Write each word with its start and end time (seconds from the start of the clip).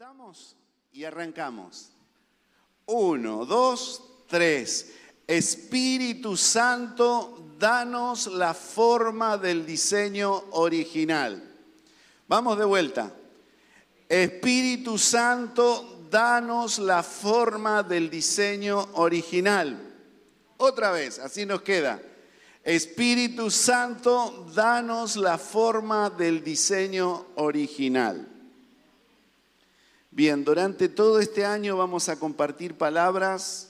Estamos 0.00 0.56
y 0.94 1.04
arrancamos. 1.04 1.90
Uno, 2.86 3.44
dos, 3.44 4.02
tres. 4.26 4.94
Espíritu 5.26 6.38
Santo, 6.38 7.52
danos 7.58 8.26
la 8.28 8.54
forma 8.54 9.36
del 9.36 9.66
diseño 9.66 10.44
original. 10.52 11.44
Vamos 12.26 12.56
de 12.56 12.64
vuelta. 12.64 13.12
Espíritu 14.08 14.96
Santo, 14.96 16.06
danos 16.10 16.78
la 16.78 17.02
forma 17.02 17.82
del 17.82 18.08
diseño 18.08 18.78
original. 18.94 19.78
Otra 20.56 20.92
vez, 20.92 21.18
así 21.18 21.44
nos 21.44 21.60
queda. 21.60 22.00
Espíritu 22.64 23.50
Santo, 23.50 24.46
danos 24.54 25.16
la 25.16 25.36
forma 25.36 26.08
del 26.08 26.42
diseño 26.42 27.26
original. 27.34 28.29
Bien, 30.12 30.44
durante 30.44 30.88
todo 30.88 31.20
este 31.20 31.44
año 31.44 31.76
vamos 31.76 32.08
a 32.08 32.18
compartir 32.18 32.74
palabras 32.74 33.68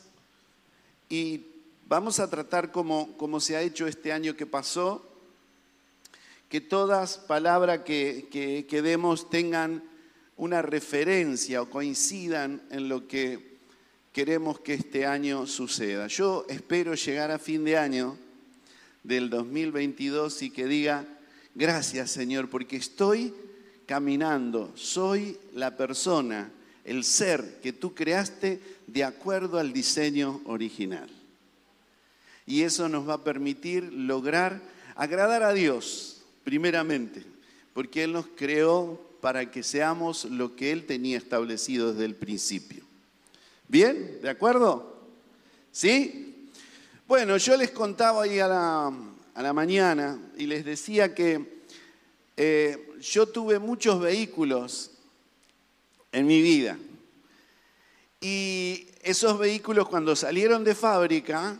y 1.11 1.45
vamos 1.87 2.19
a 2.19 2.31
tratar 2.31 2.73
como, 2.73 3.15
como 3.19 3.41
se 3.41 3.57
ha 3.57 3.61
hecho 3.61 3.87
este 3.87 4.11
año 4.11 4.35
que 4.35 4.47
pasó, 4.47 5.05
que 6.49 6.63
todas 6.63 7.19
palabras 7.19 7.81
que, 7.81 8.67
que 8.67 8.83
demos 8.83 9.29
tengan 9.29 9.85
una 10.39 10.63
referencia 10.63 11.61
o 11.61 11.69
coincidan 11.69 12.63
en 12.71 12.89
lo 12.89 13.07
que 13.07 13.59
queremos 14.15 14.61
que 14.61 14.73
este 14.73 15.05
año 15.05 15.47
suceda. 15.47 16.07
Yo 16.07 16.47
espero 16.49 16.95
llegar 16.95 17.31
a 17.31 17.39
fin 17.39 17.65
de 17.65 17.77
año 17.77 18.17
del 19.03 19.29
2022 19.29 20.41
y 20.41 20.51
que 20.51 20.65
diga, 20.65 21.05
gracias 21.55 22.11
Señor, 22.11 22.49
porque 22.49 22.77
estoy 22.77 23.35
caminando, 23.91 24.71
soy 24.77 25.37
la 25.53 25.77
persona, 25.77 26.49
el 26.85 27.03
ser 27.03 27.59
que 27.61 27.73
tú 27.73 27.93
creaste 27.93 28.61
de 28.87 29.03
acuerdo 29.03 29.59
al 29.59 29.73
diseño 29.73 30.43
original. 30.45 31.11
Y 32.47 32.63
eso 32.63 32.89
nos 32.89 33.09
va 33.09 33.15
a 33.15 33.25
permitir 33.25 33.93
lograr 33.93 34.63
agradar 34.95 35.43
a 35.43 35.53
Dios, 35.53 36.23
primeramente, 36.45 37.25
porque 37.75 38.05
Él 38.05 38.13
nos 38.13 38.27
creó 38.37 39.01
para 39.21 39.51
que 39.51 39.65
seamos 39.65 40.25
lo 40.25 40.55
que 40.55 40.71
Él 40.71 40.87
tenía 40.87 41.19
establecido 41.19 41.93
desde 41.93 42.05
el 42.05 42.15
principio. 42.15 42.85
¿Bien? 43.67 44.21
¿De 44.23 44.31
acuerdo? 44.31 45.01
¿Sí? 45.73 46.49
Bueno, 47.09 47.39
yo 47.39 47.57
les 47.57 47.73
contaba 47.73 48.23
ahí 48.23 48.39
a 48.39 48.47
la, 48.47 48.93
a 49.35 49.43
la 49.43 49.53
mañana 49.53 50.17
y 50.39 50.47
les 50.47 50.65
decía 50.65 51.13
que 51.13 51.60
eh, 52.43 52.97
yo 53.03 53.27
tuve 53.27 53.59
muchos 53.59 54.01
vehículos 54.01 54.93
en 56.11 56.27
mi 56.27 56.41
vida. 56.41 56.79
Y 58.19 58.89
esos 59.03 59.39
vehículos 59.39 59.87
cuando 59.87 60.17
salieron 60.17 60.65
de 60.65 60.75
fábrica, 60.75 61.59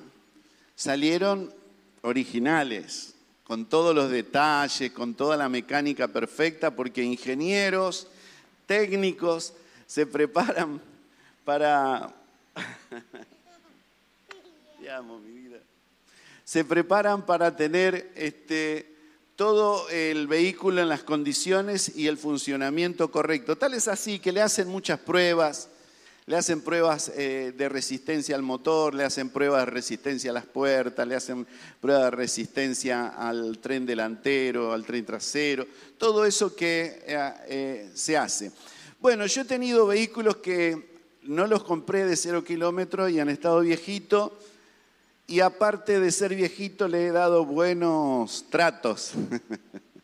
salieron 0.75 1.53
originales, 2.01 3.13
con 3.45 3.67
todos 3.67 3.95
los 3.95 4.11
detalles, 4.11 4.91
con 4.93 5.13
toda 5.13 5.37
la 5.37 5.51
mecánica 5.51 6.09
perfecta, 6.09 6.71
porque 6.71 7.03
ingenieros, 7.03 8.07
técnicos 8.65 9.53
se 9.87 10.07
preparan 10.07 10.81
para... 11.45 12.11
mi 14.81 15.31
vida. 15.31 15.59
Se 16.43 16.65
preparan 16.65 17.27
para 17.27 17.55
tener 17.55 18.11
este, 18.15 18.91
todo 19.41 19.89
el 19.89 20.27
vehículo 20.27 20.83
en 20.83 20.91
las 20.91 21.03
condiciones 21.03 21.97
y 21.97 22.09
el 22.09 22.19
funcionamiento 22.19 23.11
correcto. 23.11 23.57
Tal 23.57 23.73
es 23.73 23.89
así 23.89 24.19
que 24.19 24.33
le 24.33 24.43
hacen 24.43 24.69
muchas 24.69 24.99
pruebas, 24.99 25.71
le 26.27 26.37
hacen 26.37 26.61
pruebas 26.61 27.11
eh, 27.17 27.55
de 27.57 27.69
resistencia 27.71 28.37
al 28.37 28.43
motor, 28.43 28.95
le 28.95 29.03
hacen 29.03 29.31
pruebas 29.31 29.65
de 29.65 29.71
resistencia 29.71 30.31
a 30.31 30.35
las 30.35 30.45
puertas, 30.45 31.09
le 31.09 31.15
hacen 31.15 31.47
pruebas 31.81 32.05
de 32.05 32.11
resistencia 32.11 33.09
al 33.17 33.57
tren 33.61 33.87
delantero, 33.87 34.75
al 34.75 34.85
tren 34.85 35.07
trasero, 35.07 35.67
todo 35.97 36.27
eso 36.27 36.55
que 36.55 37.03
eh, 37.07 37.33
eh, 37.49 37.91
se 37.95 38.19
hace. 38.19 38.53
Bueno, 39.01 39.25
yo 39.25 39.41
he 39.41 39.47
tenido 39.47 39.87
vehículos 39.87 40.37
que 40.37 40.99
no 41.23 41.47
los 41.47 41.65
compré 41.65 42.05
de 42.05 42.17
cero 42.17 42.45
kilómetros 42.45 43.11
y 43.11 43.21
han 43.21 43.31
estado 43.31 43.61
viejitos 43.61 44.33
y 45.31 45.39
aparte 45.39 46.01
de 46.01 46.11
ser 46.11 46.35
viejito 46.35 46.89
le 46.89 47.07
he 47.07 47.13
dado 47.13 47.45
buenos 47.45 48.47
tratos. 48.51 49.13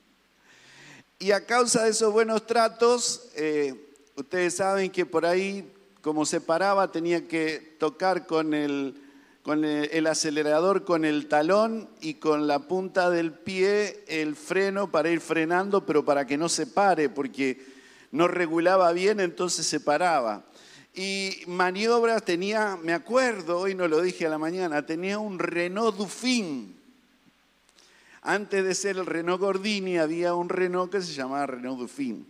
y 1.18 1.32
a 1.32 1.44
causa 1.44 1.82
de 1.82 1.90
esos 1.90 2.12
buenos 2.12 2.46
tratos, 2.46 3.30
eh, 3.34 3.74
ustedes 4.14 4.54
saben 4.54 4.88
que 4.88 5.04
por 5.04 5.26
ahí, 5.26 5.68
como 6.00 6.24
se 6.24 6.40
paraba, 6.40 6.92
tenía 6.92 7.26
que 7.26 7.74
tocar 7.80 8.28
con 8.28 8.54
el, 8.54 9.02
con 9.42 9.64
el, 9.64 10.06
acelerador, 10.06 10.84
con 10.84 11.04
el 11.04 11.26
talón 11.26 11.90
y 12.00 12.14
con 12.14 12.46
la 12.46 12.60
punta 12.60 13.10
del 13.10 13.32
pie 13.32 14.04
el 14.06 14.36
freno 14.36 14.92
para 14.92 15.10
ir 15.10 15.20
frenando, 15.20 15.84
pero 15.84 16.04
para 16.04 16.24
que 16.28 16.38
no 16.38 16.48
se 16.48 16.68
pare, 16.68 17.08
porque 17.08 17.66
no 18.12 18.28
regulaba 18.28 18.92
bien, 18.92 19.18
entonces 19.18 19.66
se 19.66 19.80
paraba. 19.80 20.44
Y 20.98 21.42
maniobras 21.46 22.24
tenía, 22.24 22.78
me 22.82 22.94
acuerdo, 22.94 23.58
hoy 23.58 23.74
no 23.74 23.86
lo 23.86 24.00
dije 24.00 24.26
a 24.26 24.30
la 24.30 24.38
mañana, 24.38 24.86
tenía 24.86 25.18
un 25.18 25.38
Renault 25.38 25.94
Dufin. 25.94 26.74
Antes 28.22 28.64
de 28.64 28.74
ser 28.74 28.96
el 28.96 29.04
Renault 29.04 29.38
Gordini 29.38 29.98
había 29.98 30.32
un 30.32 30.48
Renault 30.48 30.90
que 30.90 31.02
se 31.02 31.12
llamaba 31.12 31.44
Renault 31.44 31.80
Dufin. 31.80 32.26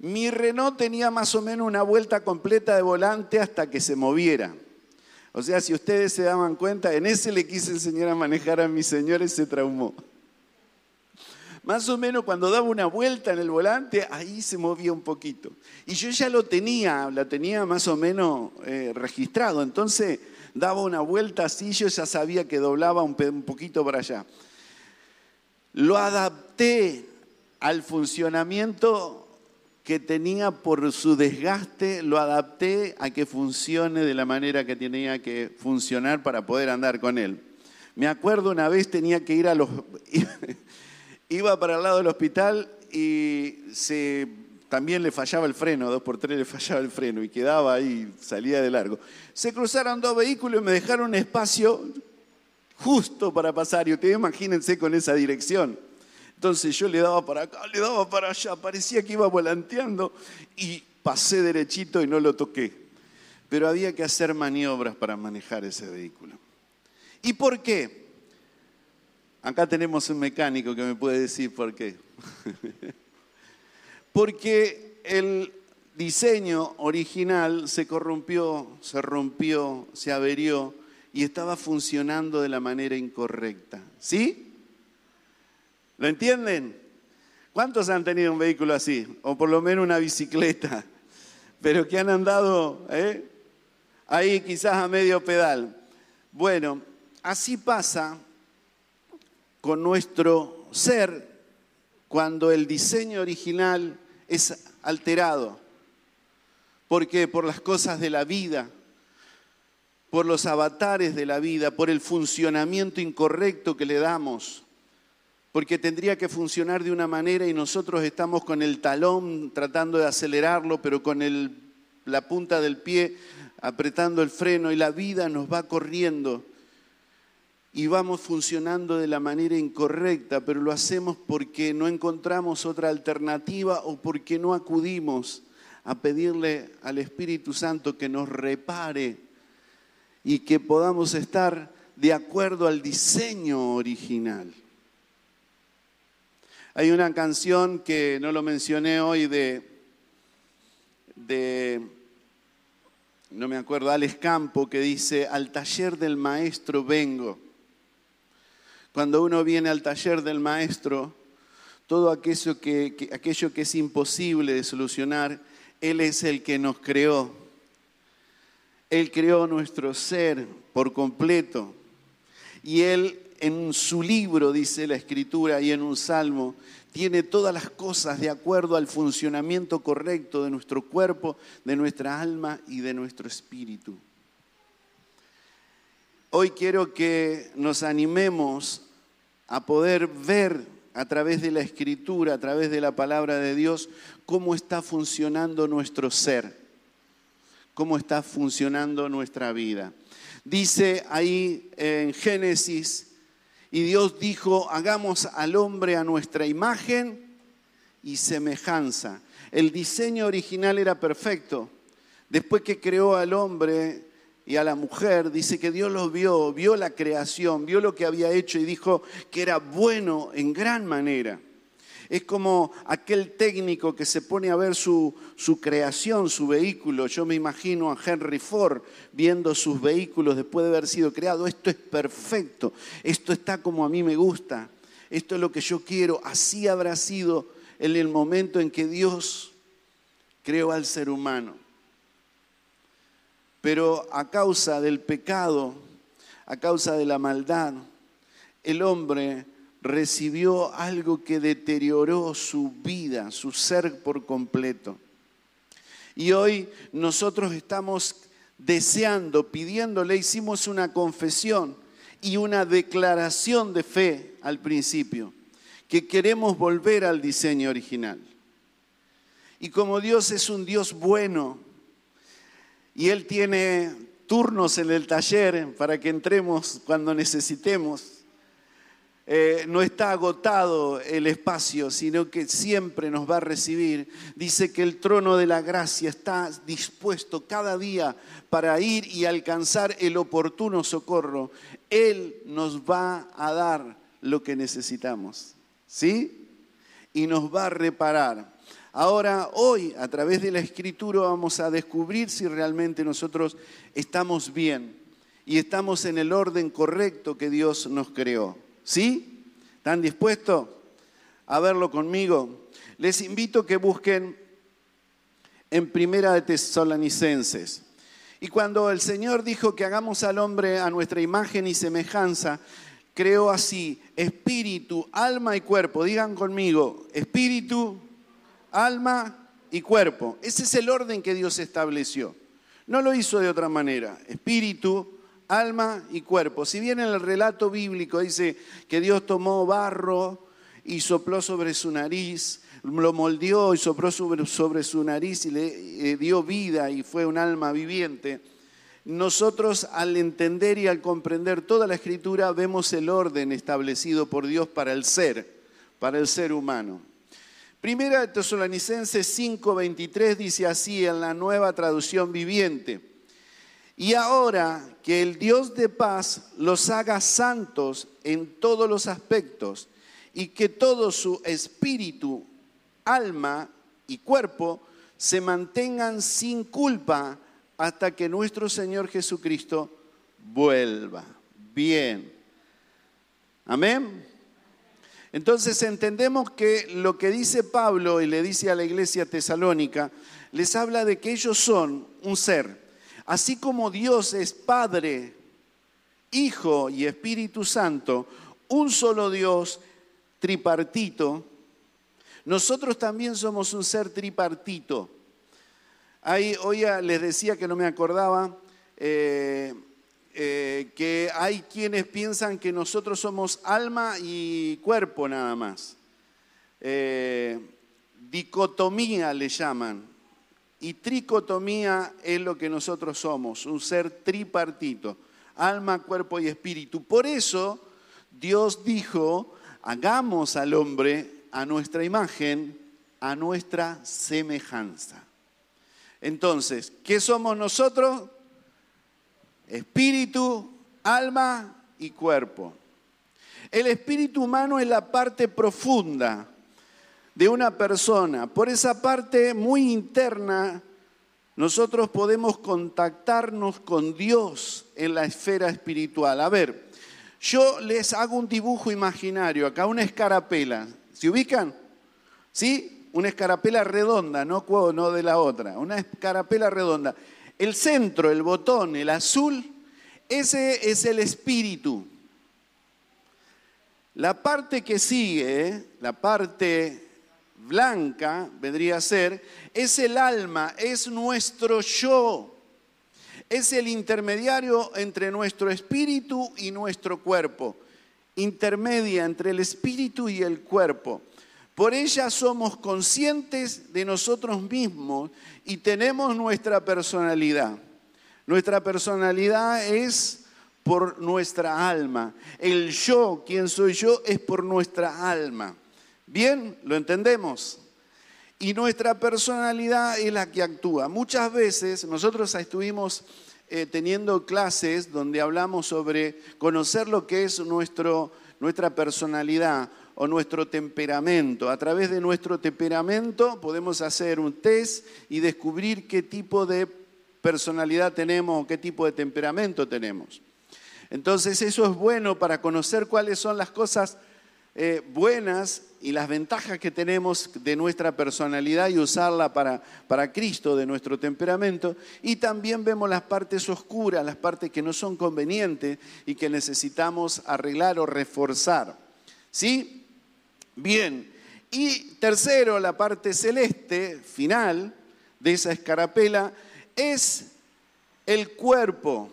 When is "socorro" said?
290.84-291.52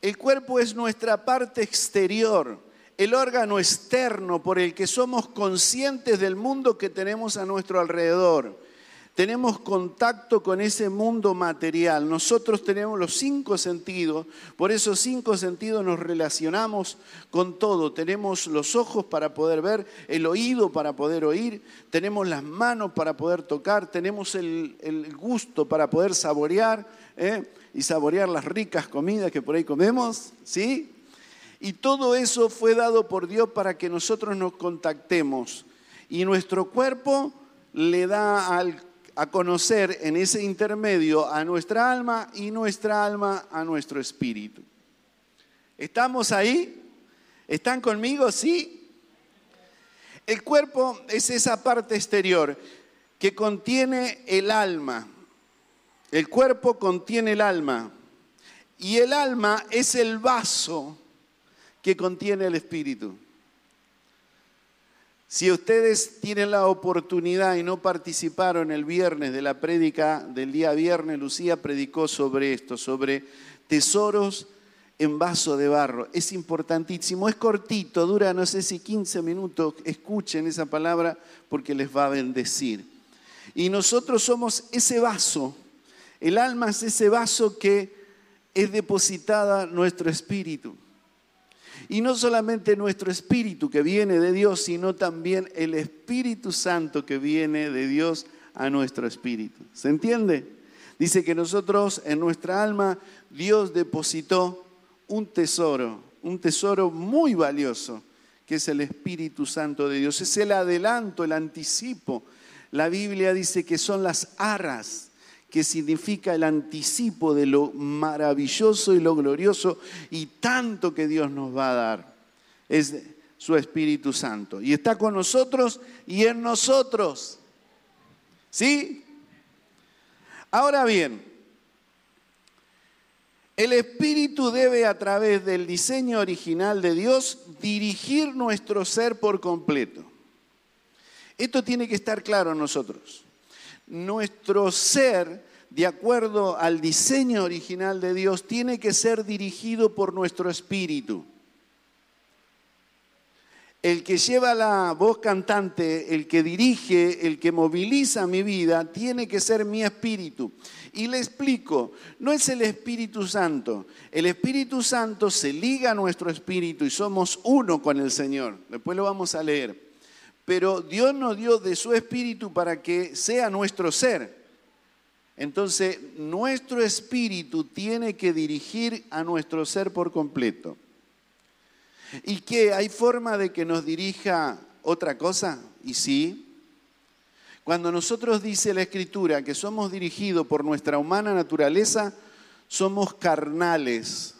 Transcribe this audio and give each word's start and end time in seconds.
El 0.00 0.16
cuerpo 0.16 0.58
es 0.58 0.74
nuestra 0.74 1.24
parte 1.24 1.62
exterior 1.62 2.68
el 2.98 3.14
órgano 3.14 3.60
externo 3.60 4.42
por 4.42 4.58
el 4.58 4.74
que 4.74 4.88
somos 4.88 5.28
conscientes 5.28 6.18
del 6.18 6.34
mundo 6.34 6.76
que 6.76 6.90
tenemos 6.90 7.36
a 7.36 7.46
nuestro 7.46 7.80
alrededor. 7.80 8.58
Tenemos 9.18 9.58
contacto 9.58 10.44
con 10.44 10.60
ese 10.60 10.88
mundo 10.88 11.34
material. 11.34 12.08
Nosotros 12.08 12.62
tenemos 12.62 12.96
los 12.96 13.16
cinco 13.16 13.58
sentidos, 13.58 14.26
por 14.54 14.70
esos 14.70 15.00
cinco 15.00 15.36
sentidos 15.36 15.84
nos 15.84 15.98
relacionamos 15.98 16.98
con 17.28 17.58
todo. 17.58 17.92
Tenemos 17.92 18.46
los 18.46 18.76
ojos 18.76 19.06
para 19.06 19.34
poder 19.34 19.60
ver, 19.60 19.88
el 20.06 20.24
oído 20.24 20.70
para 20.70 20.94
poder 20.94 21.24
oír, 21.24 21.64
tenemos 21.90 22.28
las 22.28 22.44
manos 22.44 22.92
para 22.92 23.16
poder 23.16 23.42
tocar, 23.42 23.90
tenemos 23.90 24.36
el, 24.36 24.76
gusto 25.18 25.66
para 25.66 25.90
poder 25.90 26.14
saborear 26.14 26.86
¿eh? 27.16 27.42
y 27.74 27.82
saborear 27.82 28.28
las 28.28 28.44
ricas 28.44 28.86
comidas 28.86 29.32
que 29.32 29.42
por 29.42 29.56
ahí 29.56 29.64
comemos, 29.64 30.30
¿sí? 30.44 30.92
Y 31.58 31.72
todo 31.72 32.14
eso 32.14 32.48
fue 32.48 32.76
dado 32.76 33.08
por 33.08 33.26
Dios 33.26 33.50
para 33.50 33.76
que 33.76 33.88
nosotros 33.88 34.36
nos 34.36 34.52
contactemos. 34.52 35.66
Y 36.08 36.24
nuestro 36.24 36.70
cuerpo 36.70 37.32
le 37.72 38.06
da 38.06 38.56
a 39.18 39.26
conocer 39.26 39.98
en 40.02 40.16
ese 40.16 40.44
intermedio 40.44 41.28
a 41.28 41.44
nuestra 41.44 41.90
alma 41.90 42.30
y 42.34 42.52
nuestra 42.52 43.04
alma 43.04 43.48
a 43.50 43.64
nuestro 43.64 44.00
espíritu. 44.00 44.62
¿Estamos 45.76 46.30
ahí? 46.30 46.80
¿Están 47.48 47.80
conmigo? 47.80 48.30
Sí. 48.30 48.88
El 50.24 50.44
cuerpo 50.44 51.00
es 51.08 51.30
esa 51.30 51.60
parte 51.60 51.96
exterior 51.96 52.56
que 53.18 53.34
contiene 53.34 54.22
el 54.24 54.52
alma. 54.52 55.08
El 56.12 56.28
cuerpo 56.28 56.78
contiene 56.78 57.32
el 57.32 57.40
alma. 57.40 57.90
Y 58.78 58.98
el 58.98 59.12
alma 59.12 59.64
es 59.72 59.96
el 59.96 60.18
vaso 60.18 60.96
que 61.82 61.96
contiene 61.96 62.46
el 62.46 62.54
Espíritu. 62.54 63.18
Si 65.30 65.52
ustedes 65.52 66.20
tienen 66.22 66.50
la 66.50 66.68
oportunidad 66.68 67.56
y 67.56 67.62
no 67.62 67.82
participaron 67.82 68.72
el 68.72 68.86
viernes 68.86 69.30
de 69.30 69.42
la 69.42 69.60
prédica 69.60 70.20
del 70.20 70.52
día 70.52 70.72
viernes, 70.72 71.18
Lucía 71.18 71.60
predicó 71.60 72.08
sobre 72.08 72.54
esto, 72.54 72.78
sobre 72.78 73.24
tesoros 73.66 74.46
en 74.98 75.18
vaso 75.18 75.58
de 75.58 75.68
barro. 75.68 76.08
Es 76.14 76.32
importantísimo, 76.32 77.28
es 77.28 77.34
cortito, 77.34 78.06
dura 78.06 78.32
no 78.32 78.46
sé 78.46 78.62
si 78.62 78.78
15 78.78 79.20
minutos. 79.20 79.74
Escuchen 79.84 80.46
esa 80.46 80.64
palabra 80.64 81.18
porque 81.50 81.74
les 81.74 81.94
va 81.94 82.06
a 82.06 82.08
bendecir. 82.08 82.86
Y 83.54 83.68
nosotros 83.68 84.22
somos 84.22 84.64
ese 84.72 84.98
vaso. 84.98 85.54
El 86.20 86.38
alma 86.38 86.70
es 86.70 86.82
ese 86.82 87.10
vaso 87.10 87.58
que 87.58 87.94
es 88.54 88.72
depositada 88.72 89.66
nuestro 89.66 90.08
espíritu. 90.08 90.74
Y 91.88 92.00
no 92.02 92.14
solamente 92.14 92.76
nuestro 92.76 93.10
espíritu 93.10 93.70
que 93.70 93.82
viene 93.82 94.20
de 94.20 94.32
Dios, 94.32 94.62
sino 94.62 94.94
también 94.94 95.48
el 95.54 95.74
Espíritu 95.74 96.52
Santo 96.52 97.06
que 97.06 97.18
viene 97.18 97.70
de 97.70 97.86
Dios 97.86 98.26
a 98.54 98.68
nuestro 98.68 99.06
espíritu. 99.06 99.64
¿Se 99.72 99.88
entiende? 99.88 100.58
Dice 100.98 101.24
que 101.24 101.34
nosotros 101.34 102.02
en 102.04 102.20
nuestra 102.20 102.62
alma 102.62 102.98
Dios 103.30 103.72
depositó 103.72 104.66
un 105.06 105.26
tesoro, 105.26 106.02
un 106.22 106.38
tesoro 106.38 106.90
muy 106.90 107.34
valioso, 107.34 108.02
que 108.44 108.56
es 108.56 108.68
el 108.68 108.80
Espíritu 108.80 109.46
Santo 109.46 109.88
de 109.88 109.98
Dios. 110.00 110.20
Es 110.20 110.36
el 110.36 110.52
adelanto, 110.52 111.24
el 111.24 111.32
anticipo. 111.32 112.24
La 112.70 112.88
Biblia 112.88 113.32
dice 113.32 113.64
que 113.64 113.78
son 113.78 114.02
las 114.02 114.34
arras 114.36 115.07
que 115.50 115.64
significa 115.64 116.34
el 116.34 116.42
anticipo 116.42 117.34
de 117.34 117.46
lo 117.46 117.72
maravilloso 117.72 118.94
y 118.94 119.00
lo 119.00 119.14
glorioso 119.14 119.78
y 120.10 120.26
tanto 120.26 120.94
que 120.94 121.08
Dios 121.08 121.30
nos 121.30 121.56
va 121.56 121.70
a 121.70 121.74
dar. 121.74 122.14
Es 122.68 122.94
su 123.38 123.56
Espíritu 123.56 124.12
Santo. 124.12 124.60
Y 124.60 124.74
está 124.74 124.98
con 124.98 125.14
nosotros 125.14 125.80
y 126.06 126.24
en 126.26 126.42
nosotros. 126.42 127.38
¿Sí? 128.50 129.04
Ahora 130.50 130.84
bien, 130.84 131.24
el 133.56 133.72
Espíritu 133.72 134.50
debe 134.50 134.84
a 134.84 134.98
través 134.98 135.44
del 135.46 135.66
diseño 135.66 136.20
original 136.20 136.82
de 136.82 136.94
Dios 136.94 137.38
dirigir 137.60 138.34
nuestro 138.34 138.84
ser 138.84 139.18
por 139.18 139.40
completo. 139.40 140.04
Esto 141.38 141.64
tiene 141.64 141.88
que 141.88 141.94
estar 141.94 142.22
claro 142.22 142.52
en 142.52 142.58
nosotros 142.58 143.24
nuestro 143.88 144.70
ser, 144.70 145.44
de 145.70 145.86
acuerdo 145.86 146.56
al 146.56 146.80
diseño 146.80 147.44
original 147.44 148.00
de 148.00 148.14
Dios, 148.14 148.46
tiene 148.46 148.78
que 148.78 148.92
ser 148.92 149.24
dirigido 149.24 149.94
por 149.94 150.14
nuestro 150.14 150.50
espíritu. 150.50 151.24
el 153.80 154.02
que 154.02 154.18
lleva 154.18 154.54
la 154.54 154.92
voz 154.92 155.18
cantante, 155.18 156.12
el 156.12 156.26
que 156.26 156.42
dirige, 156.42 157.26
el 157.26 157.38
que 157.38 157.52
moviliza 157.52 158.26
mi 158.26 158.42
vida, 158.42 158.92
tiene 158.92 159.28
que 159.28 159.38
ser 159.38 159.64
mi 159.64 159.84
espíritu. 159.84 160.50
Y 160.94 161.06
le 161.06 161.18
explico, 161.18 161.92
no 162.18 162.32
es 162.32 162.48
el 162.48 162.62
Espíritu 162.62 163.24
Santo. 163.24 163.86
El 164.10 164.26
Espíritu 164.26 164.82
Santo 164.82 165.30
se 165.30 165.52
liga 165.52 165.92
a 165.92 165.94
nuestro 165.94 166.28
espíritu 166.28 166.84
y 166.84 166.90
somos 166.90 167.38
uno 167.44 167.80
con 167.80 168.00
el 168.00 168.10
Señor. 168.10 168.58
Después 168.68 168.96
lo 168.96 169.04
vamos 169.04 169.36
a 169.36 169.44
leer. 169.44 169.87
Pero 170.48 170.80
Dios 170.80 171.14
nos 171.14 171.36
dio 171.36 171.58
de 171.58 171.76
su 171.76 171.92
espíritu 171.92 172.54
para 172.54 172.80
que 172.80 173.14
sea 173.14 173.50
nuestro 173.50 173.92
ser. 173.92 174.34
Entonces, 175.36 175.98
nuestro 176.16 176.82
espíritu 176.82 177.64
tiene 177.64 178.16
que 178.16 178.32
dirigir 178.32 179.04
a 179.10 179.22
nuestro 179.22 179.66
ser 179.66 179.92
por 179.92 180.10
completo. 180.10 180.78
¿Y 182.24 182.40
qué? 182.40 182.72
¿Hay 182.72 182.88
forma 182.88 183.36
de 183.36 183.52
que 183.52 183.66
nos 183.66 183.84
dirija 183.84 184.58
otra 184.80 185.18
cosa? 185.18 185.62
Y 185.84 185.92
sí. 185.92 186.46
Cuando 187.62 187.92
nosotros 187.92 188.42
dice 188.42 188.72
la 188.72 188.80
Escritura 188.80 189.42
que 189.42 189.54
somos 189.54 189.92
dirigidos 189.92 190.46
por 190.46 190.64
nuestra 190.64 190.96
humana 190.96 191.34
naturaleza, 191.34 192.14
somos 192.68 193.12
carnales. 193.12 194.34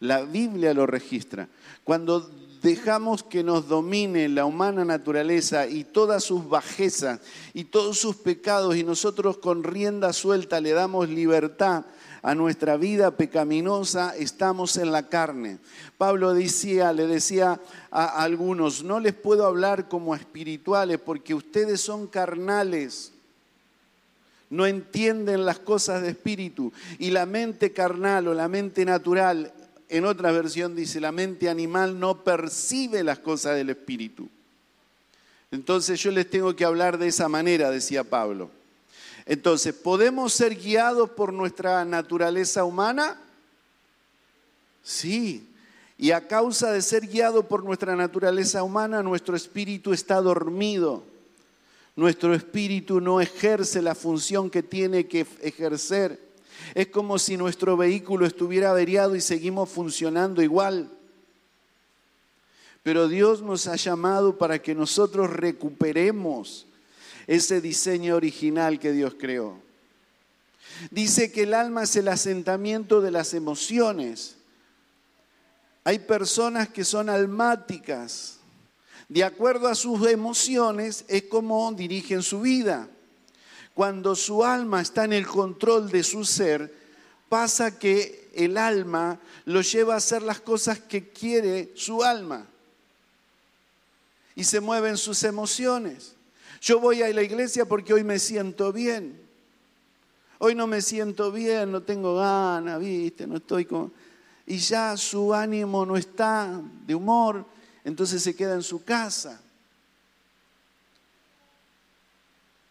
La 0.00 0.22
Biblia 0.22 0.72
lo 0.72 0.86
registra. 0.86 1.48
Cuando 1.84 2.30
dejamos 2.62 3.22
que 3.22 3.42
nos 3.42 3.68
domine 3.68 4.28
la 4.28 4.44
humana 4.44 4.84
naturaleza 4.84 5.66
y 5.66 5.84
todas 5.84 6.24
sus 6.24 6.48
bajezas 6.48 7.20
y 7.54 7.64
todos 7.64 7.98
sus 7.98 8.16
pecados 8.16 8.76
y 8.76 8.84
nosotros 8.84 9.38
con 9.38 9.64
rienda 9.64 10.12
suelta 10.12 10.60
le 10.60 10.72
damos 10.72 11.08
libertad 11.08 11.84
a 12.22 12.34
nuestra 12.34 12.76
vida 12.76 13.12
pecaminosa, 13.12 14.14
estamos 14.16 14.76
en 14.76 14.92
la 14.92 15.08
carne. 15.08 15.58
Pablo 15.96 16.34
decía, 16.34 16.92
le 16.92 17.06
decía 17.06 17.60
a 17.90 18.22
algunos, 18.22 18.82
no 18.82 19.00
les 19.00 19.14
puedo 19.14 19.46
hablar 19.46 19.88
como 19.88 20.14
espirituales 20.14 20.98
porque 20.98 21.34
ustedes 21.34 21.80
son 21.80 22.06
carnales. 22.06 23.12
No 24.50 24.66
entienden 24.66 25.44
las 25.44 25.58
cosas 25.58 26.02
de 26.02 26.10
espíritu. 26.10 26.72
Y 26.98 27.10
la 27.10 27.26
mente 27.26 27.72
carnal 27.72 28.28
o 28.28 28.34
la 28.34 28.48
mente 28.48 28.84
natural, 28.84 29.52
en 29.88 30.04
otra 30.04 30.32
versión 30.32 30.76
dice, 30.76 31.00
la 31.00 31.12
mente 31.12 31.48
animal 31.48 31.98
no 31.98 32.22
percibe 32.22 33.02
las 33.02 33.18
cosas 33.18 33.56
del 33.56 33.70
espíritu. 33.70 34.28
Entonces 35.50 36.00
yo 36.00 36.10
les 36.10 36.28
tengo 36.28 36.54
que 36.54 36.64
hablar 36.64 36.98
de 36.98 37.08
esa 37.08 37.28
manera, 37.28 37.70
decía 37.70 38.04
Pablo. 38.04 38.50
Entonces, 39.24 39.74
¿podemos 39.74 40.32
ser 40.32 40.54
guiados 40.54 41.10
por 41.10 41.32
nuestra 41.32 41.84
naturaleza 41.84 42.64
humana? 42.64 43.20
Sí. 44.82 45.46
Y 45.98 46.12
a 46.12 46.26
causa 46.26 46.72
de 46.72 46.80
ser 46.80 47.06
guiado 47.06 47.46
por 47.46 47.64
nuestra 47.64 47.96
naturaleza 47.96 48.62
humana, 48.62 49.02
nuestro 49.02 49.36
espíritu 49.36 49.92
está 49.92 50.20
dormido. 50.20 51.02
Nuestro 51.96 52.32
espíritu 52.34 53.00
no 53.00 53.20
ejerce 53.20 53.82
la 53.82 53.94
función 53.94 54.48
que 54.48 54.62
tiene 54.62 55.08
que 55.08 55.26
ejercer. 55.42 56.27
Es 56.74 56.88
como 56.88 57.18
si 57.18 57.36
nuestro 57.36 57.76
vehículo 57.76 58.26
estuviera 58.26 58.70
averiado 58.70 59.16
y 59.16 59.20
seguimos 59.20 59.68
funcionando 59.68 60.42
igual. 60.42 60.90
Pero 62.82 63.08
Dios 63.08 63.42
nos 63.42 63.66
ha 63.66 63.76
llamado 63.76 64.38
para 64.38 64.60
que 64.60 64.74
nosotros 64.74 65.30
recuperemos 65.30 66.66
ese 67.26 67.60
diseño 67.60 68.16
original 68.16 68.78
que 68.78 68.92
Dios 68.92 69.14
creó. 69.18 69.60
Dice 70.90 71.32
que 71.32 71.42
el 71.42 71.54
alma 71.54 71.82
es 71.82 71.96
el 71.96 72.08
asentamiento 72.08 73.00
de 73.00 73.10
las 73.10 73.34
emociones. 73.34 74.36
Hay 75.84 75.98
personas 75.98 76.68
que 76.68 76.84
son 76.84 77.08
almáticas. 77.08 78.38
De 79.08 79.24
acuerdo 79.24 79.68
a 79.68 79.74
sus 79.74 80.06
emociones 80.06 81.04
es 81.08 81.24
como 81.24 81.72
dirigen 81.72 82.22
su 82.22 82.40
vida. 82.40 82.88
Cuando 83.78 84.16
su 84.16 84.44
alma 84.44 84.80
está 84.80 85.04
en 85.04 85.12
el 85.12 85.24
control 85.24 85.88
de 85.88 86.02
su 86.02 86.24
ser, 86.24 86.74
pasa 87.28 87.78
que 87.78 88.28
el 88.34 88.58
alma 88.58 89.20
lo 89.44 89.60
lleva 89.60 89.94
a 89.94 89.98
hacer 89.98 90.20
las 90.22 90.40
cosas 90.40 90.80
que 90.80 91.10
quiere 91.10 91.70
su 91.76 92.02
alma. 92.02 92.44
Y 94.34 94.42
se 94.42 94.58
mueven 94.58 94.96
sus 94.96 95.22
emociones. 95.22 96.16
Yo 96.60 96.80
voy 96.80 97.02
a 97.02 97.12
la 97.12 97.22
iglesia 97.22 97.66
porque 97.66 97.94
hoy 97.94 98.02
me 98.02 98.18
siento 98.18 98.72
bien. 98.72 99.16
Hoy 100.38 100.56
no 100.56 100.66
me 100.66 100.82
siento 100.82 101.30
bien, 101.30 101.70
no 101.70 101.80
tengo 101.80 102.16
ganas, 102.16 102.80
¿viste? 102.80 103.28
No 103.28 103.36
estoy 103.36 103.64
con... 103.64 103.92
Y 104.44 104.58
ya 104.58 104.96
su 104.96 105.32
ánimo 105.32 105.86
no 105.86 105.96
está 105.96 106.60
de 106.84 106.96
humor, 106.96 107.46
entonces 107.84 108.24
se 108.24 108.34
queda 108.34 108.54
en 108.54 108.64
su 108.64 108.82
casa. 108.82 109.40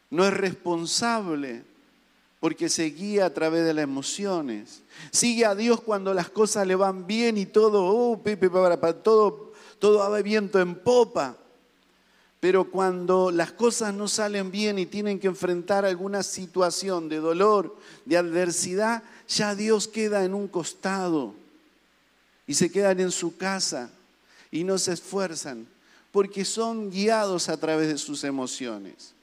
No 0.10 0.26
es 0.26 0.34
responsable 0.34 1.64
porque 2.40 2.70
se 2.70 2.86
guía 2.86 3.26
a 3.26 3.34
través 3.34 3.66
de 3.66 3.74
las 3.74 3.84
emociones. 3.84 4.82
Sigue 5.12 5.46
a 5.46 5.56
Dios 5.56 5.82
cuando 5.82 6.14
las 6.14 6.30
cosas 6.30 6.68
le 6.68 6.76
van 6.76 7.08
bien 7.08 7.38
y 7.38 7.46
todo, 7.46 7.86
oh, 7.86 8.22
pepe, 8.22 8.50
para, 8.50 8.78
todo, 8.94 9.54
todo 9.80 10.10
va 10.10 10.22
viento 10.22 10.60
en 10.60 10.76
popa. 10.76 11.36
Pero 12.40 12.70
cuando 12.70 13.32
las 13.32 13.52
cosas 13.52 13.94
no 13.94 14.08
salen 14.08 14.52
bien 14.52 14.78
y 14.78 14.86
tienen 14.86 15.20
que 15.20 15.28
enfrentar 15.28 15.86
alguna 15.86 16.22
situación 16.22 17.10
de 17.10 17.18
dolor, 17.18 17.76
de 18.06 18.18
adversidad, 18.18 19.04
ya 19.28 19.56
Dios 19.56 19.88
queda 19.88 20.24
en 20.24 20.36
un 20.36 20.48
costado 20.48 21.34
y 22.46 22.54
se 22.54 22.72
quedan 22.72 23.00
en 23.00 23.12
su 23.12 23.36
casa 23.36 23.90
y 24.52 24.64
no 24.64 24.78
se 24.78 24.94
esfuerzan 24.94 25.68
porque 26.12 26.46
son 26.46 26.92
guiados 26.92 27.50
a 27.50 27.58
través 27.58 27.88
de 27.90 27.98
sus 27.98 28.24
emociones. 28.24 29.17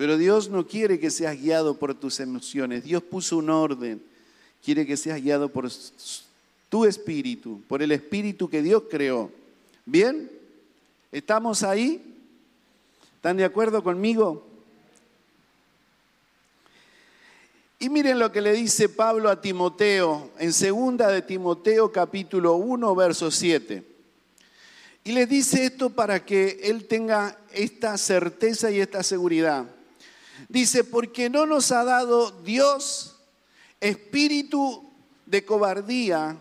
Pero 0.00 0.16
Dios 0.16 0.48
no 0.48 0.66
quiere 0.66 0.98
que 0.98 1.10
seas 1.10 1.38
guiado 1.38 1.76
por 1.76 1.92
tus 1.94 2.20
emociones. 2.20 2.84
Dios 2.84 3.02
puso 3.02 3.36
un 3.36 3.50
orden. 3.50 4.02
Quiere 4.64 4.86
que 4.86 4.96
seas 4.96 5.20
guiado 5.20 5.50
por 5.50 5.70
tu 6.70 6.86
espíritu, 6.86 7.60
por 7.68 7.82
el 7.82 7.92
espíritu 7.92 8.48
que 8.48 8.62
Dios 8.62 8.84
creó. 8.90 9.30
¿Bien? 9.84 10.30
¿Estamos 11.12 11.62
ahí? 11.62 12.02
¿Están 13.16 13.36
de 13.36 13.44
acuerdo 13.44 13.84
conmigo? 13.84 14.48
Y 17.78 17.90
miren 17.90 18.18
lo 18.18 18.32
que 18.32 18.40
le 18.40 18.54
dice 18.54 18.88
Pablo 18.88 19.28
a 19.28 19.42
Timoteo 19.42 20.30
en 20.38 20.54
segunda 20.54 21.08
de 21.08 21.20
Timoteo 21.20 21.92
capítulo 21.92 22.54
1 22.54 22.94
verso 22.94 23.30
7. 23.30 23.84
Y 25.04 25.12
le 25.12 25.26
dice 25.26 25.66
esto 25.66 25.90
para 25.90 26.24
que 26.24 26.58
él 26.62 26.86
tenga 26.86 27.38
esta 27.52 27.98
certeza 27.98 28.70
y 28.70 28.80
esta 28.80 29.02
seguridad. 29.02 29.66
Dice, 30.48 30.84
porque 30.84 31.30
no 31.30 31.46
nos 31.46 31.72
ha 31.72 31.84
dado 31.84 32.30
Dios 32.42 33.16
espíritu 33.80 34.90
de 35.26 35.44
cobardía 35.44 36.36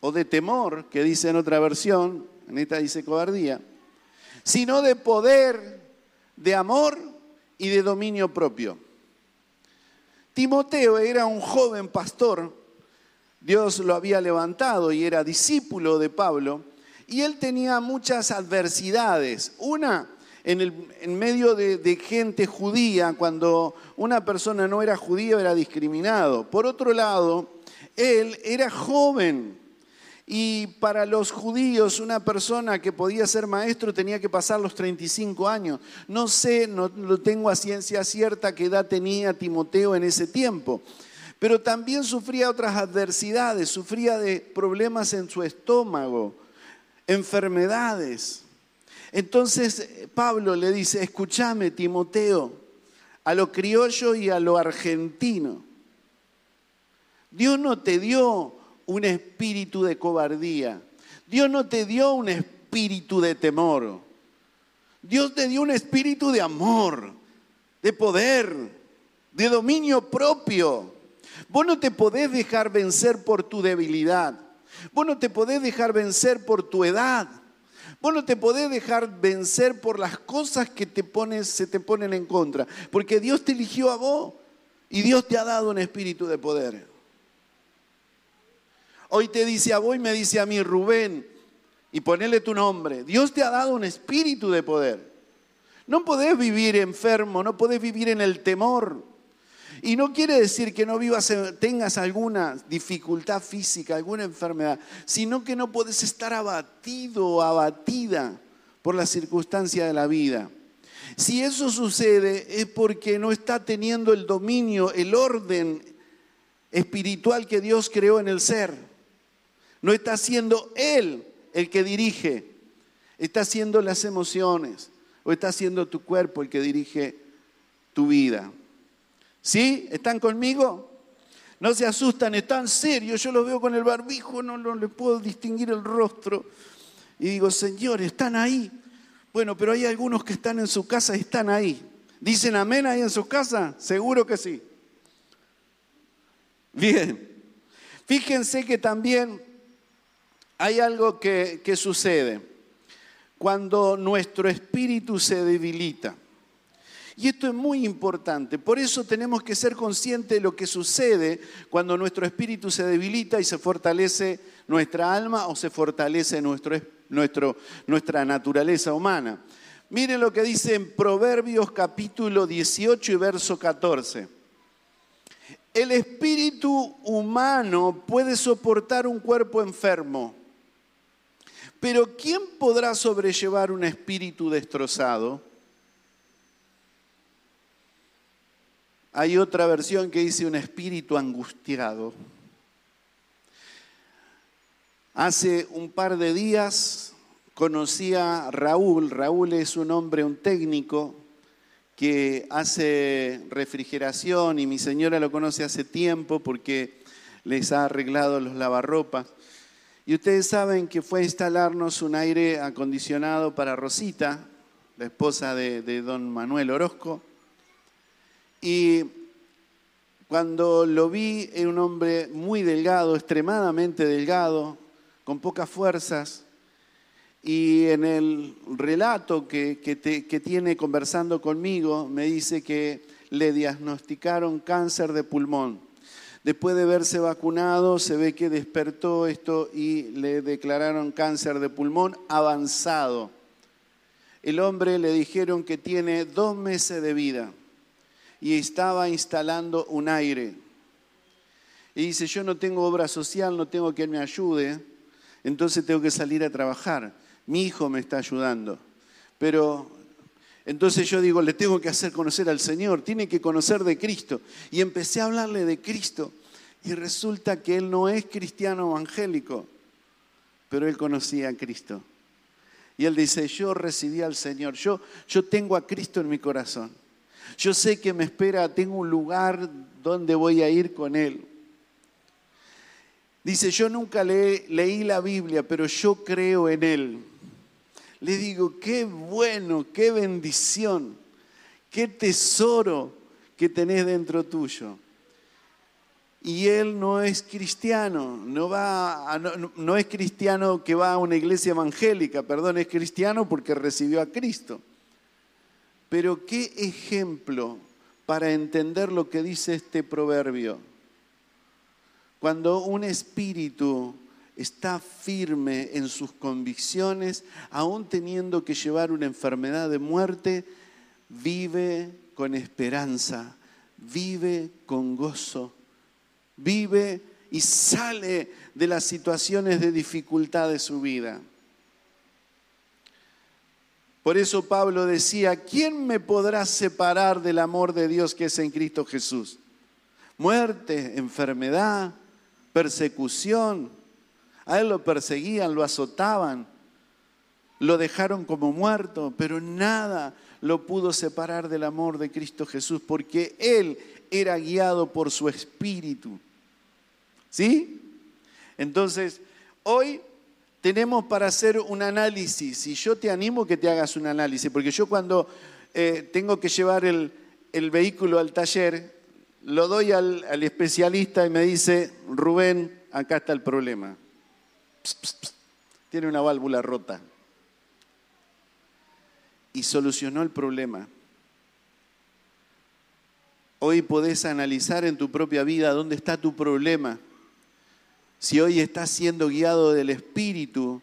o 0.00 0.12
de 0.12 0.24
temor, 0.24 0.90
que 0.90 1.02
dice 1.02 1.30
en 1.30 1.36
otra 1.36 1.58
versión, 1.60 2.26
en 2.48 2.58
esta 2.58 2.78
dice 2.78 3.04
cobardía, 3.04 3.60
sino 4.42 4.82
de 4.82 4.96
poder, 4.96 5.80
de 6.36 6.54
amor 6.54 6.98
y 7.56 7.68
de 7.68 7.82
dominio 7.82 8.32
propio. 8.32 8.78
Timoteo 10.34 10.98
era 10.98 11.26
un 11.26 11.40
joven 11.40 11.88
pastor, 11.88 12.52
Dios 13.40 13.78
lo 13.78 13.94
había 13.94 14.20
levantado 14.20 14.90
y 14.90 15.04
era 15.04 15.22
discípulo 15.22 15.98
de 15.98 16.10
Pablo, 16.10 16.62
y 17.06 17.22
él 17.22 17.38
tenía 17.38 17.80
muchas 17.80 18.30
adversidades. 18.30 19.52
Una, 19.58 20.08
en, 20.44 20.60
el, 20.60 21.08
medio 21.08 21.54
de, 21.54 21.78
de, 21.78 21.96
gente 21.96 22.46
judía, 22.46 23.14
cuando 23.14 23.74
una 23.96 24.24
persona 24.24 24.68
no 24.68 24.82
era 24.82 24.96
judía 24.96 25.40
era 25.40 25.54
discriminado. 25.54 26.50
Por 26.50 26.66
otro 26.66 26.92
lado, 26.92 27.48
él 27.96 28.38
era 28.44 28.70
joven, 28.70 29.58
y 30.26 30.66
para 30.80 31.04
los 31.04 31.30
judíos, 31.30 32.00
una 32.00 32.24
persona 32.24 32.80
que 32.80 32.92
podía 32.92 33.26
ser 33.26 33.46
maestro 33.46 33.92
tenía 33.92 34.18
que 34.18 34.30
pasar 34.30 34.58
los 34.58 34.74
35 34.74 35.46
años. 35.46 35.80
No 36.08 36.28
sé, 36.28 36.66
no 36.66 36.88
lo 36.88 37.20
tengo 37.20 37.50
a 37.50 37.56
ciencia 37.56 38.02
cierta 38.04 38.54
qué 38.54 38.66
edad 38.66 38.86
tenía 38.86 39.34
Timoteo 39.34 39.94
en 39.94 40.02
ese 40.02 40.26
tiempo. 40.26 40.80
Pero 41.38 41.60
también 41.60 42.04
sufría 42.04 42.48
otras 42.48 42.74
adversidades, 42.76 43.68
sufría 43.68 44.18
de 44.18 44.40
problemas 44.40 45.12
en 45.12 45.28
su 45.28 45.42
estómago, 45.42 46.34
enfermedades. 47.06 48.43
Entonces 49.14 50.08
Pablo 50.12 50.56
le 50.56 50.72
dice, 50.72 51.00
escúchame 51.00 51.70
Timoteo, 51.70 52.52
a 53.22 53.32
lo 53.32 53.52
criollo 53.52 54.16
y 54.16 54.28
a 54.28 54.40
lo 54.40 54.58
argentino. 54.58 55.62
Dios 57.30 57.56
no 57.60 57.78
te 57.78 58.00
dio 58.00 58.56
un 58.86 59.04
espíritu 59.04 59.84
de 59.84 59.98
cobardía. 59.98 60.82
Dios 61.28 61.48
no 61.48 61.68
te 61.68 61.86
dio 61.86 62.12
un 62.12 62.28
espíritu 62.28 63.20
de 63.20 63.36
temor. 63.36 64.00
Dios 65.00 65.32
te 65.32 65.46
dio 65.46 65.62
un 65.62 65.70
espíritu 65.70 66.32
de 66.32 66.40
amor, 66.40 67.12
de 67.84 67.92
poder, 67.92 68.52
de 69.30 69.48
dominio 69.48 70.10
propio. 70.10 70.92
Vos 71.50 71.64
no 71.64 71.78
te 71.78 71.92
podés 71.92 72.32
dejar 72.32 72.68
vencer 72.68 73.22
por 73.22 73.44
tu 73.44 73.62
debilidad. 73.62 74.40
Vos 74.92 75.06
no 75.06 75.18
te 75.18 75.30
podés 75.30 75.62
dejar 75.62 75.92
vencer 75.92 76.44
por 76.44 76.68
tu 76.68 76.84
edad. 76.84 77.43
Vos 78.04 78.12
no 78.12 78.22
te 78.22 78.36
podés 78.36 78.68
dejar 78.68 79.18
vencer 79.18 79.80
por 79.80 79.98
las 79.98 80.18
cosas 80.18 80.68
que 80.68 80.84
te 80.84 81.02
pones, 81.02 81.48
se 81.48 81.66
te 81.66 81.80
ponen 81.80 82.12
en 82.12 82.26
contra, 82.26 82.66
porque 82.90 83.18
Dios 83.18 83.42
te 83.46 83.52
eligió 83.52 83.90
a 83.90 83.96
vos 83.96 84.34
y 84.90 85.00
Dios 85.00 85.26
te 85.26 85.38
ha 85.38 85.44
dado 85.44 85.70
un 85.70 85.78
espíritu 85.78 86.26
de 86.26 86.36
poder. 86.36 86.86
Hoy 89.08 89.28
te 89.28 89.46
dice 89.46 89.72
a 89.72 89.78
vos 89.78 89.96
y 89.96 89.98
me 89.98 90.12
dice 90.12 90.38
a 90.38 90.44
mí, 90.44 90.62
Rubén, 90.62 91.26
y 91.92 92.02
ponele 92.02 92.42
tu 92.42 92.52
nombre. 92.52 93.04
Dios 93.04 93.32
te 93.32 93.42
ha 93.42 93.48
dado 93.48 93.72
un 93.72 93.84
espíritu 93.84 94.50
de 94.50 94.62
poder. 94.62 95.10
No 95.86 96.04
podés 96.04 96.36
vivir 96.36 96.76
enfermo, 96.76 97.42
no 97.42 97.56
podés 97.56 97.80
vivir 97.80 98.10
en 98.10 98.20
el 98.20 98.40
temor. 98.40 99.02
Y 99.84 99.96
no 99.96 100.14
quiere 100.14 100.40
decir 100.40 100.72
que 100.72 100.86
no 100.86 100.98
vivas, 100.98 101.30
tengas 101.60 101.98
alguna 101.98 102.56
dificultad 102.70 103.42
física, 103.42 103.94
alguna 103.94 104.24
enfermedad, 104.24 104.80
sino 105.04 105.44
que 105.44 105.54
no 105.54 105.70
puedes 105.70 106.02
estar 106.02 106.32
abatido 106.32 107.26
o 107.26 107.42
abatida 107.42 108.40
por 108.80 108.94
la 108.94 109.04
circunstancia 109.04 109.86
de 109.86 109.92
la 109.92 110.06
vida. 110.06 110.50
Si 111.16 111.42
eso 111.42 111.68
sucede 111.68 112.46
es 112.62 112.64
porque 112.64 113.18
no 113.18 113.30
está 113.30 113.62
teniendo 113.62 114.14
el 114.14 114.26
dominio, 114.26 114.90
el 114.90 115.14
orden 115.14 115.84
espiritual 116.72 117.46
que 117.46 117.60
Dios 117.60 117.90
creó 117.92 118.18
en 118.18 118.28
el 118.28 118.40
ser. 118.40 118.74
No 119.82 119.92
está 119.92 120.16
siendo 120.16 120.72
Él 120.76 121.26
el 121.52 121.68
que 121.68 121.84
dirige, 121.84 122.46
está 123.18 123.44
siendo 123.44 123.82
las 123.82 124.06
emociones 124.06 124.88
o 125.24 125.32
está 125.32 125.52
siendo 125.52 125.86
tu 125.86 126.02
cuerpo 126.02 126.40
el 126.40 126.48
que 126.48 126.62
dirige 126.62 127.18
tu 127.92 128.06
vida. 128.06 128.50
¿Sí? 129.44 129.86
¿Están 129.90 130.20
conmigo? 130.20 130.90
No 131.60 131.74
se 131.74 131.84
asustan, 131.84 132.34
están 132.34 132.66
serios. 132.66 133.22
Yo 133.22 133.30
los 133.30 133.44
veo 133.44 133.60
con 133.60 133.74
el 133.74 133.84
barbijo, 133.84 134.42
no, 134.42 134.56
no 134.56 134.74
le 134.74 134.88
puedo 134.88 135.20
distinguir 135.20 135.68
el 135.68 135.84
rostro. 135.84 136.46
Y 137.18 137.28
digo, 137.28 137.50
Señor, 137.50 138.00
están 138.00 138.36
ahí. 138.36 138.72
Bueno, 139.34 139.54
pero 139.54 139.72
hay 139.72 139.84
algunos 139.84 140.24
que 140.24 140.32
están 140.32 140.60
en 140.60 140.66
su 140.66 140.86
casa 140.86 141.14
y 141.14 141.20
están 141.20 141.50
ahí. 141.50 141.86
¿Dicen 142.20 142.56
amén 142.56 142.86
ahí 142.86 143.02
en 143.02 143.10
sus 143.10 143.26
casas? 143.26 143.74
Seguro 143.78 144.26
que 144.26 144.38
sí. 144.38 144.62
Bien. 146.72 147.30
Fíjense 148.06 148.64
que 148.64 148.78
también 148.78 149.42
hay 150.56 150.80
algo 150.80 151.20
que 151.20 151.76
sucede 151.76 152.40
cuando 153.36 153.98
nuestro 153.98 154.48
espíritu 154.48 155.18
se 155.18 155.44
debilita. 155.44 156.16
Y 157.16 157.28
esto 157.28 157.46
es 157.46 157.54
muy 157.54 157.84
importante. 157.84 158.58
Por 158.58 158.78
eso 158.78 159.04
tenemos 159.04 159.42
que 159.42 159.54
ser 159.54 159.76
conscientes 159.76 160.30
de 160.30 160.40
lo 160.40 160.56
que 160.56 160.66
sucede 160.66 161.40
cuando 161.70 161.96
nuestro 161.96 162.26
espíritu 162.26 162.70
se 162.70 162.84
debilita 162.84 163.40
y 163.40 163.44
se 163.44 163.58
fortalece 163.58 164.40
nuestra 164.66 165.14
alma 165.14 165.46
o 165.46 165.54
se 165.54 165.70
fortalece 165.70 166.42
nuestra 166.42 168.24
naturaleza 168.24 168.92
humana. 168.92 169.40
Miren 169.90 170.20
lo 170.20 170.32
que 170.32 170.42
dice 170.42 170.74
en 170.74 170.90
Proverbios 170.96 171.70
capítulo 171.70 172.48
18 172.48 173.12
y 173.12 173.16
verso 173.16 173.58
14. 173.58 174.28
El 175.72 175.92
espíritu 175.92 176.96
humano 177.04 178.02
puede 178.06 178.36
soportar 178.36 179.06
un 179.06 179.20
cuerpo 179.20 179.62
enfermo, 179.62 180.34
pero 181.78 182.16
¿quién 182.16 182.40
podrá 182.58 182.94
sobrellevar 182.94 183.70
un 183.70 183.84
espíritu 183.84 184.50
destrozado? 184.50 185.53
Hay 189.16 189.38
otra 189.38 189.68
versión 189.68 190.10
que 190.10 190.18
dice 190.18 190.44
un 190.44 190.56
espíritu 190.56 191.16
angustiado. 191.16 192.12
Hace 195.14 195.68
un 195.70 195.92
par 195.92 196.18
de 196.18 196.34
días 196.34 197.12
conocí 197.54 198.14
a 198.14 198.50
Raúl. 198.50 199.10
Raúl 199.10 199.52
es 199.52 199.76
un 199.76 199.92
hombre, 199.92 200.24
un 200.24 200.34
técnico 200.34 201.14
que 201.94 202.48
hace 202.50 203.40
refrigeración 203.50 204.58
y 204.58 204.66
mi 204.66 204.80
señora 204.80 205.20
lo 205.20 205.30
conoce 205.30 205.62
hace 205.62 205.84
tiempo 205.84 206.40
porque 206.40 207.04
les 207.44 207.70
ha 207.70 207.84
arreglado 207.84 208.40
los 208.40 208.56
lavarropas. 208.56 209.28
Y 210.06 210.14
ustedes 210.14 210.48
saben 210.48 210.88
que 210.88 211.02
fue 211.02 211.20
a 211.20 211.22
instalarnos 211.22 212.02
un 212.02 212.16
aire 212.16 212.58
acondicionado 212.58 213.54
para 213.54 213.76
Rosita, 213.76 214.44
la 214.96 215.04
esposa 215.04 215.54
de, 215.54 215.82
de 215.82 216.02
don 216.02 216.28
Manuel 216.28 216.72
Orozco. 216.72 217.22
Y 218.64 219.04
cuando 220.26 220.86
lo 220.86 221.10
vi, 221.10 221.50
era 221.52 221.68
un 221.68 221.78
hombre 221.78 222.28
muy 222.32 222.62
delgado, 222.62 223.14
extremadamente 223.14 224.06
delgado, 224.06 224.78
con 225.22 225.38
pocas 225.38 225.68
fuerzas. 225.68 226.44
Y 227.42 227.88
en 227.88 228.06
el 228.06 228.56
relato 228.66 229.46
que, 229.46 229.80
que, 229.82 230.40
tiene 230.40 230.78
conversando 230.78 231.42
conmigo, 231.42 232.08
me 232.08 232.24
dice 232.24 232.62
que 232.62 233.06
le 233.28 233.52
diagnosticaron 233.52 234.60
cáncer 234.60 235.12
de 235.12 235.24
pulmón. 235.24 235.78
Después 236.42 236.74
de 236.74 236.86
verse 236.86 237.18
vacunado, 237.18 237.98
se 237.98 238.16
ve 238.16 238.34
que 238.34 238.48
despertó 238.48 239.26
esto 239.26 239.68
y 239.74 240.04
le 240.04 240.40
declararon 240.40 241.12
cáncer 241.12 241.58
de 241.58 241.68
pulmón 241.68 242.16
avanzado. 242.30 243.30
El 244.42 244.58
hombre 244.58 244.98
le 244.98 245.12
dijeron 245.12 245.64
que 245.64 245.76
tiene 245.76 246.24
dos 246.24 246.56
meses 246.56 247.02
de 247.02 247.12
vida 247.12 247.52
y 248.40 248.54
estaba 248.54 249.08
instalando 249.08 249.84
un 249.86 250.08
aire. 250.08 250.54
Y 251.94 252.06
dice, 252.06 252.26
yo 252.26 252.42
no 252.42 252.56
tengo 252.56 252.84
obra 252.84 253.06
social, 253.06 253.56
no 253.56 253.68
tengo 253.68 253.94
quien 253.94 254.10
me 254.10 254.18
ayude, 254.18 254.80
entonces 255.44 255.86
tengo 255.86 256.00
que 256.00 256.10
salir 256.10 256.42
a 256.42 256.50
trabajar. 256.50 257.12
Mi 257.46 257.62
hijo 257.64 257.88
me 257.88 258.00
está 258.00 258.18
ayudando. 258.18 258.78
Pero 259.38 259.90
entonces 260.64 261.08
yo 261.08 261.20
digo, 261.20 261.42
le 261.42 261.54
tengo 261.54 261.80
que 261.80 261.88
hacer 261.88 262.12
conocer 262.12 262.48
al 262.48 262.58
Señor, 262.58 263.02
tiene 263.02 263.28
que 263.28 263.40
conocer 263.40 263.84
de 263.84 263.98
Cristo. 263.98 264.40
Y 264.70 264.80
empecé 264.80 265.20
a 265.20 265.26
hablarle 265.26 265.64
de 265.64 265.80
Cristo. 265.80 266.32
Y 266.84 266.94
resulta 266.94 267.62
que 267.62 267.76
él 267.76 267.90
no 267.90 268.08
es 268.08 268.26
cristiano 268.26 268.90
evangélico, 268.90 269.66
pero 270.68 270.88
él 270.88 270.96
conocía 270.96 271.48
a 271.48 271.54
Cristo. 271.54 272.02
Y 272.96 273.06
él 273.06 273.16
dice, 273.16 273.48
yo 273.48 273.74
recibí 273.74 274.22
al 274.22 274.34
Señor, 274.34 274.74
yo, 274.74 275.00
yo 275.28 275.44
tengo 275.44 275.76
a 275.76 275.86
Cristo 275.86 276.20
en 276.20 276.28
mi 276.28 276.38
corazón. 276.38 276.90
Yo 277.58 277.74
sé 277.74 278.00
que 278.00 278.12
me 278.12 278.24
espera, 278.24 278.68
tengo 278.68 278.96
un 278.96 279.10
lugar 279.10 279.68
donde 280.02 280.34
voy 280.34 280.62
a 280.62 280.68
ir 280.68 280.94
con 280.94 281.16
Él. 281.16 281.44
Dice, 283.42 283.70
yo 283.70 283.88
nunca 283.88 284.24
leí 284.24 285.04
la 285.04 285.20
Biblia, 285.20 285.62
pero 285.62 285.86
yo 285.86 286.14
creo 286.24 286.68
en 286.68 286.82
Él. 286.82 287.18
Le 288.20 288.38
digo, 288.38 288.78
qué 288.80 289.04
bueno, 289.04 289.84
qué 289.92 290.10
bendición, 290.10 291.16
qué 291.90 292.08
tesoro 292.08 293.12
que 293.56 293.68
tenés 293.68 294.06
dentro 294.06 294.44
tuyo. 294.44 294.96
Y 296.42 296.68
él 296.68 296.98
no 297.00 297.22
es 297.22 297.42
cristiano, 297.42 298.36
no, 298.36 298.68
va 298.68 299.40
no 299.76 299.96
es 299.96 300.06
cristiano 300.06 300.84
que 300.84 300.94
va 300.94 301.12
a 301.12 301.18
una 301.18 301.36
iglesia 301.36 301.70
evangélica, 301.70 302.42
perdón, 302.42 302.76
es 302.76 302.86
cristiano 302.86 303.48
porque 303.48 303.74
recibió 303.74 304.20
a 304.20 304.26
Cristo. 304.26 304.80
Pero 306.08 306.46
qué 306.46 306.72
ejemplo 306.76 307.78
para 308.26 308.52
entender 308.52 309.12
lo 309.12 309.28
que 309.28 309.42
dice 309.42 309.74
este 309.74 310.02
proverbio. 310.02 310.78
Cuando 312.38 312.84
un 312.84 313.04
espíritu 313.04 314.14
está 314.56 315.00
firme 315.00 315.90
en 315.94 316.08
sus 316.08 316.32
convicciones, 316.32 317.44
aún 317.70 318.08
teniendo 318.08 318.64
que 318.64 318.74
llevar 318.74 319.12
una 319.12 319.26
enfermedad 319.26 319.90
de 319.90 319.98
muerte, 319.98 320.64
vive 321.28 322.10
con 322.34 322.54
esperanza, 322.54 323.56
vive 323.96 324.70
con 324.86 325.16
gozo, 325.16 325.74
vive 326.56 327.20
y 327.50 327.60
sale 327.60 328.50
de 328.74 328.86
las 328.86 329.04
situaciones 329.04 329.80
de 329.80 329.92
dificultad 329.92 330.68
de 330.68 330.78
su 330.78 331.00
vida. 331.00 331.40
Por 334.24 334.38
eso 334.38 334.64
Pablo 334.64 335.04
decía, 335.04 335.54
¿quién 335.54 336.06
me 336.06 336.18
podrá 336.18 336.64
separar 336.64 337.42
del 337.42 337.58
amor 337.58 337.92
de 337.92 338.08
Dios 338.08 338.34
que 338.34 338.46
es 338.46 338.58
en 338.58 338.70
Cristo 338.70 339.04
Jesús? 339.04 339.58
Muerte, 340.38 341.18
enfermedad, 341.18 342.14
persecución. 342.72 343.90
A 344.64 344.80
él 344.80 344.88
lo 344.88 345.04
perseguían, 345.04 345.74
lo 345.74 345.82
azotaban, 345.82 346.66
lo 347.78 347.98
dejaron 347.98 348.46
como 348.46 348.72
muerto, 348.72 349.34
pero 349.36 349.60
nada 349.60 350.32
lo 350.62 350.86
pudo 350.86 351.12
separar 351.12 351.68
del 351.68 351.84
amor 351.84 352.16
de 352.16 352.30
Cristo 352.30 352.64
Jesús, 352.64 353.02
porque 353.06 353.54
él 353.58 353.98
era 354.30 354.56
guiado 354.56 355.12
por 355.12 355.30
su 355.30 355.50
espíritu. 355.50 356.40
¿Sí? 357.50 358.00
Entonces, 358.78 359.42
hoy 359.82 360.22
tenemos 360.84 361.24
para 361.24 361.46
hacer 361.46 361.80
un 361.80 362.02
análisis 362.02 362.86
y 362.86 362.94
yo 362.94 363.16
te 363.16 363.30
animo 363.30 363.64
que 363.64 363.78
te 363.78 363.88
hagas 363.88 364.16
un 364.16 364.26
análisis, 364.26 364.70
porque 364.70 364.90
yo 364.90 365.06
cuando 365.06 365.48
eh, 365.94 366.28
tengo 366.30 366.60
que 366.60 366.68
llevar 366.68 367.06
el, 367.06 367.32
vehículo 367.90 368.38
al 368.38 368.52
taller, 368.52 369.18
lo 369.62 369.88
doy 369.88 370.12
al, 370.12 370.44
especialista 370.62 371.46
y 371.46 371.48
me 371.48 371.62
dice, 371.62 372.12
Rubén, 372.28 373.00
acá 373.12 373.38
está 373.38 373.54
el 373.54 373.62
problema. 373.62 374.14
Tiene 376.10 376.26
una 376.26 376.42
válvula 376.42 376.82
rota. 376.82 377.18
y 379.72 379.84
solucionó 379.84 380.42
el 380.42 380.50
problema. 380.50 381.08
Hoy 383.78 384.02
podés 384.02 384.44
analizar 384.44 385.06
en 385.06 385.16
tu 385.16 385.30
propia 385.30 385.64
vida 385.64 385.94
dónde 385.94 386.14
está 386.14 386.36
tu 386.36 386.54
problema. 386.54 387.18
Si 388.44 388.60
hoy 388.60 388.80
estás 388.80 389.08
siendo 389.08 389.48
guiado 389.48 389.94
del 389.94 390.10
Espíritu, 390.10 391.00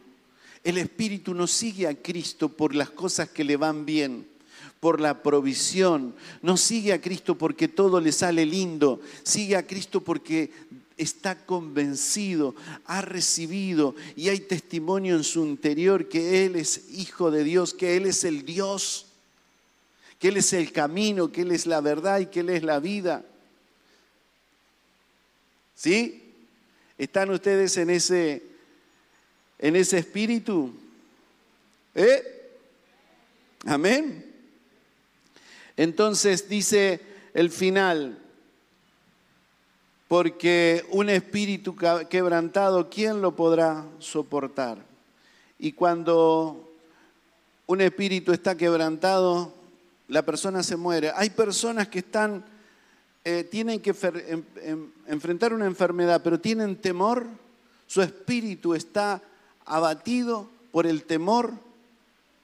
el 0.64 0.78
Espíritu 0.78 1.34
no 1.34 1.48
sigue 1.48 1.88
a 1.88 1.96
Cristo 1.96 2.50
por 2.50 2.76
las 2.76 2.92
cosas 2.92 3.30
que 3.30 3.44
le 3.44 3.58
van 3.58 3.84
bien, 3.84 4.28
por 4.80 5.02
la 5.02 5.24
provisión, 5.24 6.14
no 6.44 6.56
sigue 6.56 6.94
a 6.94 7.02
Cristo 7.02 7.40
porque 7.40 7.68
todo 7.68 8.00
le 8.00 8.12
sale 8.12 8.46
lindo, 8.46 9.02
sigue 9.24 9.56
a 9.56 9.66
Cristo 9.66 10.02
porque 10.02 10.52
está 10.98 11.36
convencido, 11.48 12.54
ha 12.86 13.02
recibido 13.02 13.96
y 14.16 14.30
hay 14.30 14.42
testimonio 14.42 15.16
en 15.16 15.24
su 15.24 15.44
interior 15.44 16.10
que 16.10 16.46
Él 16.46 16.56
es 16.56 16.92
hijo 16.92 17.32
de 17.32 17.44
Dios, 17.44 17.74
que 17.74 17.98
Él 17.98 18.06
es 18.06 18.24
el 18.24 18.46
Dios, 18.46 19.08
que 20.20 20.28
Él 20.28 20.38
es 20.38 20.54
el 20.54 20.72
camino, 20.72 21.32
que 21.32 21.42
Él 21.42 21.52
es 21.54 21.66
la 21.66 21.82
verdad 21.82 22.20
y 22.20 22.28
que 22.28 22.42
Él 22.42 22.50
es 22.52 22.62
la 22.62 22.80
vida. 22.80 23.26
¿Sí? 25.74 26.21
¿Están 27.02 27.32
ustedes 27.32 27.76
en 27.78 27.90
ese, 27.90 28.44
en 29.58 29.76
ese 29.76 29.98
espíritu? 29.98 30.72
¿Eh? 31.96 32.60
Amén. 33.66 34.24
Entonces 35.76 36.48
dice 36.48 37.02
el 37.34 37.50
final, 37.50 38.20
porque 40.08 40.86
un 40.92 41.10
espíritu 41.10 41.76
quebrantado, 42.08 42.88
¿quién 42.88 43.20
lo 43.20 43.36
podrá 43.36 43.84
soportar? 43.98 44.86
Y 45.58 45.72
cuando 45.72 46.72
un 47.66 47.82
espíritu 47.82 48.32
está 48.32 48.56
quebrantado, 48.56 49.56
la 50.08 50.22
persona 50.24 50.62
se 50.62 50.76
muere. 50.76 51.12
Hay 51.16 51.32
personas 51.32 51.88
que 51.88 51.98
están, 51.98 52.46
eh, 53.24 53.44
tienen 53.44 53.80
que 53.80 53.94
enfrentar 55.08 55.54
una 55.54 55.66
enfermedad, 55.66 56.22
pero 56.24 56.40
tienen 56.40 56.76
temor, 56.78 57.28
su 57.88 58.02
espíritu 58.02 58.74
está 58.74 59.22
abatido 59.66 60.50
por 60.72 60.88
el 60.88 61.04
temor 61.04 61.54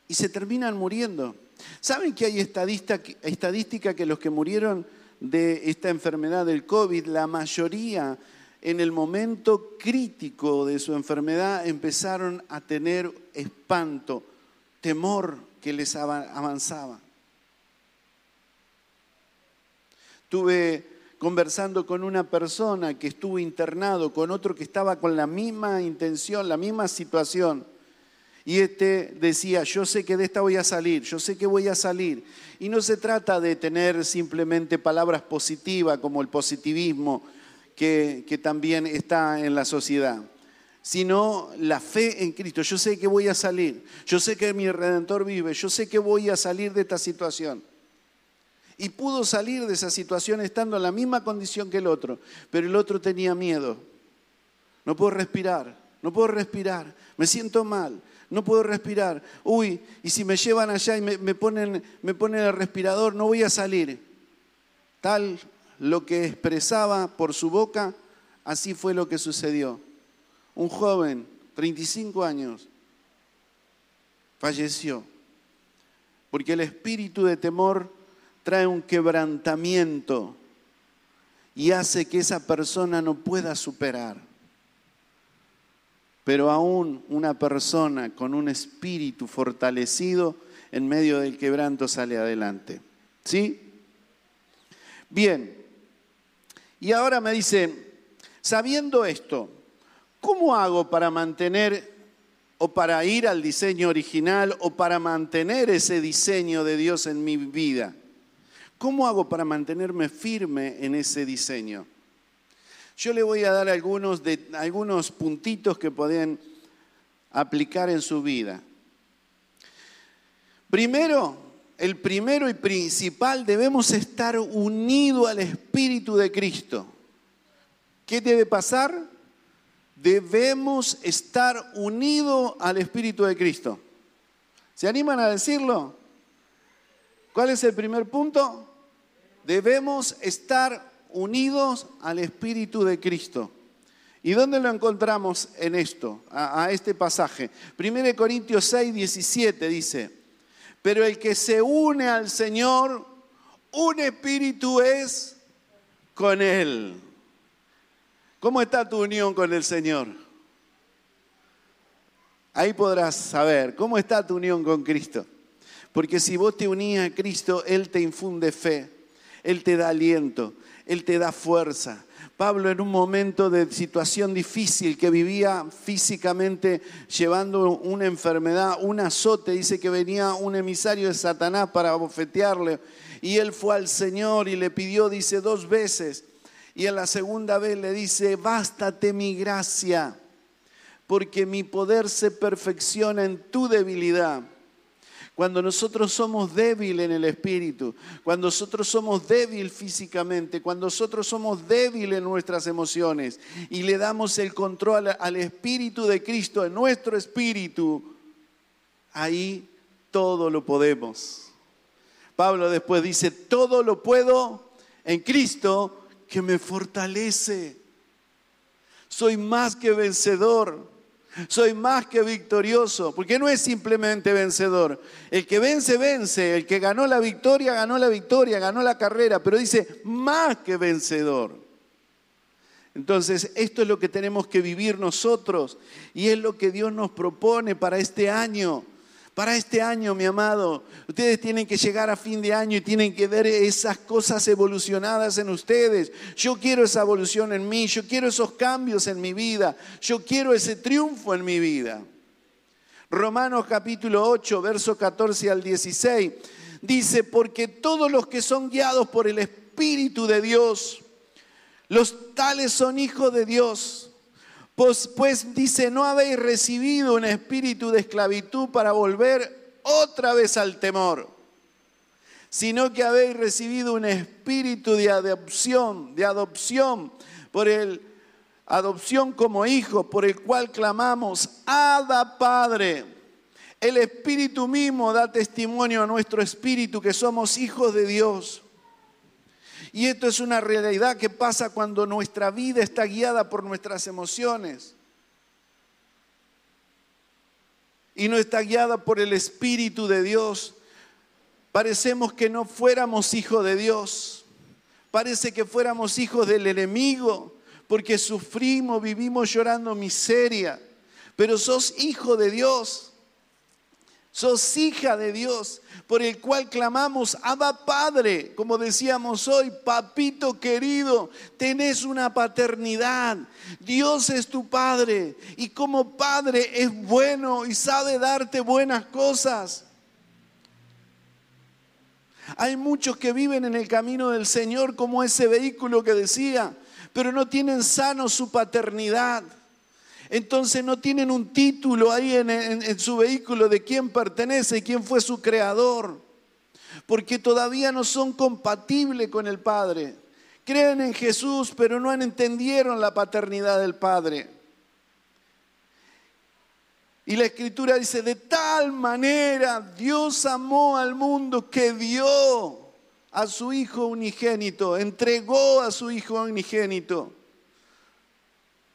y 0.08 0.14
se 0.14 0.30
terminan 0.30 0.78
muriendo. 0.78 1.36
¿Saben 1.80 2.14
que 2.14 2.26
hay 2.26 2.40
estadística 2.40 3.94
que 3.94 4.06
los 4.06 4.20
que 4.20 4.30
murieron 4.30 4.86
de 5.20 5.70
esta 5.70 5.90
enfermedad 5.90 6.46
del 6.46 6.66
COVID, 6.66 7.08
la 7.08 7.26
mayoría 7.26 8.18
en 8.62 8.80
el 8.80 8.92
momento 8.92 9.78
crítico 9.80 10.66
de 10.66 10.80
su 10.80 10.94
enfermedad 10.94 11.66
empezaron 11.68 12.44
a 12.50 12.62
tener 12.62 13.12
espanto, 13.34 14.24
temor 14.82 15.38
que 15.62 15.74
les 15.74 15.96
avanzaba. 15.96 17.00
Estuve 20.28 20.86
conversando 21.18 21.86
con 21.86 22.04
una 22.04 22.30
persona 22.30 23.00
que 23.00 23.08
estuvo 23.08 23.40
internado, 23.40 24.14
con 24.14 24.30
otro 24.30 24.54
que 24.54 24.64
estaba 24.64 25.00
con 25.00 25.16
la 25.16 25.26
misma 25.26 25.82
intención, 25.82 26.48
la 26.48 26.58
misma 26.58 26.88
situación 26.88 27.66
y 28.48 28.62
este 28.62 29.14
decía, 29.20 29.64
yo 29.64 29.86
sé 29.86 30.06
que 30.06 30.16
de 30.16 30.24
esta 30.24 30.40
voy 30.40 30.56
a 30.56 30.64
salir, 30.64 31.04
yo 31.04 31.20
sé 31.20 31.38
que 31.38 31.46
voy 31.46 31.68
a 31.68 31.76
salir. 31.76 32.24
Y 32.60 32.70
no 32.70 32.82
se 32.82 32.96
trata 32.96 33.42
de 33.42 33.58
tener 33.58 34.06
simplemente 34.06 34.80
palabras 34.80 35.22
positivas 35.22 36.00
como 36.00 36.22
el 36.22 36.30
positivismo 36.30 37.26
que, 37.76 38.24
que 38.26 38.38
también 38.38 38.88
está 38.88 39.46
en 39.46 39.54
la 39.54 39.66
sociedad, 39.66 40.24
sino 40.82 41.50
la 41.60 41.82
fe 41.82 42.24
en 42.24 42.32
Cristo. 42.32 42.62
Yo 42.62 42.78
sé 42.78 42.98
que 42.98 43.08
voy 43.08 43.28
a 43.28 43.34
salir, 43.34 43.84
yo 44.06 44.18
sé 44.18 44.38
que 44.38 44.54
mi 44.54 44.72
redentor 44.72 45.26
vive, 45.26 45.54
yo 45.54 45.70
sé 45.70 45.90
que 45.90 46.00
voy 46.00 46.30
a 46.30 46.38
salir 46.38 46.72
de 46.72 46.82
esta 46.84 46.98
situación. 46.98 47.62
Y 48.78 48.90
pudo 48.90 49.26
salir 49.26 49.66
de 49.66 49.74
esa 49.74 49.90
situación 49.90 50.40
estando 50.42 50.78
en 50.78 50.84
la 50.84 50.92
misma 50.92 51.24
condición 51.24 51.70
que 51.70 51.80
el 51.80 51.88
otro, 51.88 52.20
pero 52.52 52.68
el 52.68 52.76
otro 52.76 53.02
tenía 53.02 53.34
miedo. 53.34 53.78
No 54.86 54.96
puedo 54.96 55.12
respirar, 55.12 55.76
no 56.02 56.14
puedo 56.14 56.28
respirar, 56.28 56.94
me 57.18 57.26
siento 57.26 57.64
mal, 57.64 58.00
no 58.30 58.44
puedo 58.44 58.62
respirar. 58.62 59.24
Uy, 59.44 59.80
y 60.04 60.10
si 60.10 60.24
me 60.24 60.38
llevan 60.38 60.70
allá 60.70 60.96
y 60.96 61.02
me, 61.02 61.36
ponen, 61.36 61.84
me 62.04 62.14
ponen 62.14 62.42
el 62.42 62.54
respirador, 62.54 63.16
no 63.16 63.26
voy 63.26 63.42
a 63.44 63.50
salir. 63.50 64.00
Tal 65.02 65.40
lo 65.80 66.06
que 66.06 66.26
expresaba 66.26 67.08
por 67.08 67.34
su 67.34 67.50
boca, 67.50 67.96
así 68.44 68.74
fue 68.74 68.94
lo 68.94 69.10
que 69.10 69.18
sucedió. 69.18 69.80
Un 70.54 70.70
joven, 70.70 71.28
35 71.56 72.24
años, 72.24 72.68
falleció, 74.40 75.04
porque 76.30 76.54
el 76.54 76.62
espíritu 76.62 77.24
de 77.24 77.38
temor 77.38 77.97
trae 78.48 78.66
un 78.66 78.82
quebrantamiento 78.82 80.34
y 81.54 81.72
hace 81.72 82.06
que 82.06 82.20
esa 82.20 82.48
persona 82.48 83.02
no 83.02 83.16
pueda 83.16 83.54
superar. 83.56 84.16
Pero 86.24 86.50
aún 86.50 87.04
una 87.10 87.38
persona 87.38 88.16
con 88.16 88.34
un 88.34 88.48
espíritu 88.48 89.28
fortalecido 89.28 90.38
en 90.72 90.88
medio 90.88 91.20
del 91.20 91.38
quebranto 91.38 91.90
sale 91.90 92.18
adelante. 92.18 92.80
¿Sí? 93.26 93.60
Bien. 95.10 95.54
Y 96.80 96.94
ahora 96.94 97.20
me 97.20 97.34
dice, 97.34 97.98
sabiendo 98.40 99.04
esto, 99.04 99.50
¿cómo 100.22 100.56
hago 100.56 100.90
para 100.90 101.12
mantener 101.12 101.94
o 102.60 102.70
para 102.70 103.04
ir 103.04 103.28
al 103.28 103.42
diseño 103.42 103.90
original 103.90 104.56
o 104.60 104.70
para 104.70 105.00
mantener 105.00 105.70
ese 105.70 106.00
diseño 106.00 106.64
de 106.64 106.78
Dios 106.78 107.08
en 107.08 107.26
mi 107.26 107.36
vida? 107.36 107.94
¿Cómo 108.78 109.08
hago 109.08 109.28
para 109.28 109.44
mantenerme 109.44 110.08
firme 110.08 110.78
en 110.80 110.94
ese 110.94 111.26
diseño? 111.26 111.88
Yo 112.98 113.14
le 113.14 113.24
voy 113.24 113.44
a 113.44 113.52
dar 113.52 113.70
algunos, 113.70 114.22
algunos 114.54 115.12
puntitos 115.12 115.78
que 115.78 115.92
pueden 115.92 116.40
aplicar 117.32 117.90
en 117.90 118.02
su 118.02 118.22
vida. 118.22 118.62
Primero, 120.70 121.38
el 121.78 121.98
primero 121.98 122.50
y 122.50 122.54
principal, 122.54 123.46
debemos 123.46 123.92
estar 123.92 124.38
unidos 124.40 125.30
al 125.30 125.40
Espíritu 125.40 126.16
de 126.16 126.32
Cristo. 126.32 126.86
¿Qué 128.06 128.22
debe 128.22 128.46
pasar? 128.46 129.06
Debemos 129.96 130.98
estar 131.02 131.72
unidos 131.76 132.56
al 132.60 132.78
Espíritu 132.78 133.24
de 133.24 133.36
Cristo. 133.36 133.80
¿Se 134.76 134.88
animan 134.88 135.20
a 135.20 135.30
decirlo? 135.30 135.96
¿Cuál 137.34 137.52
es 137.52 137.64
el 137.64 137.74
primer 137.74 138.10
punto? 138.10 138.67
Debemos 139.48 140.18
estar 140.20 140.92
unidos 141.10 141.88
al 142.02 142.20
Espíritu 142.20 142.84
de 142.84 143.00
Cristo. 143.00 143.50
¿Y 144.22 144.34
dónde 144.34 144.60
lo 144.60 144.70
encontramos 144.70 145.48
en 145.58 145.76
esto, 145.76 146.22
a, 146.30 146.70
este 146.70 146.94
pasaje? 146.94 147.50
1 147.80 148.14
Corintios 148.18 148.66
6, 148.66 148.94
17 148.94 149.70
dice, 149.70 150.12
pero 150.82 151.06
el 151.06 151.18
que 151.18 151.34
se 151.34 151.62
une 151.62 152.10
al 152.10 152.30
Señor, 152.30 153.08
un 153.72 154.00
espíritu 154.02 154.82
es 154.82 155.38
con 156.14 156.42
Él. 156.42 157.00
¿Cómo 158.42 158.62
está 158.62 158.90
tu 158.90 159.02
unión 159.02 159.34
con 159.34 159.54
el 159.54 159.64
Señor? 159.64 160.10
Ahí 162.54 162.74
podrás 162.74 163.16
saber 163.16 163.78
cómo 163.78 163.98
está 163.98 164.28
tu 164.28 164.36
unión 164.36 164.62
con 164.62 164.84
Cristo. 164.84 165.26
Porque 165.94 166.20
si 166.20 166.36
vos 166.36 166.58
te 166.58 166.68
unís 166.68 167.00
a 167.00 167.12
Cristo, 167.12 167.64
Él 167.66 167.88
te 167.88 168.02
infunde 168.02 168.52
fe, 168.52 168.97
Él 169.44 169.64
te 169.64 169.78
da 169.78 169.90
aliento, 169.90 170.54
él 170.86 171.04
te 171.04 171.20
da 171.20 171.32
fuerza. 171.32 172.04
Pablo 172.36 172.70
en 172.70 172.82
un 172.82 172.90
momento 172.90 173.50
de 173.50 173.72
situación 173.72 174.34
difícil 174.34 174.98
que 174.98 175.10
vivía 175.10 175.66
físicamente 175.84 176.82
llevando 177.08 177.72
una 177.72 178.06
enfermedad, 178.06 178.78
un 178.82 179.00
azote, 179.00 179.54
dice 179.54 179.80
que 179.80 179.90
venía 179.90 180.34
un 180.36 180.56
emisario 180.56 181.08
de 181.08 181.16
Satanás 181.16 181.72
para 181.72 181.96
bofetearle 181.96 182.80
y 183.22 183.38
él 183.38 183.54
fue 183.54 183.76
al 183.76 183.88
Señor 183.88 184.48
y 184.48 184.56
le 184.56 184.70
pidió, 184.70 185.10
dice, 185.10 185.42
dos 185.42 185.68
veces 185.68 186.26
y 186.78 186.86
en 186.86 186.94
la 186.94 187.08
segunda 187.08 187.58
vez 187.58 187.76
le 187.76 187.92
dice, 187.92 188.36
bástate 188.36 189.12
mi 189.12 189.36
gracia, 189.36 190.16
porque 191.08 191.48
mi 191.48 191.64
poder 191.64 192.08
se 192.08 192.30
perfecciona 192.30 193.26
en 193.26 193.42
tu 193.50 193.68
debilidad. 193.68 194.44
Cuando 195.38 195.62
nosotros 195.62 196.12
somos 196.12 196.56
débiles 196.56 197.06
en 197.06 197.12
el 197.12 197.24
espíritu, 197.24 197.94
cuando 198.24 198.48
nosotros 198.48 198.88
somos 198.88 199.28
débiles 199.28 199.72
físicamente, 199.72 200.64
cuando 200.64 200.88
nosotros 200.88 201.28
somos 201.28 201.68
débiles 201.68 202.18
en 202.18 202.24
nuestras 202.24 202.66
emociones 202.66 203.40
y 203.70 203.84
le 203.84 204.00
damos 204.00 204.40
el 204.40 204.56
control 204.56 205.10
al 205.20 205.36
espíritu 205.36 206.08
de 206.08 206.24
Cristo, 206.24 206.66
en 206.66 206.74
nuestro 206.74 207.16
espíritu, 207.16 208.16
ahí 209.14 209.70
todo 210.10 210.50
lo 210.50 210.66
podemos. 210.66 211.52
Pablo 212.36 212.72
después 212.72 213.04
dice, 213.04 213.30
todo 213.30 213.84
lo 213.84 214.02
puedo 214.02 214.72
en 215.04 215.20
Cristo 215.20 216.02
que 216.28 216.42
me 216.42 216.58
fortalece. 216.58 217.78
Soy 219.08 219.38
más 219.38 219.76
que 219.76 219.92
vencedor 219.92 220.97
Soy 221.48 221.74
más 221.74 222.08
que 222.08 222.22
victorioso, 222.24 223.14
porque 223.14 223.38
no 223.38 223.48
es 223.48 223.62
simplemente 223.62 224.34
vencedor. 224.34 225.02
El 225.30 225.46
que 225.46 225.60
vence, 225.60 225.98
vence. 225.98 226.58
El 226.58 226.66
que 226.66 226.80
ganó 226.80 227.06
la 227.06 227.20
victoria, 227.20 227.74
ganó 227.74 227.98
la 227.98 228.10
victoria, 228.10 228.60
ganó 228.60 228.82
la 228.82 228.98
carrera, 228.98 229.44
pero 229.44 229.58
dice 229.58 230.02
más 230.04 230.58
que 230.58 230.78
vencedor. 230.78 231.56
Entonces, 232.96 233.52
esto 233.54 233.84
es 233.84 233.88
lo 233.88 234.00
que 234.00 234.10
tenemos 234.10 234.48
que 234.48 234.62
vivir 234.62 234.98
nosotros 234.98 235.78
y 236.16 236.30
es 236.30 236.40
lo 236.40 236.58
que 236.58 236.72
Dios 236.72 236.92
nos 236.92 237.12
propone 237.12 237.76
para 237.76 238.00
este 238.00 238.32
año. 238.32 238.84
Para 239.38 239.56
este 239.56 239.84
año, 239.84 240.16
mi 240.16 240.26
amado, 240.26 240.84
ustedes 241.08 241.40
tienen 241.40 241.68
que 241.68 241.78
llegar 241.78 242.10
a 242.10 242.16
fin 242.16 242.42
de 242.42 242.56
año 242.56 242.76
y 242.76 242.82
tienen 242.82 243.14
que 243.14 243.28
ver 243.28 243.46
esas 243.46 244.00
cosas 244.00 244.48
evolucionadas 244.48 245.38
en 245.38 245.50
ustedes. 245.50 246.12
Yo 246.36 246.56
quiero 246.56 246.84
esa 246.84 247.02
evolución 247.02 247.54
en 247.54 247.70
mí, 247.70 247.86
yo 247.86 248.08
quiero 248.08 248.30
esos 248.30 248.54
cambios 248.54 249.06
en 249.06 249.22
mi 249.22 249.34
vida, 249.34 249.78
yo 250.02 250.26
quiero 250.26 250.56
ese 250.56 250.78
triunfo 250.78 251.36
en 251.36 251.46
mi 251.46 251.60
vida. 251.60 252.02
Romanos 253.12 253.68
capítulo 253.70 254.28
8, 254.28 254.60
verso 254.60 254.98
14 254.98 255.52
al 255.52 255.62
16, 255.62 256.32
dice, 256.82 257.24
porque 257.24 257.68
todos 257.68 258.12
los 258.12 258.26
que 258.26 258.42
son 258.42 258.72
guiados 258.72 259.08
por 259.10 259.28
el 259.28 259.38
Espíritu 259.38 260.26
de 260.26 260.42
Dios, 260.42 261.04
los 261.90 262.34
tales 262.34 262.74
son 262.74 262.98
hijos 262.98 263.32
de 263.32 263.46
Dios. 263.46 264.10
Pues, 264.78 265.08
pues, 265.08 265.56
dice, 265.56 265.90
no 265.90 266.04
habéis 266.04 266.38
recibido 266.38 267.16
un 267.16 267.26
espíritu 267.26 267.90
de 267.90 268.02
esclavitud 268.02 268.70
para 268.70 268.92
volver 268.92 269.80
otra 269.82 270.36
vez 270.36 270.56
al 270.56 270.80
temor, 270.80 271.28
sino 272.52 272.94
que 272.94 273.02
habéis 273.02 273.36
recibido 273.36 273.96
un 273.96 274.06
espíritu 274.06 274.94
de 274.94 275.10
adopción, 275.10 276.14
de 276.14 276.26
adopción, 276.26 277.12
por 277.52 277.68
el 277.68 278.00
adopción 278.68 279.32
como 279.32 279.66
hijo, 279.66 280.12
por 280.12 280.26
el 280.26 280.40
cual 280.40 280.72
clamamos, 280.72 281.50
Abba 281.66 282.38
Padre. 282.38 283.04
El 283.82 283.98
Espíritu 283.98 284.68
mismo 284.68 285.12
da 285.12 285.32
testimonio 285.32 286.04
a 286.04 286.08
nuestro 286.08 286.40
espíritu 286.40 287.02
que 287.02 287.14
somos 287.14 287.58
hijos 287.58 287.96
de 287.96 288.06
Dios. 288.06 288.62
Y 289.98 290.06
esto 290.06 290.28
es 290.28 290.40
una 290.40 290.62
realidad 290.62 291.18
que 291.18 291.28
pasa 291.28 291.72
cuando 291.72 292.06
nuestra 292.06 292.52
vida 292.52 292.84
está 292.84 293.06
guiada 293.06 293.50
por 293.50 293.64
nuestras 293.64 294.06
emociones 294.06 294.94
y 298.14 298.28
no 298.28 298.38
está 298.38 298.62
guiada 298.62 299.04
por 299.04 299.20
el 299.20 299.34
Espíritu 299.34 300.08
de 300.08 300.22
Dios. 300.22 300.76
Parecemos 301.72 302.32
que 302.32 302.48
no 302.48 302.64
fuéramos 302.64 303.34
hijos 303.34 303.66
de 303.66 303.76
Dios. 303.76 304.46
Parece 305.10 305.52
que 305.52 305.66
fuéramos 305.66 306.20
hijos 306.20 306.48
del 306.48 306.68
enemigo 306.68 307.56
porque 307.88 308.20
sufrimos, 308.20 309.02
vivimos 309.02 309.52
llorando 309.52 309.96
miseria. 309.96 310.80
Pero 311.36 311.58
sos 311.58 311.96
hijo 311.98 312.38
de 312.38 312.52
Dios. 312.52 313.14
Sos 314.38 314.78
hija 314.78 315.18
de 315.18 315.34
Dios, 315.34 315.82
por 316.06 316.22
el 316.22 316.40
cual 316.40 316.70
clamamos, 316.70 317.36
Abba 317.42 317.84
Padre, 317.88 318.54
como 318.54 318.78
decíamos 318.78 319.48
hoy, 319.48 319.72
papito 319.84 320.60
querido, 320.60 321.32
tenés 321.58 322.04
una 322.04 322.32
paternidad. 322.32 323.40
Dios 323.80 324.30
es 324.30 324.46
tu 324.46 324.70
Padre 324.70 325.36
y 325.56 325.70
como 325.70 326.16
Padre 326.16 326.70
es 326.72 326.94
bueno 327.08 327.66
y 327.66 327.74
sabe 327.74 328.20
darte 328.20 328.60
buenas 328.60 329.06
cosas. 329.06 329.86
Hay 332.58 332.78
muchos 332.78 333.18
que 333.18 333.34
viven 333.34 333.66
en 333.66 333.74
el 333.74 333.88
camino 333.88 334.30
del 334.30 334.46
Señor 334.46 334.96
como 334.96 335.24
ese 335.24 335.48
vehículo 335.48 336.04
que 336.04 336.14
decía, 336.14 336.78
pero 337.12 337.32
no 337.32 337.48
tienen 337.48 337.82
sano 337.82 338.30
su 338.30 338.52
paternidad. 338.52 339.42
Entonces 340.30 340.84
no 340.84 341.00
tienen 341.00 341.32
un 341.32 341.54
título 341.54 342.12
ahí 342.12 342.36
en, 342.36 343.00
su 343.00 343.18
vehículo 343.18 343.70
de 343.70 343.84
quién 343.84 344.10
pertenece 344.10 344.78
y 344.78 344.82
quién 344.82 345.04
fue 345.04 345.22
su 345.22 345.42
creador, 345.42 346.22
porque 347.06 347.40
todavía 347.40 347.92
no 347.92 348.04
son 348.04 348.34
compatibles 348.34 349.30
con 349.30 349.48
el 349.48 349.60
Padre. 349.60 350.16
Creen 350.66 351.00
en 351.00 351.14
Jesús, 351.14 351.72
pero 351.76 352.00
no 352.00 352.12
entendieron 352.12 353.00
la 353.00 353.14
paternidad 353.14 353.80
del 353.80 353.96
Padre. 353.96 354.50
Y 357.26 357.38
la 357.38 357.46
escritura 357.46 357.96
dice, 357.96 358.22
de 358.22 358.36
tal 358.36 358.92
manera 358.92 359.80
Dios 359.98 360.46
amó 360.46 360.98
al 360.98 361.16
mundo 361.16 361.70
que 361.70 361.94
dio 361.94 362.88
a 363.32 363.48
su 363.48 363.72
Hijo 363.72 364.08
unigénito, 364.08 364.98
entregó 364.98 365.82
a 365.82 365.92
su 365.92 366.12
Hijo 366.12 366.42
unigénito 366.42 367.37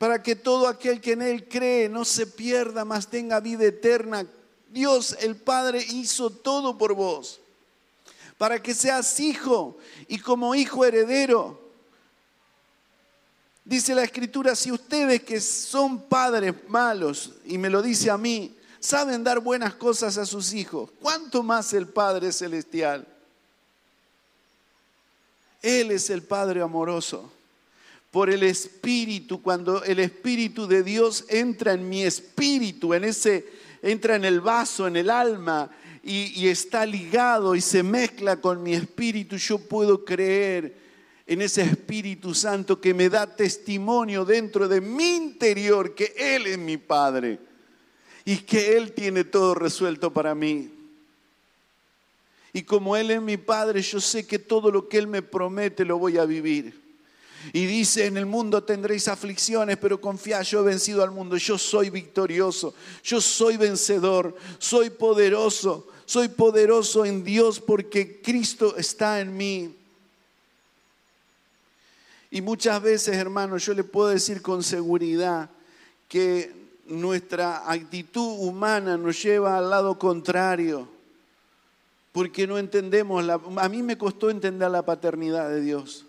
para 0.02 0.20
que 0.20 0.34
todo 0.34 0.66
aquel 0.66 1.00
que 1.00 1.12
en 1.12 1.22
Él 1.22 1.46
cree 1.48 1.88
no 1.88 2.04
se 2.04 2.26
pierda, 2.26 2.84
mas 2.84 3.06
tenga 3.06 3.38
vida 3.38 3.62
eterna. 3.62 4.26
Dios 4.68 5.16
el 5.20 5.36
Padre 5.36 5.80
hizo 5.90 6.28
todo 6.28 6.76
por 6.76 6.92
vos, 6.92 7.40
para 8.36 8.60
que 8.60 8.74
seas 8.74 9.20
hijo 9.20 9.78
y 10.08 10.18
como 10.18 10.56
hijo 10.56 10.84
heredero. 10.84 11.56
Dice 13.64 13.94
la 13.94 14.02
escritura, 14.02 14.56
si 14.56 14.72
ustedes 14.72 15.22
que 15.22 15.40
son 15.40 16.00
padres 16.00 16.52
malos, 16.66 17.34
y 17.44 17.56
me 17.56 17.70
lo 17.70 17.80
dice 17.80 18.10
a 18.10 18.18
mí, 18.18 18.56
saben 18.80 19.22
dar 19.22 19.38
buenas 19.38 19.74
cosas 19.74 20.18
a 20.18 20.26
sus 20.26 20.52
hijos, 20.52 20.90
¿cuánto 21.00 21.44
más 21.44 21.72
el 21.74 21.86
Padre 21.86 22.32
Celestial? 22.32 23.06
Él 25.62 25.92
es 25.92 26.10
el 26.10 26.24
Padre 26.24 26.60
amoroso 26.60 27.30
por 28.12 28.30
el 28.30 28.44
Espíritu, 28.44 29.42
cuando 29.42 29.82
el 29.82 29.98
Espíritu 29.98 30.68
de 30.68 30.82
Dios 30.82 31.24
entra 31.28 31.72
en 31.72 31.88
mi 31.88 32.04
espíritu, 32.04 32.92
en 32.92 33.04
ese, 33.04 33.46
entra 33.80 34.16
en 34.16 34.26
el 34.26 34.40
vaso, 34.40 34.86
en 34.86 34.96
el 34.96 35.10
alma, 35.10 35.70
y, 36.04 36.40
y 36.40 36.48
está 36.48 36.84
ligado 36.84 37.56
y 37.56 37.62
se 37.62 37.82
mezcla 37.82 38.40
con 38.40 38.62
mi 38.62 38.74
espíritu, 38.74 39.36
yo 39.36 39.58
puedo 39.58 40.04
creer 40.04 40.76
en 41.26 41.40
ese 41.40 41.62
Espíritu 41.62 42.34
Santo 42.34 42.80
que 42.80 42.92
me 42.92 43.08
da 43.08 43.34
testimonio 43.34 44.24
dentro 44.24 44.68
de 44.68 44.82
mi 44.82 45.16
interior 45.16 45.94
que 45.94 46.12
Él 46.16 46.46
es 46.46 46.58
mi 46.58 46.76
Padre 46.76 47.38
y 48.24 48.36
que 48.38 48.76
Él 48.76 48.92
tiene 48.92 49.24
todo 49.24 49.54
resuelto 49.54 50.12
para 50.12 50.34
mí. 50.34 50.70
Y 52.52 52.62
como 52.62 52.96
Él 52.96 53.10
es 53.10 53.22
mi 53.22 53.38
Padre, 53.38 53.80
yo 53.80 54.00
sé 54.00 54.26
que 54.26 54.38
todo 54.38 54.70
lo 54.70 54.88
que 54.88 54.98
Él 54.98 55.06
me 55.06 55.22
promete 55.22 55.86
lo 55.86 55.98
voy 55.98 56.18
a 56.18 56.26
vivir. 56.26 56.81
Y 57.52 57.66
dice, 57.66 58.06
en 58.06 58.16
el 58.16 58.26
mundo 58.26 58.62
tendréis 58.62 59.08
aflicciones, 59.08 59.76
pero 59.78 60.00
confía, 60.00 60.42
yo 60.42 60.60
he 60.60 60.64
vencido 60.64 61.02
al 61.02 61.10
mundo, 61.10 61.36
yo 61.36 61.58
soy 61.58 61.90
victorioso, 61.90 62.74
yo 63.02 63.20
soy 63.20 63.56
vencedor, 63.56 64.36
soy 64.58 64.90
poderoso, 64.90 65.88
soy 66.06 66.28
poderoso 66.28 67.04
en 67.04 67.24
Dios 67.24 67.58
porque 67.58 68.20
Cristo 68.20 68.76
está 68.76 69.20
en 69.20 69.36
mí. 69.36 69.76
Y 72.30 72.40
muchas 72.40 72.80
veces, 72.80 73.16
hermanos, 73.16 73.64
yo 73.66 73.74
le 73.74 73.84
puedo 73.84 74.08
decir 74.08 74.40
con 74.40 74.62
seguridad 74.62 75.50
que 76.08 76.52
nuestra 76.86 77.70
actitud 77.70 78.38
humana 78.38 78.96
nos 78.96 79.22
lleva 79.22 79.58
al 79.58 79.68
lado 79.68 79.98
contrario, 79.98 80.88
porque 82.12 82.46
no 82.46 82.58
entendemos, 82.58 83.24
la, 83.24 83.40
a 83.56 83.68
mí 83.68 83.82
me 83.82 83.98
costó 83.98 84.30
entender 84.30 84.70
la 84.70 84.84
paternidad 84.84 85.48
de 85.48 85.60
Dios. 85.60 86.06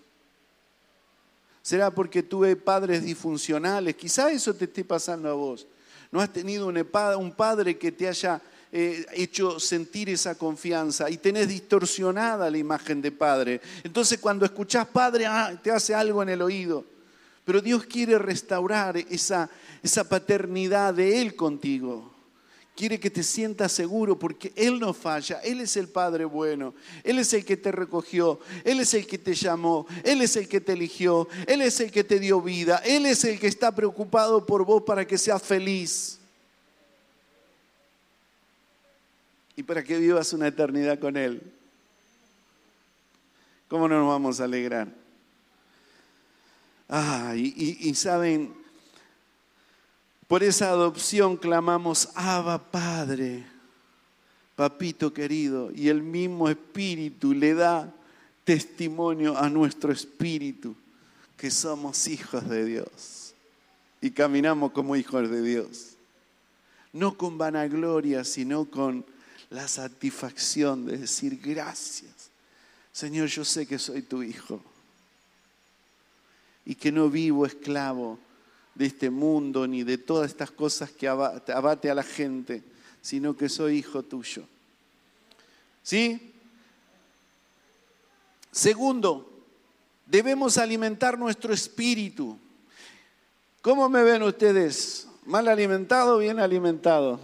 ¿Será 1.63 1.91
porque 1.91 2.21
tuve 2.21 2.57
padres 2.57 3.03
disfuncionales? 3.03 3.95
Quizá 3.95 4.29
eso 4.29 4.53
te 4.53 4.65
esté 4.65 4.83
pasando 4.83 5.29
a 5.29 5.33
vos. 5.33 5.65
No 6.11 6.19
has 6.19 6.31
tenido 6.31 6.67
un 6.67 7.31
padre 7.31 7.77
que 7.77 7.93
te 7.93 8.07
haya 8.07 8.41
eh, 8.69 9.05
hecho 9.13 9.61
sentir 9.61 10.09
esa 10.09 10.35
confianza 10.35 11.09
y 11.09 11.17
tenés 11.17 11.47
distorsionada 11.47 12.51
la 12.51 12.57
imagen 12.57 13.01
de 13.01 13.13
padre. 13.13 13.61
Entonces 13.81 14.19
cuando 14.19 14.43
escuchás 14.43 14.85
padre, 14.87 15.25
ah, 15.25 15.57
te 15.63 15.71
hace 15.71 15.95
algo 15.95 16.21
en 16.21 16.29
el 16.29 16.41
oído. 16.41 16.83
Pero 17.45 17.61
Dios 17.61 17.85
quiere 17.85 18.17
restaurar 18.17 18.97
esa, 18.97 19.49
esa 19.81 20.03
paternidad 20.03 20.93
de 20.93 21.21
Él 21.21 21.35
contigo. 21.35 22.12
Quiere 22.75 22.99
que 22.99 23.11
te 23.11 23.21
sientas 23.21 23.71
seguro 23.71 24.17
porque 24.17 24.51
Él 24.55 24.79
no 24.79 24.93
falla. 24.93 25.39
Él 25.41 25.61
es 25.61 25.77
el 25.77 25.89
Padre 25.89 26.25
bueno. 26.25 26.73
Él 27.03 27.19
es 27.19 27.31
el 27.33 27.45
que 27.45 27.55
te 27.55 27.71
recogió. 27.71 28.39
Él 28.63 28.79
es 28.79 28.95
el 28.95 29.05
que 29.05 29.19
te 29.19 29.35
llamó. 29.35 29.85
Él 30.03 30.21
es 30.21 30.35
el 30.37 30.47
que 30.47 30.59
te 30.59 30.73
eligió. 30.73 31.27
Él 31.45 31.61
es 31.61 31.79
el 31.79 31.91
que 31.91 32.03
te 32.03 32.19
dio 32.19 32.41
vida. 32.41 32.77
Él 32.83 33.05
es 33.05 33.23
el 33.25 33.39
que 33.39 33.45
está 33.45 33.75
preocupado 33.75 34.43
por 34.43 34.65
vos 34.65 34.81
para 34.81 35.05
que 35.05 35.19
seas 35.19 35.43
feliz. 35.43 36.17
Y 39.55 39.61
para 39.61 39.83
que 39.83 39.99
vivas 39.99 40.33
una 40.33 40.47
eternidad 40.47 40.97
con 40.97 41.15
Él. 41.15 41.43
¿Cómo 43.67 43.87
no 43.87 43.99
nos 43.99 44.07
vamos 44.07 44.39
a 44.39 44.45
alegrar? 44.45 44.87
Ah, 46.89 47.33
y, 47.35 47.77
y 47.87 47.93
saben, 47.93 48.62
por 50.27 50.43
esa 50.43 50.69
adopción 50.69 51.37
clamamos, 51.37 52.09
Abba 52.15 52.57
Padre, 52.71 53.45
papito 54.55 55.13
querido, 55.13 55.71
y 55.73 55.89
el 55.89 56.01
mismo 56.01 56.49
Espíritu 56.49 57.33
le 57.33 57.53
da 57.53 57.93
testimonio 58.43 59.37
a 59.37 59.49
nuestro 59.49 59.91
espíritu 59.91 60.75
que 61.37 61.49
somos 61.49 62.07
hijos 62.07 62.47
de 62.47 62.65
Dios 62.65 63.33
y 64.01 64.11
caminamos 64.11 64.71
como 64.71 64.95
hijos 64.95 65.29
de 65.29 65.41
Dios. 65.41 65.89
no 66.91 67.17
con 67.17 67.39
vanagloria, 67.39 68.23
sino 68.23 68.65
con 68.65 69.03
la 69.49 69.67
satisfacción 69.67 70.85
de 70.85 70.99
decir 70.99 71.39
gracias. 71.41 72.29
Señor, 72.91 73.29
yo 73.29 73.43
sé 73.43 73.65
que 73.65 73.79
soy 73.79 74.03
tu 74.03 74.21
hijo 74.21 74.61
y 76.65 76.75
que 76.75 76.91
no 76.91 77.09
vivo 77.09 77.45
esclavo 77.45 78.19
de 78.75 78.85
este 78.85 79.09
mundo 79.09 79.67
ni 79.67 79.83
de 79.83 79.97
todas 79.97 80.29
estas 80.29 80.51
cosas 80.51 80.91
que 80.91 81.07
abate 81.07 81.89
a 81.89 81.95
la 81.95 82.03
gente, 82.03 82.63
sino 83.01 83.35
que 83.35 83.49
soy 83.49 83.77
hijo 83.77 84.03
tuyo. 84.03 84.43
¿Sí? 85.81 86.33
Segundo, 88.51 89.29
debemos 90.05 90.57
alimentar 90.57 91.17
nuestro 91.17 91.53
espíritu. 91.53 92.37
¿Cómo 93.61 93.89
me 93.89 94.03
ven 94.03 94.23
ustedes? 94.23 95.07
¿Mal 95.25 95.47
alimentado 95.47 96.15
o 96.15 96.19
bien 96.19 96.39
alimentado? 96.39 97.19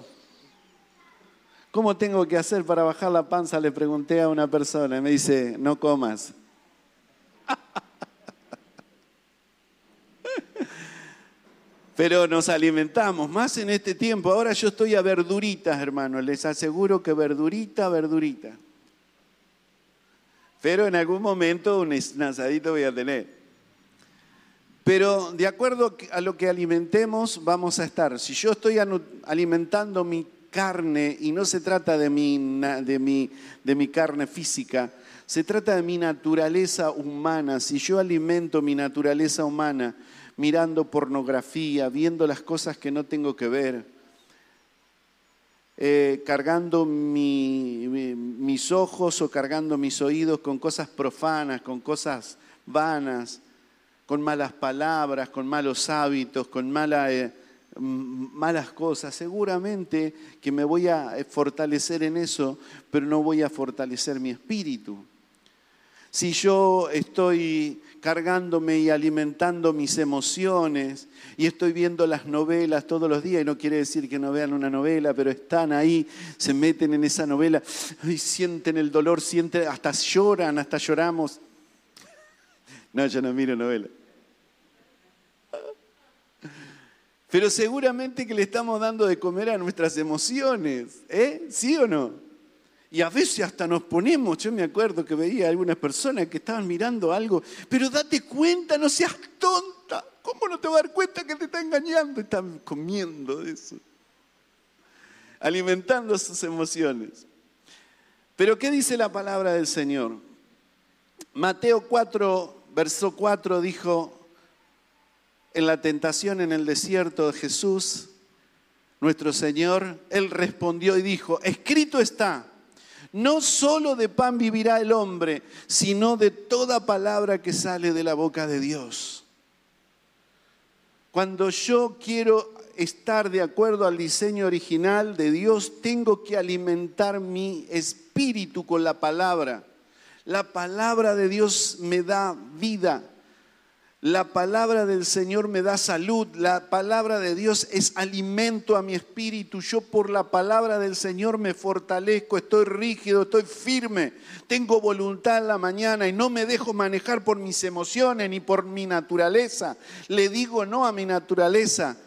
¿Cómo 1.72 1.96
tengo 1.98 2.28
que 2.28 2.38
hacer 2.38 2.66
para 2.66 2.84
bajar 2.84 3.12
la 3.12 3.30
panza? 3.30 3.60
Le 3.60 3.72
pregunté 3.72 4.22
a 4.22 4.30
una 4.30 4.48
persona 4.48 4.98
y 4.98 5.02
me 5.02 5.12
dice, 5.12 5.56
no 5.60 5.80
comas. 5.80 6.34
Pero 12.00 12.28
nos 12.28 12.48
alimentamos 12.48 13.30
más 13.30 13.58
en 13.58 13.70
este 13.70 13.94
tiempo. 13.94 14.32
Ahora 14.32 14.54
yo 14.54 14.70
estoy 14.70 14.96
a 14.96 15.02
verduritas, 15.02 15.82
hermano. 15.82 16.22
Les 16.22 16.46
aseguro 16.46 17.04
que 17.04 17.12
verdurita, 17.12 17.90
verdurita. 17.90 18.52
Pero 20.62 20.88
en 20.88 20.96
algún 20.96 21.22
momento 21.22 21.82
un 21.82 21.92
asadito 21.92 22.72
voy 22.72 22.84
a 22.84 22.96
tener. 22.96 23.28
Pero 24.86 25.34
de 25.34 25.46
acuerdo 25.46 25.98
a 26.14 26.22
lo 26.22 26.38
que 26.38 26.48
alimentemos, 26.48 27.44
vamos 27.44 27.80
a 27.80 27.84
estar. 27.84 28.18
Si 28.18 28.34
yo 28.34 28.54
estoy 28.54 28.78
alimentando 29.24 30.06
mi 30.06 30.26
carne, 30.52 31.18
y 31.20 31.34
no 31.34 31.44
se 31.44 31.60
trata 31.60 31.98
de 31.98 32.10
mi, 32.10 32.62
de 32.82 32.98
mi, 32.98 33.30
de 33.62 33.76
mi 33.76 33.90
carne 33.90 34.26
física, 34.26 34.90
se 35.26 35.44
trata 35.44 35.76
de 35.76 35.84
mi 35.84 35.98
naturaleza 35.98 36.92
humana. 36.92 37.60
Si 37.60 37.78
yo 37.78 38.00
alimento 38.00 38.62
mi 38.62 38.74
naturaleza 38.74 39.44
humana, 39.44 39.94
mirando 40.40 40.86
pornografía, 40.86 41.90
viendo 41.90 42.26
las 42.26 42.42
cosas 42.42 42.78
que 42.78 42.92
no 42.92 43.04
tengo 43.04 43.36
que 43.36 43.50
ver, 43.50 43.86
eh, 45.76 46.24
cargando 46.26 46.86
mis 46.86 48.72
ojos 48.72 49.22
o 49.22 49.30
cargando 49.30 49.78
mis 49.78 50.02
oídos 50.02 50.40
con 50.40 50.58
cosas 50.58 50.88
profanas, 50.88 51.62
con 51.62 51.82
cosas 51.82 52.38
vanas, 52.66 53.42
con 54.06 54.22
malas 54.22 54.54
palabras, 54.54 55.28
con 55.28 55.46
malos 55.46 55.90
hábitos, 55.90 56.48
con 56.48 56.74
eh, 56.74 57.32
malas 57.76 58.72
cosas. 58.72 59.14
Seguramente 59.14 60.16
que 60.40 60.54
me 60.54 60.64
voy 60.64 60.88
a 60.88 61.18
fortalecer 61.30 62.02
en 62.04 62.16
eso, 62.16 62.58
pero 62.90 63.06
no 63.06 63.22
voy 63.22 63.42
a 63.42 63.50
fortalecer 63.50 64.22
mi 64.22 64.30
espíritu. 64.30 65.04
Si 66.12 66.32
yo 66.32 66.90
estoy 66.90 67.82
cargándome 68.00 68.80
y 68.80 68.90
alimentando 68.90 69.74
mis 69.74 69.98
emociones 69.98 71.08
y 71.38 71.46
estoy 71.46 71.74
viendo 71.74 72.08
las 72.08 72.26
novelas 72.26 72.88
todos 72.88 73.10
los 73.10 73.24
días, 73.24 73.42
y 73.42 73.46
no 73.46 73.58
quiere 73.58 73.78
decir 73.78 74.10
que 74.10 74.20
no 74.20 74.32
vean 74.32 74.54
una 74.54 74.70
novela, 74.70 75.14
pero 75.14 75.30
están 75.30 75.72
ahí, 75.72 76.08
se 76.38 76.54
meten 76.54 76.94
en 76.94 77.04
esa 77.04 77.26
novela 77.26 77.62
y 78.04 78.18
sienten 78.18 78.78
el 78.78 78.92
dolor, 78.92 79.22
sienten, 79.22 79.68
hasta 79.68 79.92
lloran, 79.92 80.58
hasta 80.60 80.78
lloramos. 80.78 81.40
No, 82.94 83.06
yo 83.06 83.22
no 83.22 83.34
miro 83.34 83.56
novela. 83.56 83.88
Pero 87.30 87.50
seguramente 87.50 88.26
que 88.26 88.34
le 88.34 88.42
estamos 88.42 88.80
dando 88.80 89.06
de 89.06 89.20
comer 89.20 89.52
a 89.52 89.58
nuestras 89.58 89.98
emociones, 89.98 91.04
¿eh? 91.10 91.48
¿Sí 91.50 91.78
o 91.78 91.86
no? 91.86 92.29
Y 92.92 93.02
a 93.02 93.10
veces 93.10 93.46
hasta 93.46 93.68
nos 93.68 93.84
ponemos, 93.84 94.38
yo 94.40 94.52
me 94.52 94.64
acuerdo 94.64 95.06
que 95.06 95.14
veía 95.14 95.50
algunas 95.50 95.76
personas 95.76 96.28
que 96.28 96.38
estaban 96.38 96.66
mirando 96.66 97.14
algo, 97.14 97.44
pero 97.68 97.90
date 97.90 98.22
cuenta, 98.22 98.78
no 98.78 98.90
seas 98.90 99.16
tonta. 99.38 100.04
¿Cómo 100.24 100.48
no 100.48 100.60
te 100.60 100.68
vas 100.68 100.80
a 100.80 100.84
dar 100.84 100.94
cuenta 100.94 101.24
que 101.24 101.36
te 101.36 101.46
está 101.46 101.62
engañando? 101.62 102.22
Están 102.22 102.60
comiendo 102.60 103.44
eso, 103.44 103.78
alimentando 105.40 106.18
sus 106.18 106.44
emociones. 106.44 107.28
Pero 108.36 108.58
¿qué 108.58 108.72
dice 108.72 108.98
la 108.98 109.12
palabra 109.12 109.54
del 109.54 109.68
Señor? 109.68 110.18
Mateo 111.34 111.82
4, 111.82 112.64
verso 112.74 113.16
4 113.16 113.62
dijo, 113.62 114.20
en 115.54 115.68
la 115.68 115.82
tentación 115.82 116.42
en 116.42 116.52
el 116.52 116.66
desierto 116.66 117.32
de 117.32 117.38
Jesús, 117.38 118.10
nuestro 119.00 119.32
Señor, 119.32 120.00
Él 120.10 120.32
respondió 120.32 120.98
y 120.98 121.02
dijo, 121.02 121.40
escrito 121.44 122.00
está, 122.00 122.46
no 123.12 123.42
solo 123.42 123.96
de 123.96 124.10
pan 124.10 124.38
vivirá 124.38 124.80
el 124.80 124.92
hombre, 124.92 125.42
sino 125.68 126.18
de 126.18 126.32
toda 126.32 126.86
palabra 126.86 127.42
que 127.42 127.54
sale 127.54 127.94
de 127.94 128.04
la 128.04 128.14
boca 128.14 128.48
de 128.48 128.60
Dios. 128.60 129.24
Cuando 131.12 131.50
yo 131.50 131.98
quiero 132.04 132.54
estar 132.76 133.30
de 133.30 133.42
acuerdo 133.42 133.86
al 133.86 133.98
diseño 133.98 134.46
original 134.46 135.18
de 135.18 135.32
Dios, 135.32 135.82
tengo 135.82 136.24
que 136.24 136.38
alimentar 136.38 137.20
mi 137.20 137.66
espíritu 137.70 138.66
con 138.66 138.84
la 138.84 139.00
palabra. 139.00 139.64
La 140.26 140.44
palabra 140.44 141.16
de 141.16 141.28
Dios 141.28 141.78
me 141.80 142.04
da 142.04 142.38
vida. 142.54 143.04
La 144.02 144.24
palabra 144.24 144.86
del 144.86 145.06
Señor 145.06 145.50
me 145.50 145.62
da 145.62 145.78
salud, 145.78 146.26
la 146.34 146.70
palabra 146.70 147.20
de 147.20 147.36
Dios 147.36 147.68
es 147.70 147.92
alimento 147.96 148.78
a 148.78 148.82
mi 148.82 148.96
espíritu. 148.96 149.60
Yo 149.60 149.82
por 149.82 150.10
la 150.10 150.32
palabra 150.32 150.80
del 150.80 150.96
Señor 150.96 151.38
me 151.38 151.54
fortalezco, 151.54 152.38
estoy 152.38 152.64
rígido, 152.64 153.24
estoy 153.24 153.44
firme, 153.44 154.14
tengo 154.48 154.80
voluntad 154.80 155.40
en 155.40 155.48
la 155.48 155.58
mañana 155.58 156.08
y 156.08 156.14
no 156.14 156.30
me 156.30 156.46
dejo 156.46 156.72
manejar 156.72 157.26
por 157.26 157.40
mis 157.40 157.62
emociones 157.66 158.30
ni 158.30 158.40
por 158.40 158.64
mi 158.64 158.86
naturaleza. 158.86 159.76
Le 160.08 160.30
digo 160.30 160.66
no 160.66 160.86
a 160.86 160.94
mi 160.94 161.06
naturaleza. 161.06 161.98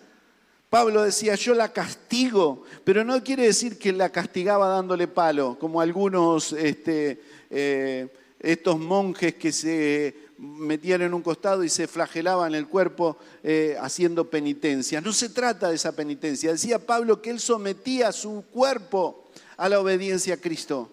Pablo 0.71 1.03
decía, 1.03 1.35
yo 1.35 1.53
la 1.53 1.75
castigo, 1.75 2.63
pero 2.85 3.05
no 3.05 3.23
quiere 3.23 3.43
decir 3.43 3.79
que 3.79 3.93
la 3.93 4.09
castigaba 4.09 4.67
dándole 4.67 5.09
palo, 5.09 5.59
como 5.59 5.83
algunos 5.83 6.55
este, 6.55 7.21
eh, 7.51 8.09
estos 8.41 8.79
monjes 8.79 9.35
que 9.35 9.53
se 9.53 10.22
metían 10.43 11.03
en 11.03 11.15
un 11.15 11.23
costado 11.23 11.63
y 11.63 11.69
se 11.69 11.87
flagelaban 11.87 12.57
el 12.57 12.67
cuerpo 12.67 13.17
eh, 13.45 13.77
haciendo 13.81 14.29
penitencia. 14.29 15.01
No 15.01 15.13
se 15.13 15.29
trata 15.29 15.69
de 15.69 15.77
esa 15.77 15.93
penitencia. 15.93 16.51
Decía 16.51 16.85
Pablo 16.85 17.23
que 17.23 17.31
él 17.31 17.39
sometía 17.39 18.11
su 18.11 18.45
cuerpo 18.51 19.31
a 19.57 19.69
la 19.69 19.79
obediencia 19.79 20.35
a 20.35 20.39
Cristo. 20.39 20.91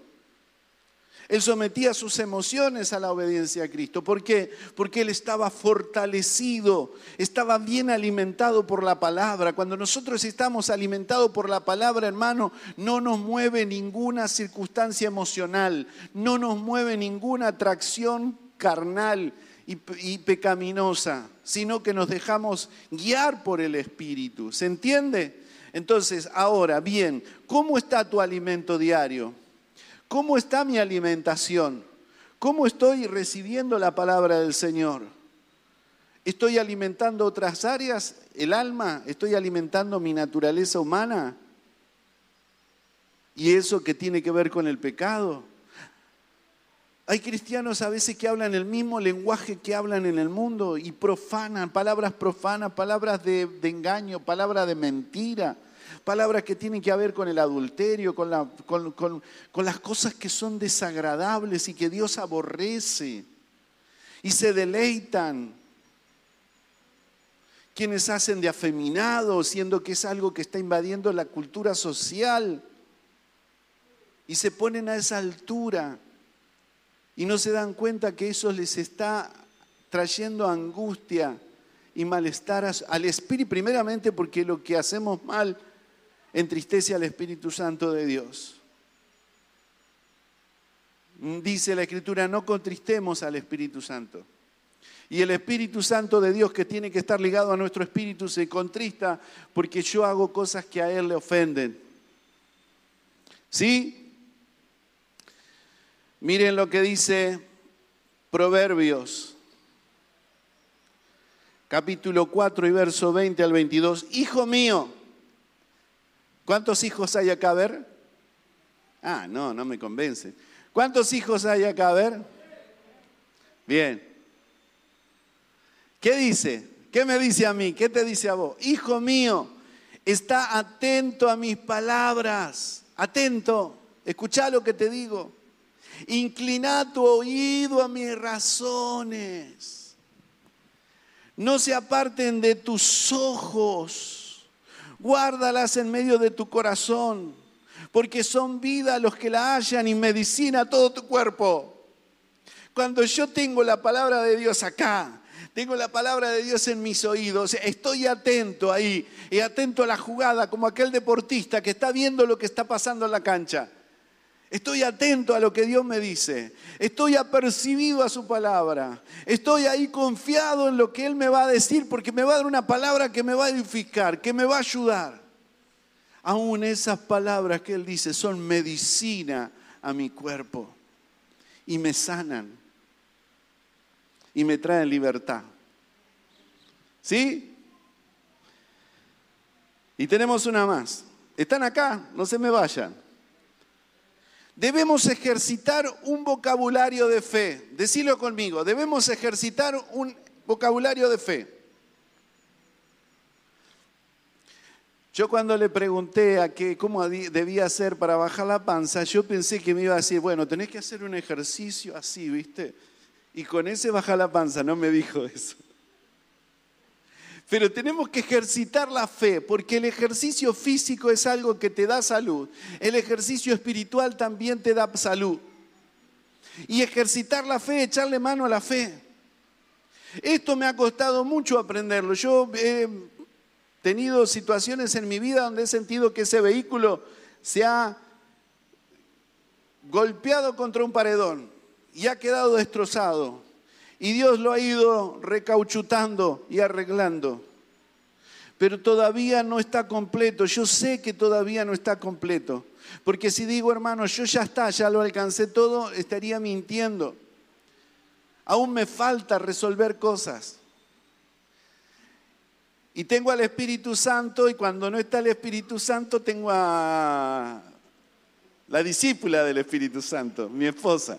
Él 1.27 1.41
sometía 1.41 1.95
sus 1.95 2.19
emociones 2.19 2.93
a 2.93 2.99
la 2.99 3.11
obediencia 3.11 3.63
a 3.63 3.67
Cristo. 3.67 4.03
¿Por 4.03 4.23
qué? 4.23 4.51
Porque 4.75 5.01
él 5.01 5.09
estaba 5.09 5.49
fortalecido, 5.49 6.93
estaba 7.17 7.57
bien 7.57 7.89
alimentado 7.89 8.67
por 8.67 8.83
la 8.83 8.99
palabra. 8.99 9.53
Cuando 9.53 9.77
nosotros 9.77 10.23
estamos 10.23 10.69
alimentados 10.69 11.31
por 11.31 11.49
la 11.49 11.65
palabra, 11.65 12.07
hermano, 12.07 12.51
no 12.77 13.01
nos 13.01 13.17
mueve 13.19 13.65
ninguna 13.65 14.27
circunstancia 14.27 15.07
emocional, 15.07 15.87
no 16.13 16.37
nos 16.37 16.57
mueve 16.57 16.97
ninguna 16.97 17.47
atracción 17.47 18.48
carnal 18.60 19.34
y, 19.66 20.18
pecaminosa, 20.20 21.28
sino 21.43 21.82
que 21.82 21.93
nos 21.93 22.07
dejamos 22.07 22.70
guiar 22.91 23.43
por 23.43 23.62
el 23.62 23.74
Espíritu. 23.74 24.51
¿Se 24.51 24.68
entiende? 24.68 25.43
Entonces, 25.74 26.30
ahora, 26.34 26.80
bien, 26.80 27.24
¿cómo 27.47 27.78
está 27.78 28.07
tu 28.07 28.22
alimento 28.22 28.78
diario? 28.78 29.34
¿Cómo 30.07 30.38
está 30.38 30.66
mi 30.66 30.80
alimentación? 30.80 31.84
¿Cómo 32.39 32.66
estoy 32.66 33.05
recibiendo 33.05 33.78
la 33.78 33.93
palabra 33.93 34.39
del 34.39 34.53
Señor? 34.53 35.03
¿Estoy 36.26 36.57
alimentando 36.57 37.26
otras 37.26 37.64
áreas? 37.64 38.16
¿El 38.34 38.53
alma? 38.53 39.03
¿Estoy 39.05 39.36
alimentando 39.36 39.99
mi 39.99 40.14
naturaleza 40.14 40.80
humana? 40.80 41.38
¿Y 43.36 43.53
eso 43.53 43.84
que 43.84 43.93
tiene 43.93 44.24
que 44.24 44.32
ver 44.32 44.49
con 44.49 44.68
el 44.68 44.80
pecado? 44.80 45.43
Hay 47.10 47.22
cristianos 47.22 47.82
a 47.82 47.89
veces 47.89 48.16
que 48.16 48.28
hablan 48.28 48.53
el 48.53 48.66
mismo 48.66 48.99
lenguaje 48.99 49.57
que 49.57 49.74
hablan 49.74 50.05
en 50.05 50.20
el 50.20 50.30
mundo 50.30 50.78
y 50.78 50.91
profanan, 50.91 51.72
palabras 51.72 52.14
profanas, 52.14 52.74
palabras 52.74 53.24
de, 53.24 53.49
engaño, 53.64 54.20
palabras 54.20 54.68
de 54.68 54.76
mentira, 54.76 55.57
palabras 56.03 56.43
que 56.43 56.55
tienen 56.55 56.84
que 56.84 56.95
ver 56.95 57.16
con 57.16 57.28
el 57.28 57.39
adulterio, 57.39 58.14
con, 58.14 58.91
con 58.93 59.66
las 59.66 59.80
cosas 59.80 60.14
que 60.14 60.30
son 60.30 60.60
desagradables 60.60 61.68
y 61.68 61.74
que 61.74 61.89
Dios 61.89 62.20
aborrece. 62.20 63.26
Y 64.22 64.30
se 64.30 64.53
deleitan 64.53 65.51
quienes 67.74 68.07
hacen 68.10 68.39
de 68.39 68.49
afeminado, 68.49 69.43
siendo 69.43 69.82
que 69.82 69.93
es 69.93 70.05
algo 70.05 70.32
que 70.32 70.43
está 70.43 70.60
invadiendo 70.60 71.12
la 71.12 71.26
cultura 71.26 71.74
social. 71.74 72.62
Y 74.28 74.36
se 74.36 74.51
ponen 74.51 74.89
a 74.89 74.95
esa 74.95 75.18
altura 75.18 75.97
y 77.20 77.26
no 77.26 77.38
se 77.38 77.51
dan 77.51 77.74
cuenta 77.74 78.15
que 78.15 78.30
eso 78.30 78.49
les 78.49 78.78
está 78.78 79.30
trayendo 79.89 80.47
angustia 80.47 81.38
y 81.93 82.05
malestar 82.05 82.63
al 82.88 83.03
espíritu, 83.03 83.49
primeramente 83.49 84.13
porque 84.13 84.45
lo 84.45 84.63
que 84.63 84.78
hacemos 84.78 85.22
mal 85.26 85.57
entristece 86.32 86.95
al 86.95 87.03
Espíritu 87.03 87.51
Santo 87.51 87.91
de 87.91 88.05
Dios. 88.05 88.55
Dice 91.43 91.76
la 91.76 91.82
Escritura, 91.82 92.26
no 92.30 92.45
contristemos 92.45 93.22
al 93.22 93.36
Espíritu 93.36 93.82
Santo. 93.82 94.24
Y 95.09 95.22
el 95.22 95.32
Espíritu 95.32 95.84
Santo 95.84 96.22
de 96.22 96.32
Dios 96.32 96.53
que 96.53 96.63
tiene 96.63 96.89
que 96.89 96.99
estar 96.99 97.20
ligado 97.20 97.51
a 97.51 97.57
nuestro 97.57 97.84
espíritu 97.84 98.30
se 98.30 98.47
contrista 98.47 99.20
porque 99.53 99.82
yo 99.82 100.05
hago 100.05 100.32
cosas 100.32 100.63
que 100.63 100.82
a 100.82 100.89
Él 100.89 101.09
le 101.09 101.15
ofenden. 101.15 101.78
¿Sí? 103.49 103.98
Miren 106.22 106.57
lo 106.57 106.70
que 106.70 106.82
dice 106.82 107.39
Proverbios, 108.30 109.36
capítulo 111.70 112.26
4 112.26 112.67
y 112.67 112.72
verso 112.72 113.13
20 113.13 113.41
al 113.41 113.53
22. 113.53 114.07
Hijo 114.11 114.45
mío, 114.45 114.89
¿cuántos 116.43 116.84
hijos 116.84 117.15
hay 117.15 117.30
acá 117.30 117.51
a 117.51 117.53
ver? 117.53 117.88
Ah, 119.01 119.28
no, 119.30 119.53
no 119.53 119.63
me 119.63 119.80
convence. 119.80 120.34
¿Cuántos 120.74 121.13
hijos 121.13 121.45
hay 121.45 121.63
acá 121.63 121.89
a 121.89 121.93
ver? 121.93 122.22
Bien. 123.65 124.03
¿Qué 126.01 126.17
dice? 126.17 126.67
¿Qué 126.91 127.05
me 127.05 127.17
dice 127.17 127.45
a 127.45 127.53
mí? 127.53 127.72
¿Qué 127.72 127.88
te 127.88 128.03
dice 128.03 128.28
a 128.28 128.34
vos? 128.34 128.57
Hijo 128.59 128.99
mío, 128.99 129.47
está 130.03 130.57
atento 130.57 131.30
a 131.30 131.38
mis 131.38 131.55
palabras. 131.55 132.84
Atento. 132.97 133.78
Escucha 134.03 134.49
lo 134.49 134.61
que 134.61 134.74
te 134.74 134.89
digo. 134.89 135.38
Inclina 136.07 136.91
tu 136.93 137.05
oído 137.05 137.81
a 137.81 137.87
mis 137.87 138.17
razones. 138.17 139.95
No 141.35 141.57
se 141.59 141.73
aparten 141.73 142.41
de 142.41 142.55
tus 142.55 143.11
ojos. 143.11 144.45
Guárdalas 144.99 145.77
en 145.77 145.89
medio 145.89 146.17
de 146.17 146.29
tu 146.29 146.49
corazón, 146.49 147.33
porque 147.91 148.21
son 148.23 148.59
vida 148.59 148.99
los 148.99 149.15
que 149.15 149.29
la 149.29 149.55
hallan 149.55 149.87
y 149.87 149.95
medicina 149.95 150.69
todo 150.69 150.91
tu 150.91 151.07
cuerpo. 151.07 151.73
Cuando 152.73 153.03
yo 153.03 153.27
tengo 153.27 153.63
la 153.63 153.81
palabra 153.81 154.21
de 154.23 154.35
Dios 154.35 154.61
acá, 154.63 155.21
tengo 155.53 155.75
la 155.75 155.87
palabra 155.87 156.29
de 156.29 156.43
Dios 156.43 156.67
en 156.67 156.83
mis 156.83 157.05
oídos, 157.05 157.53
estoy 157.55 158.07
atento 158.07 158.71
ahí, 158.71 159.07
y 159.29 159.39
atento 159.39 159.83
a 159.83 159.87
la 159.87 159.97
jugada, 159.97 160.49
como 160.49 160.67
aquel 160.67 160.91
deportista 160.91 161.61
que 161.61 161.71
está 161.71 161.91
viendo 161.91 162.25
lo 162.25 162.37
que 162.37 162.45
está 162.45 162.65
pasando 162.65 163.05
en 163.05 163.11
la 163.11 163.21
cancha. 163.21 163.69
Estoy 164.49 164.81
atento 164.81 165.35
a 165.35 165.39
lo 165.39 165.53
que 165.53 165.65
Dios 165.65 165.85
me 165.85 165.99
dice. 165.99 166.53
Estoy 166.79 167.15
apercibido 167.15 168.01
a 168.01 168.09
su 168.09 168.25
palabra. 168.25 168.99
Estoy 169.25 169.67
ahí 169.67 169.89
confiado 169.89 170.67
en 170.67 170.77
lo 170.77 170.91
que 170.91 171.05
Él 171.05 171.15
me 171.15 171.29
va 171.29 171.43
a 171.43 171.47
decir 171.47 171.87
porque 171.87 172.11
me 172.11 172.23
va 172.23 172.33
a 172.33 172.37
dar 172.37 172.47
una 172.47 172.65
palabra 172.65 173.11
que 173.11 173.21
me 173.21 173.35
va 173.35 173.45
a 173.45 173.49
edificar, 173.49 174.19
que 174.21 174.33
me 174.33 174.45
va 174.45 174.55
a 174.55 174.59
ayudar. 174.59 175.21
Aún 176.23 176.63
esas 176.63 176.97
palabras 176.97 177.61
que 177.61 177.73
Él 177.73 177.85
dice 177.85 178.13
son 178.13 178.39
medicina 178.39 179.51
a 179.81 179.93
mi 179.93 180.09
cuerpo 180.09 180.73
y 181.67 181.77
me 181.77 181.93
sanan 181.93 182.57
y 184.33 184.43
me 184.43 184.57
traen 184.57 184.89
libertad. 184.89 185.43
¿Sí? 187.03 187.55
Y 189.95 190.07
tenemos 190.07 190.47
una 190.47 190.65
más. 190.65 191.03
Están 191.37 191.61
acá, 191.61 192.09
no 192.15 192.25
se 192.25 192.39
me 192.39 192.49
vayan. 192.49 193.09
Debemos 194.60 195.05
ejercitar 195.05 195.86
un 196.03 196.26
vocabulario 196.26 197.07
de 197.07 197.22
fe. 197.22 197.70
Decilo 197.78 198.18
conmigo, 198.18 198.66
debemos 198.66 199.07
ejercitar 199.07 199.74
un 199.93 200.14
vocabulario 200.45 201.07
de 201.07 201.18
fe. 201.18 201.47
Yo 205.14 205.30
cuando 205.30 205.55
le 205.55 205.70
pregunté 205.70 206.41
a 206.41 206.53
qué, 206.53 206.78
cómo 206.78 207.07
debía 207.07 207.64
hacer 207.64 207.95
para 207.95 208.18
bajar 208.18 208.47
la 208.47 208.66
panza, 208.66 209.05
yo 209.05 209.24
pensé 209.24 209.62
que 209.62 209.74
me 209.74 209.84
iba 209.84 209.93
a 209.93 209.97
decir, 209.97 210.20
bueno, 210.20 210.45
tenés 210.45 210.68
que 210.68 210.80
hacer 210.80 211.05
un 211.05 211.16
ejercicio 211.16 211.95
así, 211.95 212.28
¿viste? 212.30 212.76
Y 213.34 213.45
con 213.45 213.66
ese 213.66 213.91
baja 213.91 214.18
la 214.18 214.30
panza, 214.30 214.62
no 214.62 214.76
me 214.76 214.89
dijo 214.89 215.24
eso. 215.24 215.55
Pero 217.49 217.71
tenemos 217.71 218.09
que 218.09 218.19
ejercitar 218.19 218.91
la 218.91 219.07
fe, 219.07 219.41
porque 219.41 219.77
el 219.77 219.85
ejercicio 219.85 220.53
físico 220.53 221.09
es 221.09 221.25
algo 221.25 221.57
que 221.57 221.71
te 221.71 221.87
da 221.87 222.03
salud. 222.03 222.47
El 222.79 222.93
ejercicio 222.93 223.53
espiritual 223.55 224.15
también 224.15 224.61
te 224.61 224.75
da 224.75 224.89
salud. 224.95 225.39
Y 226.67 226.83
ejercitar 226.83 227.47
la 227.47 227.59
fe, 227.59 227.83
echarle 227.83 228.19
mano 228.19 228.45
a 228.45 228.49
la 228.49 228.61
fe. 228.61 229.01
Esto 230.21 230.55
me 230.55 230.67
ha 230.67 230.75
costado 230.75 231.25
mucho 231.25 231.57
aprenderlo. 231.57 232.13
Yo 232.13 232.51
he 232.53 232.87
tenido 233.81 234.27
situaciones 234.27 234.93
en 234.93 235.07
mi 235.07 235.17
vida 235.17 235.41
donde 235.41 235.63
he 235.63 235.67
sentido 235.67 236.13
que 236.13 236.21
ese 236.21 236.41
vehículo 236.41 237.01
se 237.41 237.63
ha 237.63 237.97
golpeado 239.89 240.55
contra 240.55 240.83
un 240.83 240.91
paredón 240.91 241.49
y 241.93 242.05
ha 242.05 242.19
quedado 242.19 242.55
destrozado. 242.55 243.48
Y 243.99 244.13
Dios 244.13 244.39
lo 244.39 244.53
ha 244.53 244.59
ido 244.59 245.19
recauchutando 245.21 246.45
y 246.49 246.59
arreglando. 246.59 247.43
Pero 248.57 248.79
todavía 248.79 249.43
no 249.43 249.59
está 249.59 249.87
completo. 249.87 250.45
Yo 250.45 250.65
sé 250.65 251.01
que 251.01 251.13
todavía 251.13 251.65
no 251.65 251.73
está 251.73 251.99
completo. 251.99 252.65
Porque 253.03 253.29
si 253.29 253.45
digo, 253.45 253.71
hermano, 253.71 254.05
yo 254.05 254.23
ya 254.23 254.43
está, 254.43 254.69
ya 254.69 254.89
lo 254.89 255.01
alcancé 255.01 255.47
todo, 255.47 255.91
estaría 255.91 256.39
mintiendo. 256.39 257.15
Aún 258.45 258.73
me 258.73 258.85
falta 258.85 259.37
resolver 259.37 259.99
cosas. 259.99 260.57
Y 262.93 263.03
tengo 263.03 263.31
al 263.31 263.41
Espíritu 263.41 263.95
Santo 263.95 264.49
y 264.49 264.55
cuando 264.55 264.89
no 264.89 264.97
está 264.97 265.19
el 265.19 265.27
Espíritu 265.27 265.77
Santo 265.77 266.21
tengo 266.21 266.49
a 266.51 267.61
la 268.67 268.83
discípula 268.83 269.43
del 269.43 269.59
Espíritu 269.59 270.01
Santo, 270.01 270.49
mi 270.49 270.65
esposa. 270.65 271.17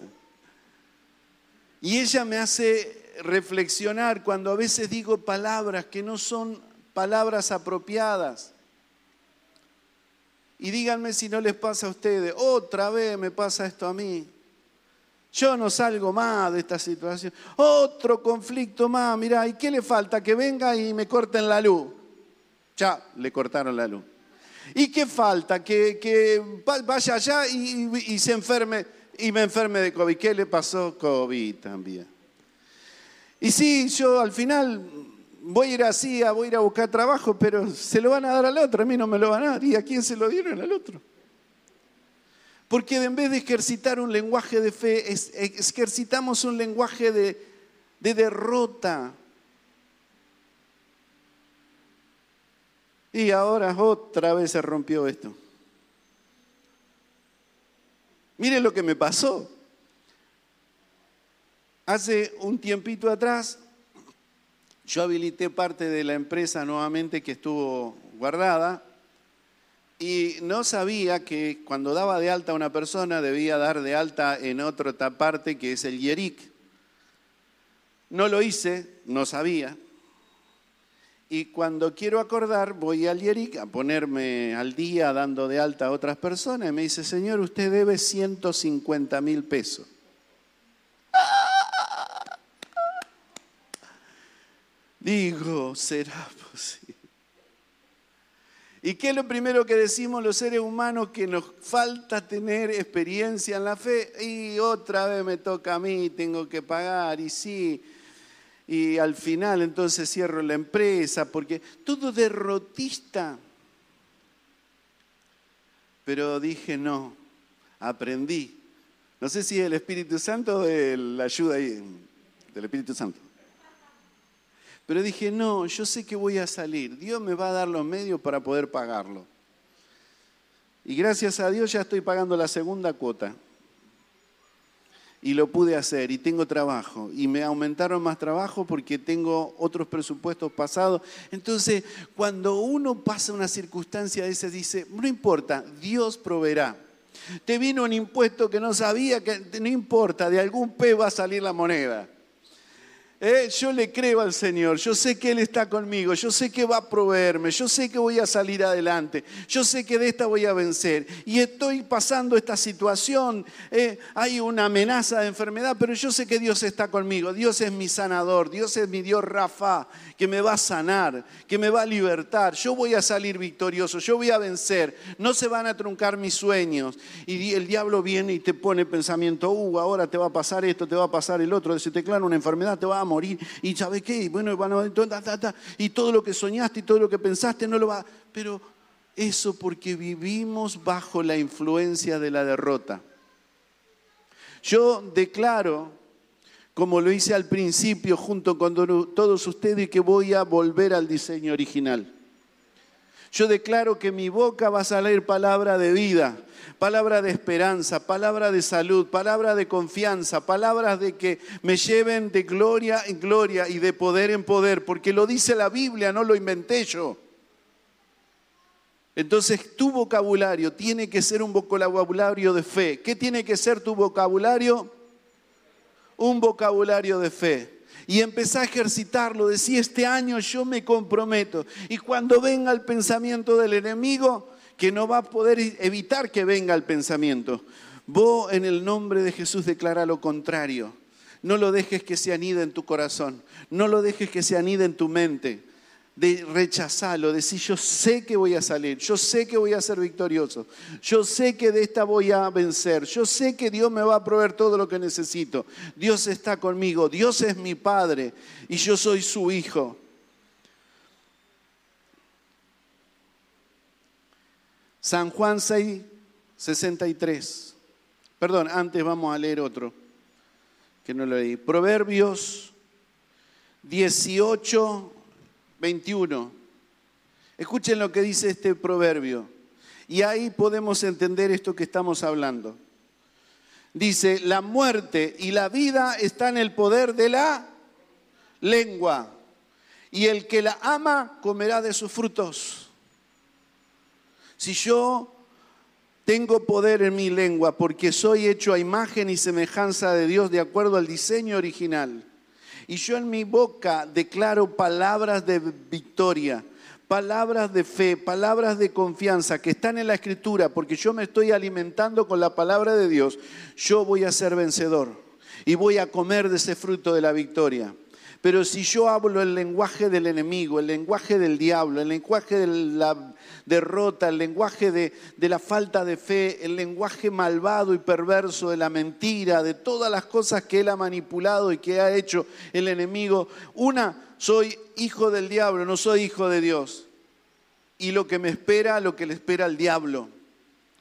Y 1.80 1.98
ella 1.98 2.24
me 2.24 2.36
hace 2.36 3.12
reflexionar 3.22 4.22
cuando 4.22 4.50
a 4.50 4.56
veces 4.56 4.90
digo 4.90 5.18
palabras 5.18 5.86
que 5.86 6.02
no 6.02 6.18
son 6.18 6.60
palabras 6.92 7.50
apropiadas. 7.50 8.52
Y 10.58 10.70
díganme 10.70 11.12
si 11.12 11.28
no 11.28 11.40
les 11.40 11.54
pasa 11.54 11.86
a 11.86 11.90
ustedes, 11.90 12.34
otra 12.36 12.90
vez 12.90 13.16
me 13.16 13.30
pasa 13.30 13.64
esto 13.64 13.86
a 13.86 13.94
mí. 13.94 14.28
Yo 15.32 15.56
no 15.56 15.70
salgo 15.70 16.12
más 16.12 16.52
de 16.52 16.60
esta 16.60 16.78
situación. 16.78 17.32
Otro 17.56 18.22
conflicto 18.22 18.88
más, 18.88 19.16
mirá, 19.16 19.46
¿y 19.46 19.54
qué 19.54 19.70
le 19.70 19.80
falta? 19.80 20.22
Que 20.22 20.34
venga 20.34 20.76
y 20.76 20.92
me 20.92 21.06
corten 21.06 21.48
la 21.48 21.60
luz. 21.60 21.86
Ya, 22.76 23.02
le 23.16 23.32
cortaron 23.32 23.74
la 23.76 23.86
luz. 23.86 24.02
¿Y 24.74 24.90
qué 24.90 25.06
falta? 25.06 25.62
Que, 25.64 26.42
vaya 26.84 27.14
allá 27.14 27.46
y 27.46 28.18
se 28.18 28.32
enferme 28.32 28.99
y 29.22 29.32
me 29.32 29.42
enferme 29.42 29.80
de 29.80 29.92
COVID. 29.92 30.16
¿Qué 30.16 30.34
le 30.34 30.46
pasó? 30.46 30.96
COVID 30.98 31.56
también. 31.56 32.06
Y 33.40 33.50
sí, 33.50 33.88
yo 33.88 34.20
al 34.20 34.32
final 34.32 34.86
voy 35.42 35.68
a 35.68 35.74
ir 35.74 35.84
así, 35.84 36.22
voy 36.34 36.46
a 36.46 36.48
ir 36.48 36.56
a 36.56 36.60
buscar 36.60 36.90
trabajo, 36.90 37.38
pero 37.38 37.68
se 37.70 38.00
lo 38.00 38.10
van 38.10 38.24
a 38.24 38.32
dar 38.34 38.46
al 38.46 38.58
otro, 38.58 38.82
a 38.82 38.86
mí 38.86 38.96
no 38.96 39.06
me 39.06 39.18
lo 39.18 39.30
van 39.30 39.42
a 39.44 39.50
dar. 39.52 39.64
¿Y 39.64 39.74
a 39.74 39.82
quién 39.82 40.02
se 40.02 40.16
lo 40.16 40.28
dieron? 40.28 40.60
Al 40.60 40.72
otro. 40.72 41.00
Porque 42.68 43.02
en 43.02 43.16
vez 43.16 43.30
de 43.30 43.38
ejercitar 43.38 43.98
un 43.98 44.12
lenguaje 44.12 44.60
de 44.60 44.70
fe, 44.70 45.12
ejercitamos 45.12 46.44
un 46.44 46.56
lenguaje 46.56 47.10
de, 47.10 47.46
de 47.98 48.14
derrota. 48.14 49.12
Y 53.12 53.32
ahora 53.32 53.74
otra 53.76 54.34
vez 54.34 54.52
se 54.52 54.62
rompió 54.62 55.08
esto. 55.08 55.34
Miren 58.40 58.62
lo 58.62 58.72
que 58.72 58.82
me 58.82 58.96
pasó. 58.96 59.50
Hace 61.84 62.32
un 62.40 62.58
tiempito 62.58 63.10
atrás, 63.10 63.58
yo 64.86 65.02
habilité 65.02 65.50
parte 65.50 65.90
de 65.90 66.02
la 66.04 66.14
empresa 66.14 66.64
nuevamente 66.64 67.22
que 67.22 67.32
estuvo 67.32 67.98
guardada 68.14 68.82
y 69.98 70.36
no 70.40 70.64
sabía 70.64 71.22
que 71.22 71.60
cuando 71.66 71.92
daba 71.92 72.18
de 72.18 72.30
alta 72.30 72.52
a 72.52 72.54
una 72.54 72.72
persona 72.72 73.20
debía 73.20 73.58
dar 73.58 73.82
de 73.82 73.94
alta 73.94 74.38
en 74.38 74.62
otra 74.62 74.94
parte 75.10 75.58
que 75.58 75.72
es 75.72 75.84
el 75.84 76.00
YERIC. 76.00 76.40
No 78.08 78.26
lo 78.28 78.40
hice, 78.40 78.86
no 79.04 79.26
sabía. 79.26 79.76
Y 81.32 81.44
cuando 81.46 81.94
quiero 81.94 82.18
acordar, 82.18 82.72
voy 82.72 83.06
al 83.06 83.22
IERIC 83.22 83.58
a 83.58 83.66
ponerme 83.66 84.56
al 84.56 84.74
día 84.74 85.12
dando 85.12 85.46
de 85.46 85.60
alta 85.60 85.86
a 85.86 85.92
otras 85.92 86.16
personas 86.16 86.68
y 86.68 86.72
me 86.72 86.82
dice, 86.82 87.04
señor, 87.04 87.38
usted 87.38 87.70
debe 87.70 87.98
150 87.98 89.20
mil 89.20 89.44
pesos. 89.44 89.86
Digo, 94.98 95.76
será 95.76 96.28
posible. 96.50 96.96
¿Y 98.82 98.94
qué 98.94 99.10
es 99.10 99.14
lo 99.14 99.28
primero 99.28 99.64
que 99.64 99.76
decimos 99.76 100.24
los 100.24 100.36
seres 100.36 100.58
humanos? 100.58 101.10
Que 101.10 101.28
nos 101.28 101.44
falta 101.60 102.26
tener 102.26 102.72
experiencia 102.72 103.56
en 103.58 103.64
la 103.66 103.76
fe. 103.76 104.12
Y 104.20 104.58
otra 104.58 105.06
vez 105.06 105.24
me 105.24 105.36
toca 105.36 105.76
a 105.76 105.78
mí, 105.78 106.10
tengo 106.10 106.48
que 106.48 106.60
pagar. 106.60 107.20
Y 107.20 107.30
sí, 107.30 107.80
y 108.70 108.98
al 108.98 109.16
final 109.16 109.62
entonces 109.62 110.08
cierro 110.08 110.42
la 110.42 110.54
empresa, 110.54 111.24
porque 111.24 111.60
todo 111.84 112.12
derrotista. 112.12 113.36
Pero 116.04 116.38
dije, 116.38 116.78
no, 116.78 117.12
aprendí. 117.80 118.56
No 119.20 119.28
sé 119.28 119.42
si 119.42 119.58
el 119.58 119.72
Espíritu 119.72 120.20
Santo 120.20 120.60
o 120.60 120.66
la 120.96 121.24
ayuda 121.24 121.56
del 121.56 121.98
Espíritu 122.54 122.94
Santo. 122.94 123.18
Pero 124.86 125.02
dije, 125.02 125.32
no, 125.32 125.66
yo 125.66 125.84
sé 125.84 126.06
que 126.06 126.14
voy 126.14 126.38
a 126.38 126.46
salir. 126.46 126.96
Dios 126.96 127.20
me 127.20 127.34
va 127.34 127.48
a 127.48 127.52
dar 127.52 127.66
los 127.66 127.84
medios 127.84 128.20
para 128.20 128.38
poder 128.38 128.70
pagarlo. 128.70 129.26
Y 130.84 130.94
gracias 130.94 131.40
a 131.40 131.50
Dios 131.50 131.72
ya 131.72 131.80
estoy 131.80 132.02
pagando 132.02 132.36
la 132.36 132.46
segunda 132.46 132.92
cuota 132.92 133.34
y 135.22 135.34
lo 135.34 135.48
pude 135.48 135.76
hacer 135.76 136.10
y 136.10 136.18
tengo 136.18 136.46
trabajo 136.46 137.10
y 137.14 137.28
me 137.28 137.42
aumentaron 137.42 138.02
más 138.02 138.18
trabajo 138.18 138.64
porque 138.64 138.98
tengo 138.98 139.54
otros 139.58 139.86
presupuestos 139.86 140.50
pasados. 140.52 141.02
Entonces, 141.30 141.84
cuando 142.16 142.60
uno 142.60 143.04
pasa 143.04 143.32
una 143.32 143.48
circunstancia 143.48 144.24
de 144.24 144.30
esas, 144.30 144.52
dice, 144.52 144.86
no 144.90 145.06
importa, 145.06 145.64
Dios 145.80 146.16
proveerá. 146.16 146.76
Te 147.44 147.58
vino 147.58 147.84
un 147.84 147.92
impuesto 147.92 148.48
que 148.48 148.60
no 148.60 148.72
sabía 148.72 149.22
que 149.22 149.40
no 149.60 149.68
importa, 149.68 150.30
de 150.30 150.40
algún 150.40 150.70
pe 150.70 150.94
va 150.94 151.08
a 151.08 151.10
salir 151.10 151.42
la 151.42 151.52
moneda. 151.52 152.08
Eh, 153.22 153.50
yo 153.50 153.70
le 153.70 153.92
creo 153.92 154.22
al 154.22 154.32
Señor, 154.32 154.78
yo 154.78 154.94
sé 154.94 155.18
que 155.18 155.32
Él 155.32 155.40
está 155.40 155.68
conmigo, 155.68 156.14
yo 156.14 156.30
sé 156.30 156.50
que 156.50 156.64
va 156.64 156.78
a 156.78 156.88
proveerme, 156.88 157.50
yo 157.50 157.68
sé 157.68 157.90
que 157.90 157.98
voy 157.98 158.18
a 158.18 158.24
salir 158.24 158.64
adelante, 158.64 159.24
yo 159.46 159.62
sé 159.62 159.84
que 159.84 159.98
de 159.98 160.08
esta 160.08 160.24
voy 160.24 160.46
a 160.46 160.54
vencer. 160.54 161.06
Y 161.26 161.38
estoy 161.38 161.82
pasando 161.82 162.34
esta 162.34 162.56
situación, 162.56 163.44
eh, 163.70 163.98
hay 164.14 164.40
una 164.40 164.64
amenaza 164.64 165.20
de 165.20 165.26
enfermedad, 165.26 165.76
pero 165.78 165.92
yo 165.92 166.10
sé 166.10 166.26
que 166.26 166.38
Dios 166.38 166.62
está 166.62 166.88
conmigo, 166.88 167.34
Dios 167.34 167.60
es 167.60 167.70
mi 167.70 167.90
sanador, 167.90 168.48
Dios 168.48 168.74
es 168.78 168.88
mi 168.88 169.02
Dios 169.02 169.22
Rafa, 169.22 169.86
que 170.16 170.26
me 170.26 170.40
va 170.40 170.54
a 170.54 170.56
sanar, 170.56 171.22
que 171.46 171.58
me 171.58 171.68
va 171.68 171.82
a 171.82 171.86
libertar, 171.86 172.54
yo 172.54 172.74
voy 172.74 172.94
a 172.94 173.02
salir 173.02 173.36
victorioso, 173.36 173.98
yo 173.98 174.16
voy 174.16 174.30
a 174.30 174.38
vencer, 174.38 174.96
no 175.18 175.34
se 175.34 175.46
van 175.46 175.66
a 175.66 175.76
truncar 175.76 176.16
mis 176.16 176.32
sueños. 176.32 176.98
Y 177.26 177.52
el 177.52 177.66
diablo 177.66 178.02
viene 178.02 178.32
y 178.32 178.40
te 178.40 178.54
pone 178.54 178.86
pensamiento, 178.86 179.50
uh, 179.50 179.78
ahora 179.78 180.06
te 180.06 180.16
va 180.16 180.28
a 180.28 180.32
pasar 180.32 180.64
esto, 180.64 180.86
te 180.86 180.96
va 180.96 181.04
a 181.04 181.10
pasar 181.10 181.42
el 181.42 181.52
otro, 181.52 181.78
si 181.78 181.90
te 181.90 182.02
claro 182.02 182.24
una 182.24 182.36
enfermedad, 182.36 182.78
te 182.78 182.86
va 182.86 183.00
a 183.00 183.09
morir. 183.10 183.38
Y 183.60 183.74
¿sabes 183.76 184.02
qué? 184.02 184.28
Bueno, 184.28 184.56
y 185.76 185.90
todo 185.90 186.12
lo 186.12 186.22
que 186.22 186.32
soñaste 186.32 186.80
y 186.80 186.82
todo 186.84 186.98
lo 187.00 187.08
que 187.08 187.18
pensaste 187.18 187.68
no 187.68 187.78
lo 187.78 187.88
va. 187.88 188.04
Pero 188.32 188.60
eso 189.16 189.58
porque 189.58 189.96
vivimos 189.96 190.82
bajo 190.82 191.22
la 191.22 191.36
influencia 191.36 192.18
de 192.18 192.30
la 192.30 192.44
derrota. 192.44 193.02
Yo 194.62 195.02
declaro, 195.14 195.90
como 196.72 197.00
lo 197.00 197.10
hice 197.10 197.34
al 197.34 197.46
principio 197.46 198.16
junto 198.16 198.56
con 198.56 198.74
todos 198.74 199.46
ustedes, 199.46 199.90
que 199.90 200.00
voy 200.00 200.32
a 200.32 200.44
volver 200.44 200.94
al 200.94 201.08
diseño 201.08 201.52
original. 201.52 202.14
Yo 203.32 203.46
declaro 203.46 203.98
que 203.98 204.12
mi 204.12 204.28
boca 204.28 204.70
va 204.70 204.80
a 204.80 204.84
salir 204.84 205.24
palabra 205.24 205.78
de 205.78 205.92
vida 205.92 206.36
palabra 206.80 207.20
de 207.20 207.30
esperanza, 207.30 208.06
palabra 208.06 208.50
de 208.50 208.62
salud, 208.62 209.08
palabra 209.08 209.54
de 209.54 209.68
confianza, 209.68 210.46
palabras 210.46 210.98
de 210.98 211.14
que 211.14 211.38
me 211.60 211.76
lleven 211.76 212.32
de 212.32 212.42
gloria 212.42 213.02
en 213.06 213.20
gloria 213.20 213.68
y 213.68 213.78
de 213.78 213.92
poder 213.92 214.30
en 214.30 214.44
poder, 214.44 214.86
porque 214.86 215.12
lo 215.12 215.26
dice 215.26 215.54
la 215.54 215.68
Biblia, 215.68 216.10
no 216.10 216.24
lo 216.24 216.34
inventé 216.34 216.84
yo. 216.86 217.18
Entonces 219.14 219.76
tu 219.76 219.92
vocabulario 219.92 220.72
tiene 220.72 221.10
que 221.10 221.20
ser 221.20 221.42
un 221.42 221.52
vocabulario 221.52 222.54
de 222.54 222.62
fe. 222.62 223.00
¿Qué 223.00 223.14
tiene 223.14 223.44
que 223.44 223.58
ser 223.58 223.80
tu 223.80 223.94
vocabulario? 223.94 224.90
Un 226.16 226.40
vocabulario 226.40 227.18
de 227.18 227.30
fe 227.30 227.79
y 228.10 228.22
empezá 228.22 228.62
a 228.62 228.64
ejercitarlo. 228.64 229.46
Decía, 229.46 229.78
este 229.78 230.04
año 230.04 230.40
yo 230.40 230.64
me 230.64 230.84
comprometo. 230.84 231.64
Y 231.88 231.96
cuando 231.98 232.40
venga 232.40 232.72
el 232.72 232.80
pensamiento 232.80 233.56
del 233.56 233.72
enemigo, 233.72 234.50
que 234.76 234.90
no 234.90 235.06
va 235.06 235.18
a 235.18 235.22
poder 235.22 235.76
evitar 235.78 236.32
que 236.32 236.44
venga 236.44 236.74
el 236.74 236.82
pensamiento. 236.82 237.62
Vos 238.06 238.52
en 238.52 238.64
el 238.64 238.84
nombre 238.84 239.22
de 239.22 239.30
Jesús 239.30 239.64
declara 239.64 240.06
lo 240.06 240.20
contrario. 240.20 240.92
No 241.42 241.56
lo 241.56 241.70
dejes 241.70 242.02
que 242.02 242.16
se 242.16 242.32
anide 242.32 242.62
en 242.62 242.72
tu 242.72 242.84
corazón. 242.84 243.44
No 243.70 243.86
lo 243.86 244.02
dejes 244.02 244.28
que 244.28 244.42
se 244.42 244.56
anide 244.56 244.86
en 244.86 244.94
tu 244.94 245.08
mente. 245.08 245.62
De 246.16 246.44
rechazarlo, 246.44 247.32
decir 247.32 247.58
yo 247.58 247.76
sé 247.76 248.26
que 248.26 248.36
voy 248.36 248.54
a 248.54 248.60
salir, 248.60 248.98
yo 248.98 249.16
sé 249.16 249.46
que 249.46 249.56
voy 249.56 249.72
a 249.72 249.80
ser 249.80 249.98
victorioso, 249.98 250.66
yo 251.00 251.24
sé 251.24 251.56
que 251.56 251.72
de 251.72 251.82
esta 251.82 252.04
voy 252.04 252.30
a 252.30 252.50
vencer, 252.50 253.04
yo 253.04 253.24
sé 253.24 253.56
que 253.56 253.70
Dios 253.70 253.90
me 253.90 254.02
va 254.02 254.16
a 254.16 254.24
proveer 254.24 254.52
todo 254.52 254.76
lo 254.76 254.86
que 254.86 254.98
necesito. 254.98 255.64
Dios 255.96 256.26
está 256.26 256.58
conmigo, 256.58 257.08
Dios 257.08 257.40
es 257.40 257.56
mi 257.56 257.74
Padre 257.74 258.34
y 258.68 258.76
yo 258.76 258.96
soy 258.98 259.22
su 259.22 259.50
Hijo. 259.50 259.96
San 265.00 265.30
Juan 265.30 265.60
6, 265.60 266.02
63. 266.56 267.74
Perdón, 268.38 268.68
antes 268.70 269.02
vamos 269.02 269.34
a 269.34 269.38
leer 269.38 269.60
otro, 269.60 269.92
que 271.04 271.14
no 271.14 271.24
lo 271.24 271.36
leí. 271.36 271.56
Proverbios 271.56 272.72
18, 273.82 275.12
21. 275.80 276.52
Escuchen 277.58 277.98
lo 277.98 278.12
que 278.12 278.22
dice 278.22 278.50
este 278.50 278.74
proverbio. 278.74 279.48
Y 280.08 280.22
ahí 280.22 280.50
podemos 280.50 281.02
entender 281.02 281.50
esto 281.50 281.74
que 281.74 281.84
estamos 281.84 282.22
hablando. 282.22 282.76
Dice, 283.92 284.40
la 284.40 284.60
muerte 284.60 285.36
y 285.38 285.50
la 285.50 285.68
vida 285.68 286.14
están 286.14 286.56
en 286.56 286.62
el 286.62 286.74
poder 286.74 287.14
de 287.14 287.28
la 287.28 287.66
lengua. 288.60 289.32
Y 290.10 290.26
el 290.26 290.46
que 290.46 290.62
la 290.62 290.78
ama 290.82 291.38
comerá 291.40 291.82
de 291.82 291.92
sus 291.92 292.10
frutos. 292.10 292.88
Si 294.56 294.74
yo 294.74 295.32
tengo 296.24 296.64
poder 296.64 297.02
en 297.02 297.16
mi 297.16 297.30
lengua 297.30 297.76
porque 297.76 298.12
soy 298.12 298.46
hecho 298.46 298.72
a 298.72 298.78
imagen 298.78 299.30
y 299.30 299.36
semejanza 299.36 300.12
de 300.12 300.26
Dios 300.26 300.50
de 300.50 300.60
acuerdo 300.60 300.96
al 300.96 301.06
diseño 301.06 301.56
original, 301.56 302.24
y 302.90 302.96
yo 302.96 303.16
en 303.16 303.30
mi 303.30 303.44
boca 303.44 304.04
declaro 304.04 304.74
palabras 304.74 305.46
de 305.46 305.60
victoria, 305.60 306.64
palabras 307.06 307.72
de 307.72 307.84
fe, 307.84 308.16
palabras 308.16 308.80
de 308.80 308.90
confianza 308.90 309.62
que 309.62 309.70
están 309.70 309.96
en 309.96 310.08
la 310.08 310.14
escritura, 310.14 310.70
porque 310.70 310.96
yo 310.96 311.12
me 311.12 311.22
estoy 311.22 311.52
alimentando 311.52 312.26
con 312.26 312.40
la 312.40 312.56
palabra 312.56 312.96
de 312.96 313.08
Dios, 313.08 313.38
yo 313.76 314.04
voy 314.04 314.24
a 314.24 314.32
ser 314.32 314.56
vencedor 314.56 315.10
y 315.64 315.76
voy 315.76 315.98
a 315.98 316.10
comer 316.10 316.48
de 316.48 316.56
ese 316.56 316.74
fruto 316.74 317.14
de 317.14 317.20
la 317.20 317.30
victoria. 317.30 317.94
Pero 318.40 318.64
si 318.64 318.84
yo 318.84 319.08
hablo 319.08 319.42
el 319.42 319.54
lenguaje 319.54 320.08
del 320.08 320.26
enemigo, 320.26 320.80
el 320.80 320.86
lenguaje 320.86 321.38
del 321.38 321.58
diablo, 321.58 322.00
el 322.00 322.08
lenguaje 322.08 322.58
de 322.58 322.66
la 322.66 323.34
derrota, 323.66 324.30
el 324.30 324.38
lenguaje 324.38 324.90
de, 324.90 325.12
la 325.40 325.58
falta 325.58 326.06
de 326.06 326.16
fe, 326.16 326.64
el 326.64 326.74
lenguaje 326.74 327.30
malvado 327.30 327.92
y 327.92 327.98
perverso 327.98 328.70
de 328.70 328.78
la 328.78 328.88
mentira, 328.88 329.62
de 329.62 329.74
todas 329.74 330.10
las 330.10 330.24
cosas 330.24 330.64
que 330.64 330.80
él 330.80 330.88
ha 330.88 330.96
manipulado 330.96 331.70
y 331.70 331.78
que 331.78 332.00
ha 332.00 332.14
hecho 332.14 332.46
el 332.72 332.88
enemigo, 332.88 333.48
una, 333.74 334.34
soy 334.38 334.78
hijo 334.96 335.30
del 335.30 335.50
diablo, 335.50 335.84
no 335.84 335.98
soy 335.98 336.22
hijo 336.22 336.48
de 336.48 336.62
Dios. 336.62 337.06
Y 337.98 338.12
lo 338.12 338.26
que 338.26 338.38
me 338.38 338.48
espera, 338.48 339.00
lo 339.00 339.16
que 339.16 339.26
le 339.26 339.34
espera 339.34 339.66
al 339.66 339.76
diablo, 339.76 340.30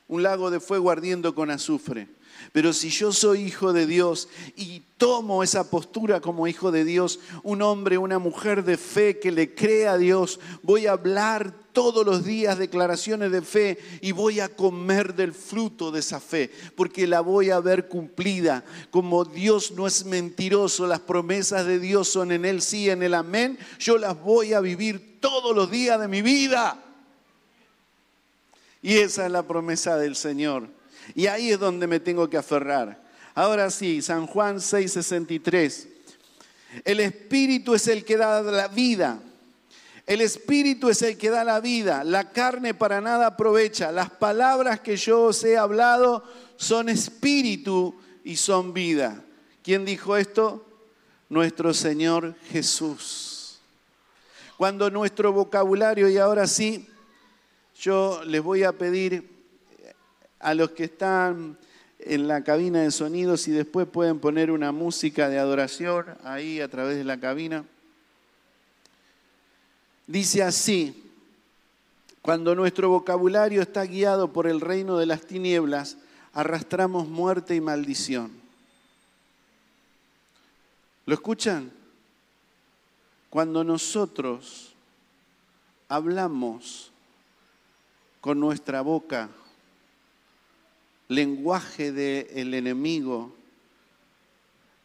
un 0.10 0.24
lago 0.24 0.52
de 0.52 0.60
fuego 0.60 0.92
ardiendo 0.92 1.34
con 1.34 1.52
azufre. 1.52 2.10
Pero 2.52 2.74
si 2.74 2.90
yo 2.90 3.12
soy 3.12 3.42
hijo 3.42 3.74
de 3.74 3.86
Dios 3.86 4.28
y 4.56 4.82
tomo 4.98 5.44
esa 5.44 5.70
postura 5.70 6.20
como 6.20 6.48
hijo 6.48 6.72
de 6.72 6.84
Dios, 6.84 7.20
un 7.44 7.62
hombre, 7.62 7.98
una 7.98 8.20
mujer 8.20 8.64
de 8.64 8.78
fe 8.78 9.20
que 9.20 9.32
le 9.32 9.54
cree 9.54 9.88
a 9.88 9.98
Dios, 9.98 10.40
voy 10.64 10.88
a 10.88 10.94
hablar 10.94 11.54
todos 11.74 12.06
los 12.06 12.26
días 12.26 12.58
declaraciones 12.58 13.32
de 13.32 13.42
fe 13.42 13.78
y 14.02 14.12
voy 14.12 14.40
a 14.40 14.50
comer 14.50 15.16
del 15.16 15.34
fruto 15.34 15.92
de 15.92 16.00
esa 16.00 16.20
fe, 16.20 16.52
porque 16.76 17.08
la 17.08 17.22
voy 17.22 17.52
a 17.52 17.60
ver 17.60 17.88
cumplida. 17.88 18.66
Como 18.92 19.24
Dios 19.24 19.72
no 19.72 19.88
es 19.88 20.06
mentiroso, 20.06 20.88
las 20.88 21.00
promesas 21.00 21.66
de 21.66 21.80
Dios 21.80 22.10
son 22.10 22.32
en 22.32 22.46
Él 22.46 22.62
sí, 22.62 22.90
en 22.90 23.04
el 23.04 23.14
amén, 23.14 23.58
yo 23.80 23.98
las 23.98 24.20
voy 24.22 24.54
a 24.54 24.60
vivir 24.60 25.20
todos 25.22 25.56
los 25.56 25.72
días 25.72 26.00
de 26.00 26.08
mi 26.08 26.22
vida. 26.22 26.84
Y 28.82 28.98
esa 28.98 29.26
es 29.26 29.32
la 29.32 29.44
promesa 29.44 29.98
del 29.98 30.16
Señor. 30.16 30.79
Y 31.16 31.28
ahí 31.28 31.52
es 31.52 31.60
donde 31.60 31.88
me 31.88 32.00
tengo 32.00 32.30
que 32.30 32.38
aferrar. 32.38 33.02
Ahora 33.36 33.70
sí, 33.70 34.02
San 34.02 34.28
Juan 34.28 34.58
6:63. 34.58 35.88
El 36.84 37.00
Espíritu 37.00 37.74
es 37.74 37.88
el 37.88 38.04
que 38.06 38.18
da 38.18 38.42
la 38.42 38.68
vida. 38.68 39.20
El 40.06 40.22
Espíritu 40.22 40.90
es 40.90 41.02
el 41.02 41.18
que 41.18 41.30
da 41.30 41.44
la 41.44 41.60
vida. 41.60 42.04
La 42.04 42.32
carne 42.32 42.74
para 42.74 43.00
nada 43.00 43.28
aprovecha. 43.28 43.92
Las 43.92 44.10
palabras 44.10 44.80
que 44.80 44.98
yo 44.98 45.26
os 45.26 45.44
he 45.44 45.58
hablado 45.58 46.24
son 46.58 46.90
espíritu 46.90 47.96
y 48.24 48.36
son 48.36 48.74
vida. 48.74 49.24
¿Quién 49.64 49.86
dijo 49.86 50.18
esto? 50.18 50.66
Nuestro 51.30 51.74
Señor 51.74 52.36
Jesús. 52.50 53.60
Cuando 54.58 54.90
nuestro 54.90 55.32
vocabulario, 55.32 56.10
y 56.10 56.18
ahora 56.18 56.48
sí, 56.48 56.88
yo 57.80 58.24
les 58.26 58.42
voy 58.42 58.64
a 58.64 58.74
pedir 58.74 59.39
a 60.40 60.54
los 60.54 60.72
que 60.72 60.86
están 60.86 61.58
en 62.00 62.28
la 62.28 62.44
cabina 62.44 62.82
de 62.82 62.92
sonidos 62.92 63.48
y 63.48 63.52
después 63.52 63.88
pueden 63.88 64.20
poner 64.20 64.52
una 64.52 64.72
música 64.72 65.28
de 65.30 65.38
adoración 65.38 66.06
ahí 66.24 66.62
a 66.62 66.70
través 66.70 66.98
de 66.98 67.04
la 67.04 67.20
cabina. 67.20 67.66
Dice 70.08 70.42
así, 70.44 71.06
Cuando 72.22 72.54
nuestro 72.54 72.90
vocabulario 72.90 73.62
está 73.62 73.84
guiado 73.84 74.34
por 74.34 74.48
el 74.48 74.60
reino 74.60 74.98
de 74.98 75.06
las 75.06 75.22
tinieblas, 75.22 75.98
arrastramos 76.34 77.08
muerte 77.08 77.56
y 77.56 77.62
maldición. 77.62 78.32
¿Lo 81.06 81.14
escuchan? 81.14 81.72
Cuando 83.30 83.64
nosotros 83.64 84.74
hablamos 85.88 86.92
con 88.22 88.40
nuestra 88.40 88.82
boca 88.82 89.30
lenguaje 91.10 91.92
del 91.92 92.54
enemigo 92.54 93.36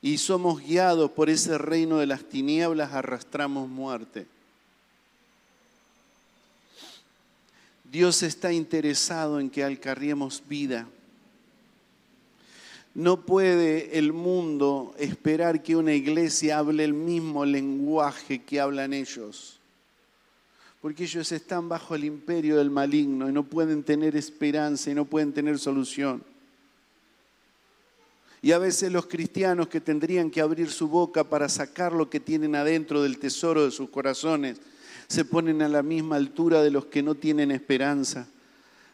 y 0.01 0.19
somos 0.19 0.61
guiados 0.61 1.11
por 1.11 1.31
ese 1.31 1.57
reino 1.57 1.99
de 1.99 2.07
las 2.07 2.25
tinieblas, 2.25 2.93
arrastramos 2.93 3.69
muerte. 3.69 4.27
Dios 7.91 8.23
está 8.23 8.53
interesado 8.53 9.39
en 9.39 9.49
que 9.49 9.63
alcarriemos 9.63 10.43
vida. 10.49 10.89
No 12.95 13.21
puede 13.21 13.99
el 13.99 14.13
mundo 14.13 14.95
esperar 14.99 15.63
que 15.63 15.77
una 15.77 15.95
iglesia 15.95 16.59
hable 16.59 16.85
el 16.85 16.93
mismo 16.93 17.45
lenguaje 17.45 18.43
que 18.43 18.61
hablan 18.61 18.93
ellos, 18.93 19.59
porque 20.85 21.05
ellos 21.05 21.33
están 21.33 21.67
bajo 21.67 21.95
el 21.95 22.05
imperio 22.05 22.59
del 22.59 22.69
maligno 22.69 23.27
y 23.27 23.33
no 23.33 23.45
pueden 23.45 23.85
tener 23.85 24.15
esperanza 24.17 24.91
y 24.91 24.95
no 24.95 25.07
pueden 25.07 25.33
tener 25.33 25.59
solución. 25.59 26.23
Y 28.43 28.53
a 28.53 28.59
veces 28.59 28.93
los 28.93 29.07
cristianos 29.07 29.69
que 29.69 29.81
tendrían 29.81 30.31
que 30.31 30.43
abrir 30.43 30.71
su 30.71 30.87
boca 30.89 31.25
para 31.25 31.49
sacar 31.49 31.95
lo 31.95 32.11
que 32.11 32.21
tienen 32.21 32.55
adentro 32.55 33.03
del 33.03 33.19
tesoro 33.19 33.65
de 33.65 33.71
sus 33.71 33.89
corazones, 33.89 34.59
se 35.09 35.25
ponen 35.25 35.63
a 35.63 35.71
la 35.71 35.83
misma 35.83 36.17
altura 36.17 36.61
de 36.61 36.71
los 36.71 36.85
que 36.85 37.03
no 37.03 37.15
tienen 37.15 37.51
esperanza, 37.51 38.29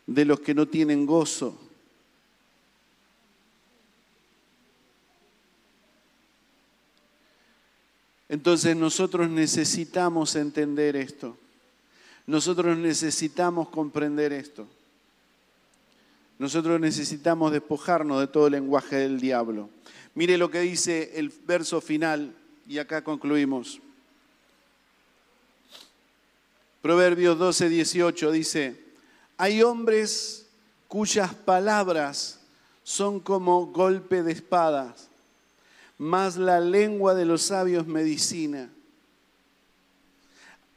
de 0.07 0.24
los 0.24 0.38
que 0.38 0.55
no 0.55 0.68
tienen 0.68 1.07
gozo. 1.07 1.61
Entonces 8.28 8.76
nosotros 8.76 9.28
necesitamos 9.28 10.36
entender 10.36 10.95
esto. 10.95 11.36
Nosotros 12.27 12.77
necesitamos 12.77 13.68
comprender 13.68 14.33
esto. 14.33 14.66
Nosotros 16.39 16.81
necesitamos 16.81 17.53
despojarnos 17.53 18.21
de 18.21 18.27
todo 18.27 18.47
el 18.47 18.53
lenguaje 18.53 18.97
del 18.97 19.21
diablo. 19.21 19.68
Mire 20.14 20.39
lo 20.39 20.51
que 20.51 20.61
dice 20.61 21.12
el 21.14 21.29
verso 21.47 21.81
final 21.81 22.35
y 22.66 22.79
acá 22.79 23.05
concluimos. 23.05 23.81
Proverbios 26.83 27.39
12, 27.39 27.68
18 27.68 28.33
dice, 28.33 28.81
hay 29.37 29.62
hombres 29.62 30.47
cuyas 30.89 31.35
palabras 31.35 32.41
son 32.83 33.21
como 33.21 33.66
golpe 33.66 34.23
de 34.23 34.33
espadas 34.33 35.11
más 36.01 36.39
la 36.39 36.61
lengua 36.61 37.14
de 37.14 37.27
los 37.27 37.43
sabios 37.43 37.87
medicina. 37.87 38.71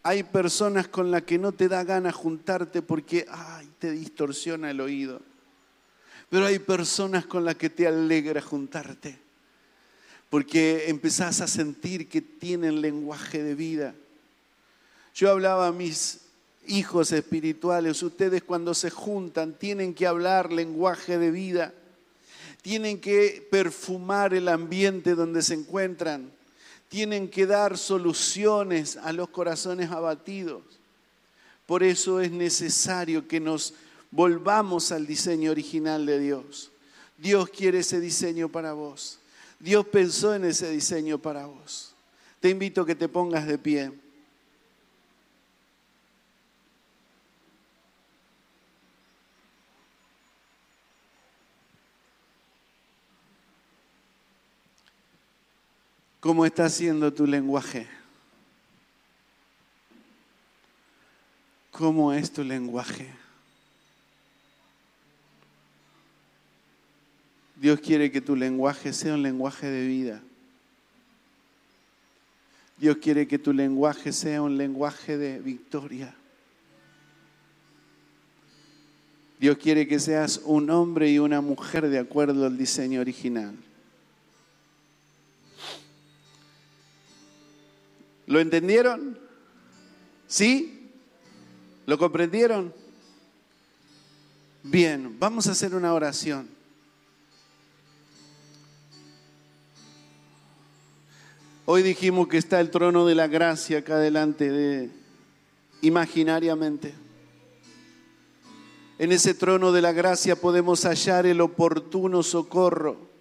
Hay 0.04 0.24
personas 0.24 0.88
con 0.88 1.12
las 1.12 1.24
que 1.24 1.38
no 1.38 1.54
te 1.54 1.70
da 1.70 1.84
ganas 1.84 2.14
juntarte 2.14 2.82
porque 2.82 3.26
ay, 3.30 3.70
te 3.80 3.92
distorsiona 3.92 4.70
el 4.70 4.82
oído. 4.82 5.22
Pero 6.30 6.46
hay 6.46 6.60
personas 6.60 7.26
con 7.26 7.46
las 7.46 7.56
que 7.56 7.70
te 7.70 7.88
alegra 7.88 8.42
juntarte 8.42 9.18
porque 10.30 10.90
empezás 10.90 11.42
a 11.42 11.48
sentir 11.48 12.10
que 12.10 12.20
tienen 12.20 12.82
lenguaje 12.82 13.44
de 13.44 13.54
vida. 13.54 13.94
Yo 15.14 15.30
hablaba 15.30 15.68
a 15.68 15.72
mis 15.72 16.22
hijos 16.66 17.12
espirituales, 17.12 18.02
ustedes 18.02 18.42
cuando 18.42 18.74
se 18.74 18.90
juntan 18.90 19.54
tienen 19.54 19.94
que 19.94 20.08
hablar 20.08 20.52
lenguaje 20.52 21.20
de 21.20 21.30
vida 21.30 21.74
tienen 22.64 23.02
que 23.02 23.46
perfumar 23.52 24.34
el 24.34 24.48
ambiente 24.48 25.16
donde 25.16 25.42
se 25.42 25.54
encuentran, 25.54 26.32
tienen 26.94 27.28
que 27.28 27.48
dar 27.48 27.76
soluciones 27.76 28.98
a 28.98 29.12
los 29.14 29.30
corazones 29.30 29.90
abatidos. 29.90 30.62
Por 31.66 31.82
eso 31.82 32.22
es 32.22 32.30
necesario 32.30 33.28
que 33.28 33.40
nos 33.40 33.74
volvamos 34.12 34.92
al 34.92 35.08
diseño 35.08 35.50
original 35.50 36.06
de 36.06 36.20
Dios. 36.20 36.70
Dios 37.18 37.50
quiere 37.50 37.80
ese 37.80 38.00
diseño 38.00 38.48
para 38.48 38.74
vos. 38.74 39.18
Dios 39.60 39.88
pensó 39.88 40.36
en 40.36 40.46
ese 40.46 40.70
diseño 40.70 41.18
para 41.18 41.48
vos. 41.48 41.96
Te 42.40 42.52
invito 42.52 42.84
a 42.84 42.86
que 42.86 42.94
te 42.94 43.10
pongas 43.10 43.48
de 43.48 43.58
pie. 43.58 43.92
¿Cómo 56.24 56.46
está 56.46 56.70
siendo 56.70 57.12
tu 57.12 57.28
lenguaje? 57.28 57.86
¿Cómo 61.70 62.14
es 62.14 62.32
tu 62.32 62.46
lenguaje? 62.46 63.10
Dios 67.58 67.78
quiere 67.82 68.10
que 68.10 68.22
tu 68.22 68.38
lenguaje 68.38 68.94
sea 68.94 69.16
un 69.16 69.22
lenguaje 69.22 69.68
de 69.68 69.86
vida. 69.86 70.22
Dios 72.78 72.96
quiere 73.02 73.28
que 73.28 73.38
tu 73.38 73.52
lenguaje 73.52 74.14
sea 74.14 74.42
un 74.42 74.58
lenguaje 74.58 75.18
de 75.18 75.40
victoria. 75.40 76.16
Dios 79.42 79.58
quiere 79.58 79.90
que 79.90 80.00
seas 80.00 80.40
un 80.46 80.70
hombre 80.70 81.12
y 81.12 81.20
una 81.20 81.42
mujer 81.42 81.90
de 81.90 82.00
acuerdo 82.00 82.46
al 82.46 82.58
diseño 82.58 83.02
original. 83.02 83.54
¿Lo 88.26 88.40
entendieron? 88.40 89.18
¿Sí? 90.28 90.92
¿Lo 91.86 91.98
comprendieron? 91.98 92.74
Bien, 94.64 95.18
vamos 95.20 95.48
a 95.48 95.52
hacer 95.52 95.76
una 95.76 95.94
oración. 95.94 96.48
Hoy 101.66 101.82
dijimos 101.82 102.28
que 102.28 102.38
está 102.38 102.60
el 102.60 102.72
trono 102.72 103.06
de 103.06 103.16
la 103.16 103.28
gracia 103.28 103.80
acá 103.80 103.98
delante 103.98 104.50
de 104.50 104.90
imaginariamente. 105.82 106.94
En 109.00 109.12
ese 109.12 109.34
trono 109.34 109.72
de 109.72 109.82
la 109.82 109.92
gracia 109.92 110.36
podemos 110.36 110.86
hallar 110.86 111.26
el 111.26 111.42
oportuno 111.42 112.24
socorro 112.24 113.13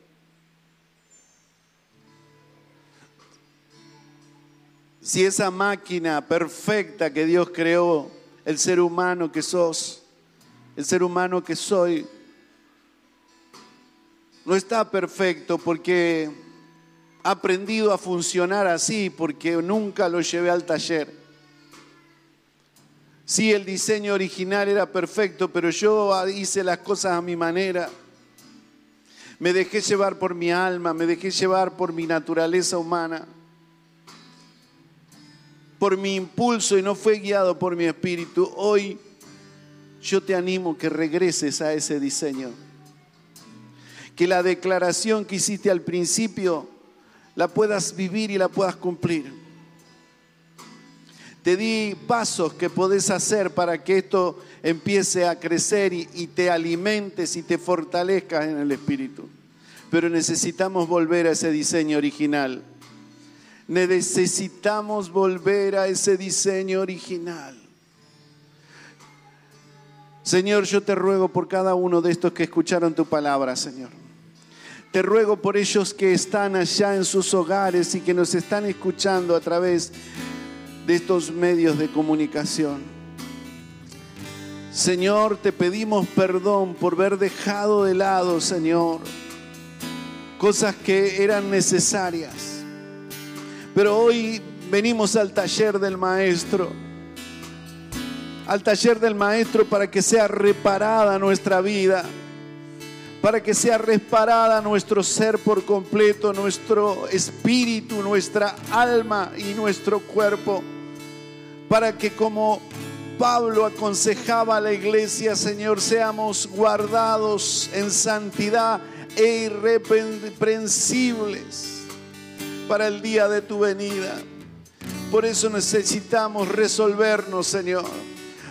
si 5.12 5.26
esa 5.26 5.50
máquina 5.50 6.26
perfecta 6.26 7.12
que 7.12 7.26
Dios 7.26 7.50
creó, 7.50 8.10
el 8.46 8.58
ser 8.58 8.80
humano 8.80 9.30
que 9.30 9.42
sos, 9.42 10.04
el 10.74 10.86
ser 10.86 11.02
humano 11.02 11.44
que 11.44 11.54
soy, 11.54 12.06
no 14.46 14.56
está 14.56 14.90
perfecto 14.90 15.58
porque 15.58 16.30
ha 17.22 17.32
aprendido 17.32 17.92
a 17.92 17.98
funcionar 17.98 18.66
así, 18.66 19.10
porque 19.10 19.52
nunca 19.56 20.08
lo 20.08 20.22
llevé 20.22 20.48
al 20.48 20.64
taller. 20.64 21.12
Sí, 23.26 23.52
el 23.52 23.66
diseño 23.66 24.14
original 24.14 24.66
era 24.66 24.90
perfecto, 24.90 25.52
pero 25.52 25.68
yo 25.68 26.26
hice 26.26 26.64
las 26.64 26.78
cosas 26.78 27.12
a 27.12 27.20
mi 27.20 27.36
manera. 27.36 27.90
Me 29.38 29.52
dejé 29.52 29.82
llevar 29.82 30.18
por 30.18 30.34
mi 30.34 30.50
alma, 30.50 30.94
me 30.94 31.04
dejé 31.04 31.30
llevar 31.30 31.76
por 31.76 31.92
mi 31.92 32.06
naturaleza 32.06 32.78
humana 32.78 33.28
por 35.82 35.96
mi 35.96 36.14
impulso 36.14 36.78
y 36.78 36.82
no 36.82 36.94
fue 36.94 37.18
guiado 37.18 37.58
por 37.58 37.74
mi 37.74 37.86
espíritu, 37.86 38.48
hoy 38.54 39.00
yo 40.00 40.22
te 40.22 40.36
animo 40.36 40.78
que 40.78 40.88
regreses 40.88 41.60
a 41.60 41.72
ese 41.72 41.98
diseño. 41.98 42.50
Que 44.14 44.28
la 44.28 44.44
declaración 44.44 45.24
que 45.24 45.34
hiciste 45.34 45.72
al 45.72 45.80
principio 45.80 46.68
la 47.34 47.48
puedas 47.48 47.96
vivir 47.96 48.30
y 48.30 48.38
la 48.38 48.46
puedas 48.46 48.76
cumplir. 48.76 49.34
Te 51.42 51.56
di 51.56 51.96
pasos 52.06 52.54
que 52.54 52.70
podés 52.70 53.10
hacer 53.10 53.50
para 53.50 53.82
que 53.82 53.98
esto 53.98 54.38
empiece 54.62 55.26
a 55.26 55.40
crecer 55.40 55.92
y, 55.92 56.08
y 56.14 56.28
te 56.28 56.48
alimentes 56.48 57.34
y 57.34 57.42
te 57.42 57.58
fortalezcas 57.58 58.46
en 58.46 58.58
el 58.58 58.70
espíritu. 58.70 59.28
Pero 59.90 60.08
necesitamos 60.08 60.86
volver 60.86 61.26
a 61.26 61.32
ese 61.32 61.50
diseño 61.50 61.98
original 61.98 62.62
Necesitamos 63.68 65.10
volver 65.10 65.76
a 65.76 65.86
ese 65.86 66.16
diseño 66.16 66.80
original. 66.80 67.56
Señor, 70.22 70.64
yo 70.64 70.82
te 70.82 70.94
ruego 70.94 71.28
por 71.28 71.48
cada 71.48 71.74
uno 71.74 72.00
de 72.00 72.12
estos 72.12 72.32
que 72.32 72.44
escucharon 72.44 72.94
tu 72.94 73.04
palabra, 73.04 73.56
Señor. 73.56 73.90
Te 74.92 75.02
ruego 75.02 75.36
por 75.36 75.56
ellos 75.56 75.94
que 75.94 76.12
están 76.12 76.54
allá 76.54 76.94
en 76.94 77.04
sus 77.04 77.32
hogares 77.34 77.94
y 77.94 78.00
que 78.00 78.14
nos 78.14 78.34
están 78.34 78.66
escuchando 78.66 79.34
a 79.34 79.40
través 79.40 79.92
de 80.86 80.94
estos 80.94 81.30
medios 81.30 81.78
de 81.78 81.90
comunicación. 81.90 82.82
Señor, 84.70 85.38
te 85.38 85.52
pedimos 85.52 86.06
perdón 86.08 86.74
por 86.74 86.94
haber 86.94 87.18
dejado 87.18 87.84
de 87.84 87.94
lado, 87.94 88.40
Señor, 88.40 89.00
cosas 90.38 90.74
que 90.74 91.22
eran 91.22 91.50
necesarias. 91.50 92.51
Pero 93.74 93.98
hoy 93.98 94.40
venimos 94.70 95.16
al 95.16 95.32
taller 95.32 95.78
del 95.78 95.96
Maestro, 95.96 96.70
al 98.46 98.62
taller 98.62 99.00
del 99.00 99.14
Maestro 99.14 99.64
para 99.64 99.90
que 99.90 100.02
sea 100.02 100.28
reparada 100.28 101.18
nuestra 101.18 101.62
vida, 101.62 102.04
para 103.22 103.42
que 103.42 103.54
sea 103.54 103.78
reparada 103.78 104.60
nuestro 104.60 105.02
ser 105.02 105.38
por 105.38 105.64
completo, 105.64 106.34
nuestro 106.34 107.08
espíritu, 107.08 108.02
nuestra 108.02 108.54
alma 108.70 109.32
y 109.38 109.54
nuestro 109.54 110.00
cuerpo, 110.00 110.62
para 111.66 111.96
que 111.96 112.10
como 112.10 112.60
Pablo 113.18 113.64
aconsejaba 113.64 114.58
a 114.58 114.60
la 114.60 114.74
iglesia, 114.74 115.34
Señor, 115.34 115.80
seamos 115.80 116.46
guardados 116.46 117.70
en 117.72 117.90
santidad 117.90 118.82
e 119.16 119.46
irreprensibles 119.46 121.81
para 122.72 122.88
el 122.88 123.02
día 123.02 123.28
de 123.28 123.42
tu 123.42 123.58
venida. 123.58 124.14
Por 125.10 125.26
eso 125.26 125.50
necesitamos 125.50 126.48
resolvernos, 126.48 127.46
Señor. 127.46 127.84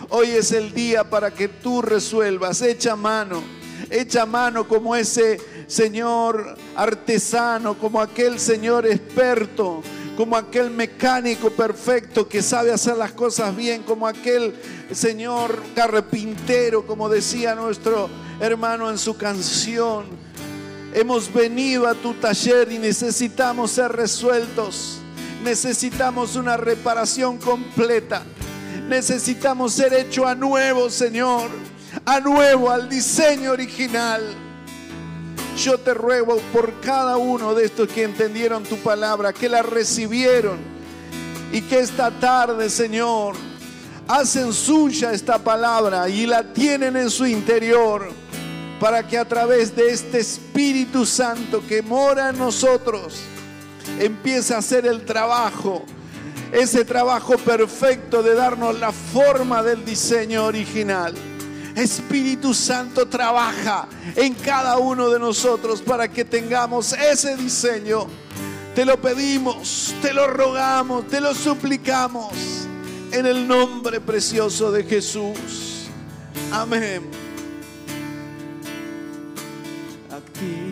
Hoy 0.09 0.27
es 0.27 0.51
el 0.51 0.75
día 0.75 1.09
para 1.09 1.31
que 1.31 1.47
tú 1.47 1.81
resuelvas. 1.81 2.61
Echa 2.61 2.95
mano, 2.95 3.41
echa 3.89 4.27
mano 4.27 4.67
como 4.67 4.95
ese 4.95 5.39
Señor 5.65 6.55
artesano, 6.75 7.79
como 7.79 7.99
aquel 7.99 8.39
Señor 8.39 8.85
experto 8.85 9.81
como 10.15 10.37
aquel 10.37 10.69
mecánico 10.69 11.49
perfecto 11.49 12.27
que 12.27 12.43
sabe 12.43 12.71
hacer 12.71 12.97
las 12.97 13.13
cosas 13.13 13.55
bien, 13.55 13.81
como 13.81 14.05
aquel 14.05 14.53
Señor 14.93 15.63
carpintero, 15.73 16.85
como 16.85 17.09
decía 17.09 17.55
nuestro 17.55 18.07
hermano 18.39 18.87
en 18.91 18.99
su 18.99 19.17
canción. 19.17 20.05
Hemos 20.93 21.31
venido 21.33 21.87
a 21.87 21.93
tu 21.93 22.13
taller 22.15 22.69
y 22.71 22.77
necesitamos 22.77 23.71
ser 23.71 23.93
resueltos. 23.93 24.97
Necesitamos 25.41 26.35
una 26.35 26.57
reparación 26.57 27.37
completa. 27.37 28.23
Necesitamos 28.89 29.73
ser 29.73 29.93
hecho 29.93 30.27
a 30.27 30.35
nuevo, 30.35 30.89
Señor. 30.89 31.49
A 32.05 32.19
nuevo, 32.19 32.69
al 32.69 32.89
diseño 32.89 33.51
original. 33.51 34.21
Yo 35.57 35.77
te 35.77 35.93
ruego 35.93 36.37
por 36.51 36.81
cada 36.81 37.15
uno 37.15 37.53
de 37.53 37.65
estos 37.65 37.87
que 37.87 38.03
entendieron 38.03 38.63
tu 38.63 38.77
palabra, 38.77 39.31
que 39.31 39.47
la 39.47 39.61
recibieron 39.61 40.59
y 41.53 41.61
que 41.61 41.79
esta 41.79 42.11
tarde, 42.11 42.69
Señor, 42.69 43.35
hacen 44.07 44.51
suya 44.51 45.13
esta 45.13 45.37
palabra 45.39 46.09
y 46.09 46.25
la 46.25 46.51
tienen 46.53 46.97
en 46.97 47.09
su 47.09 47.25
interior 47.25 48.20
para 48.81 49.07
que 49.07 49.15
a 49.15 49.25
través 49.25 49.75
de 49.75 49.91
este 49.91 50.19
Espíritu 50.19 51.05
Santo 51.05 51.63
que 51.67 51.83
mora 51.83 52.29
en 52.29 52.39
nosotros 52.39 53.19
empiece 53.99 54.55
a 54.55 54.57
hacer 54.57 54.87
el 54.87 55.05
trabajo, 55.05 55.85
ese 56.51 56.83
trabajo 56.83 57.37
perfecto 57.37 58.23
de 58.23 58.33
darnos 58.33 58.79
la 58.79 58.91
forma 58.91 59.61
del 59.61 59.85
diseño 59.85 60.45
original. 60.45 61.13
Espíritu 61.75 62.55
Santo 62.55 63.07
trabaja 63.07 63.87
en 64.15 64.33
cada 64.33 64.79
uno 64.79 65.09
de 65.09 65.19
nosotros 65.19 65.79
para 65.83 66.07
que 66.07 66.25
tengamos 66.25 66.93
ese 66.93 67.37
diseño. 67.37 68.07
Te 68.73 68.83
lo 68.83 68.99
pedimos, 68.99 69.93
te 70.01 70.11
lo 70.11 70.25
rogamos, 70.25 71.07
te 71.07 71.21
lo 71.21 71.35
suplicamos 71.35 72.33
en 73.11 73.27
el 73.27 73.47
nombre 73.47 74.01
precioso 74.01 74.71
de 74.71 74.83
Jesús. 74.85 75.85
Amén. 76.51 77.30
see. 80.41 80.70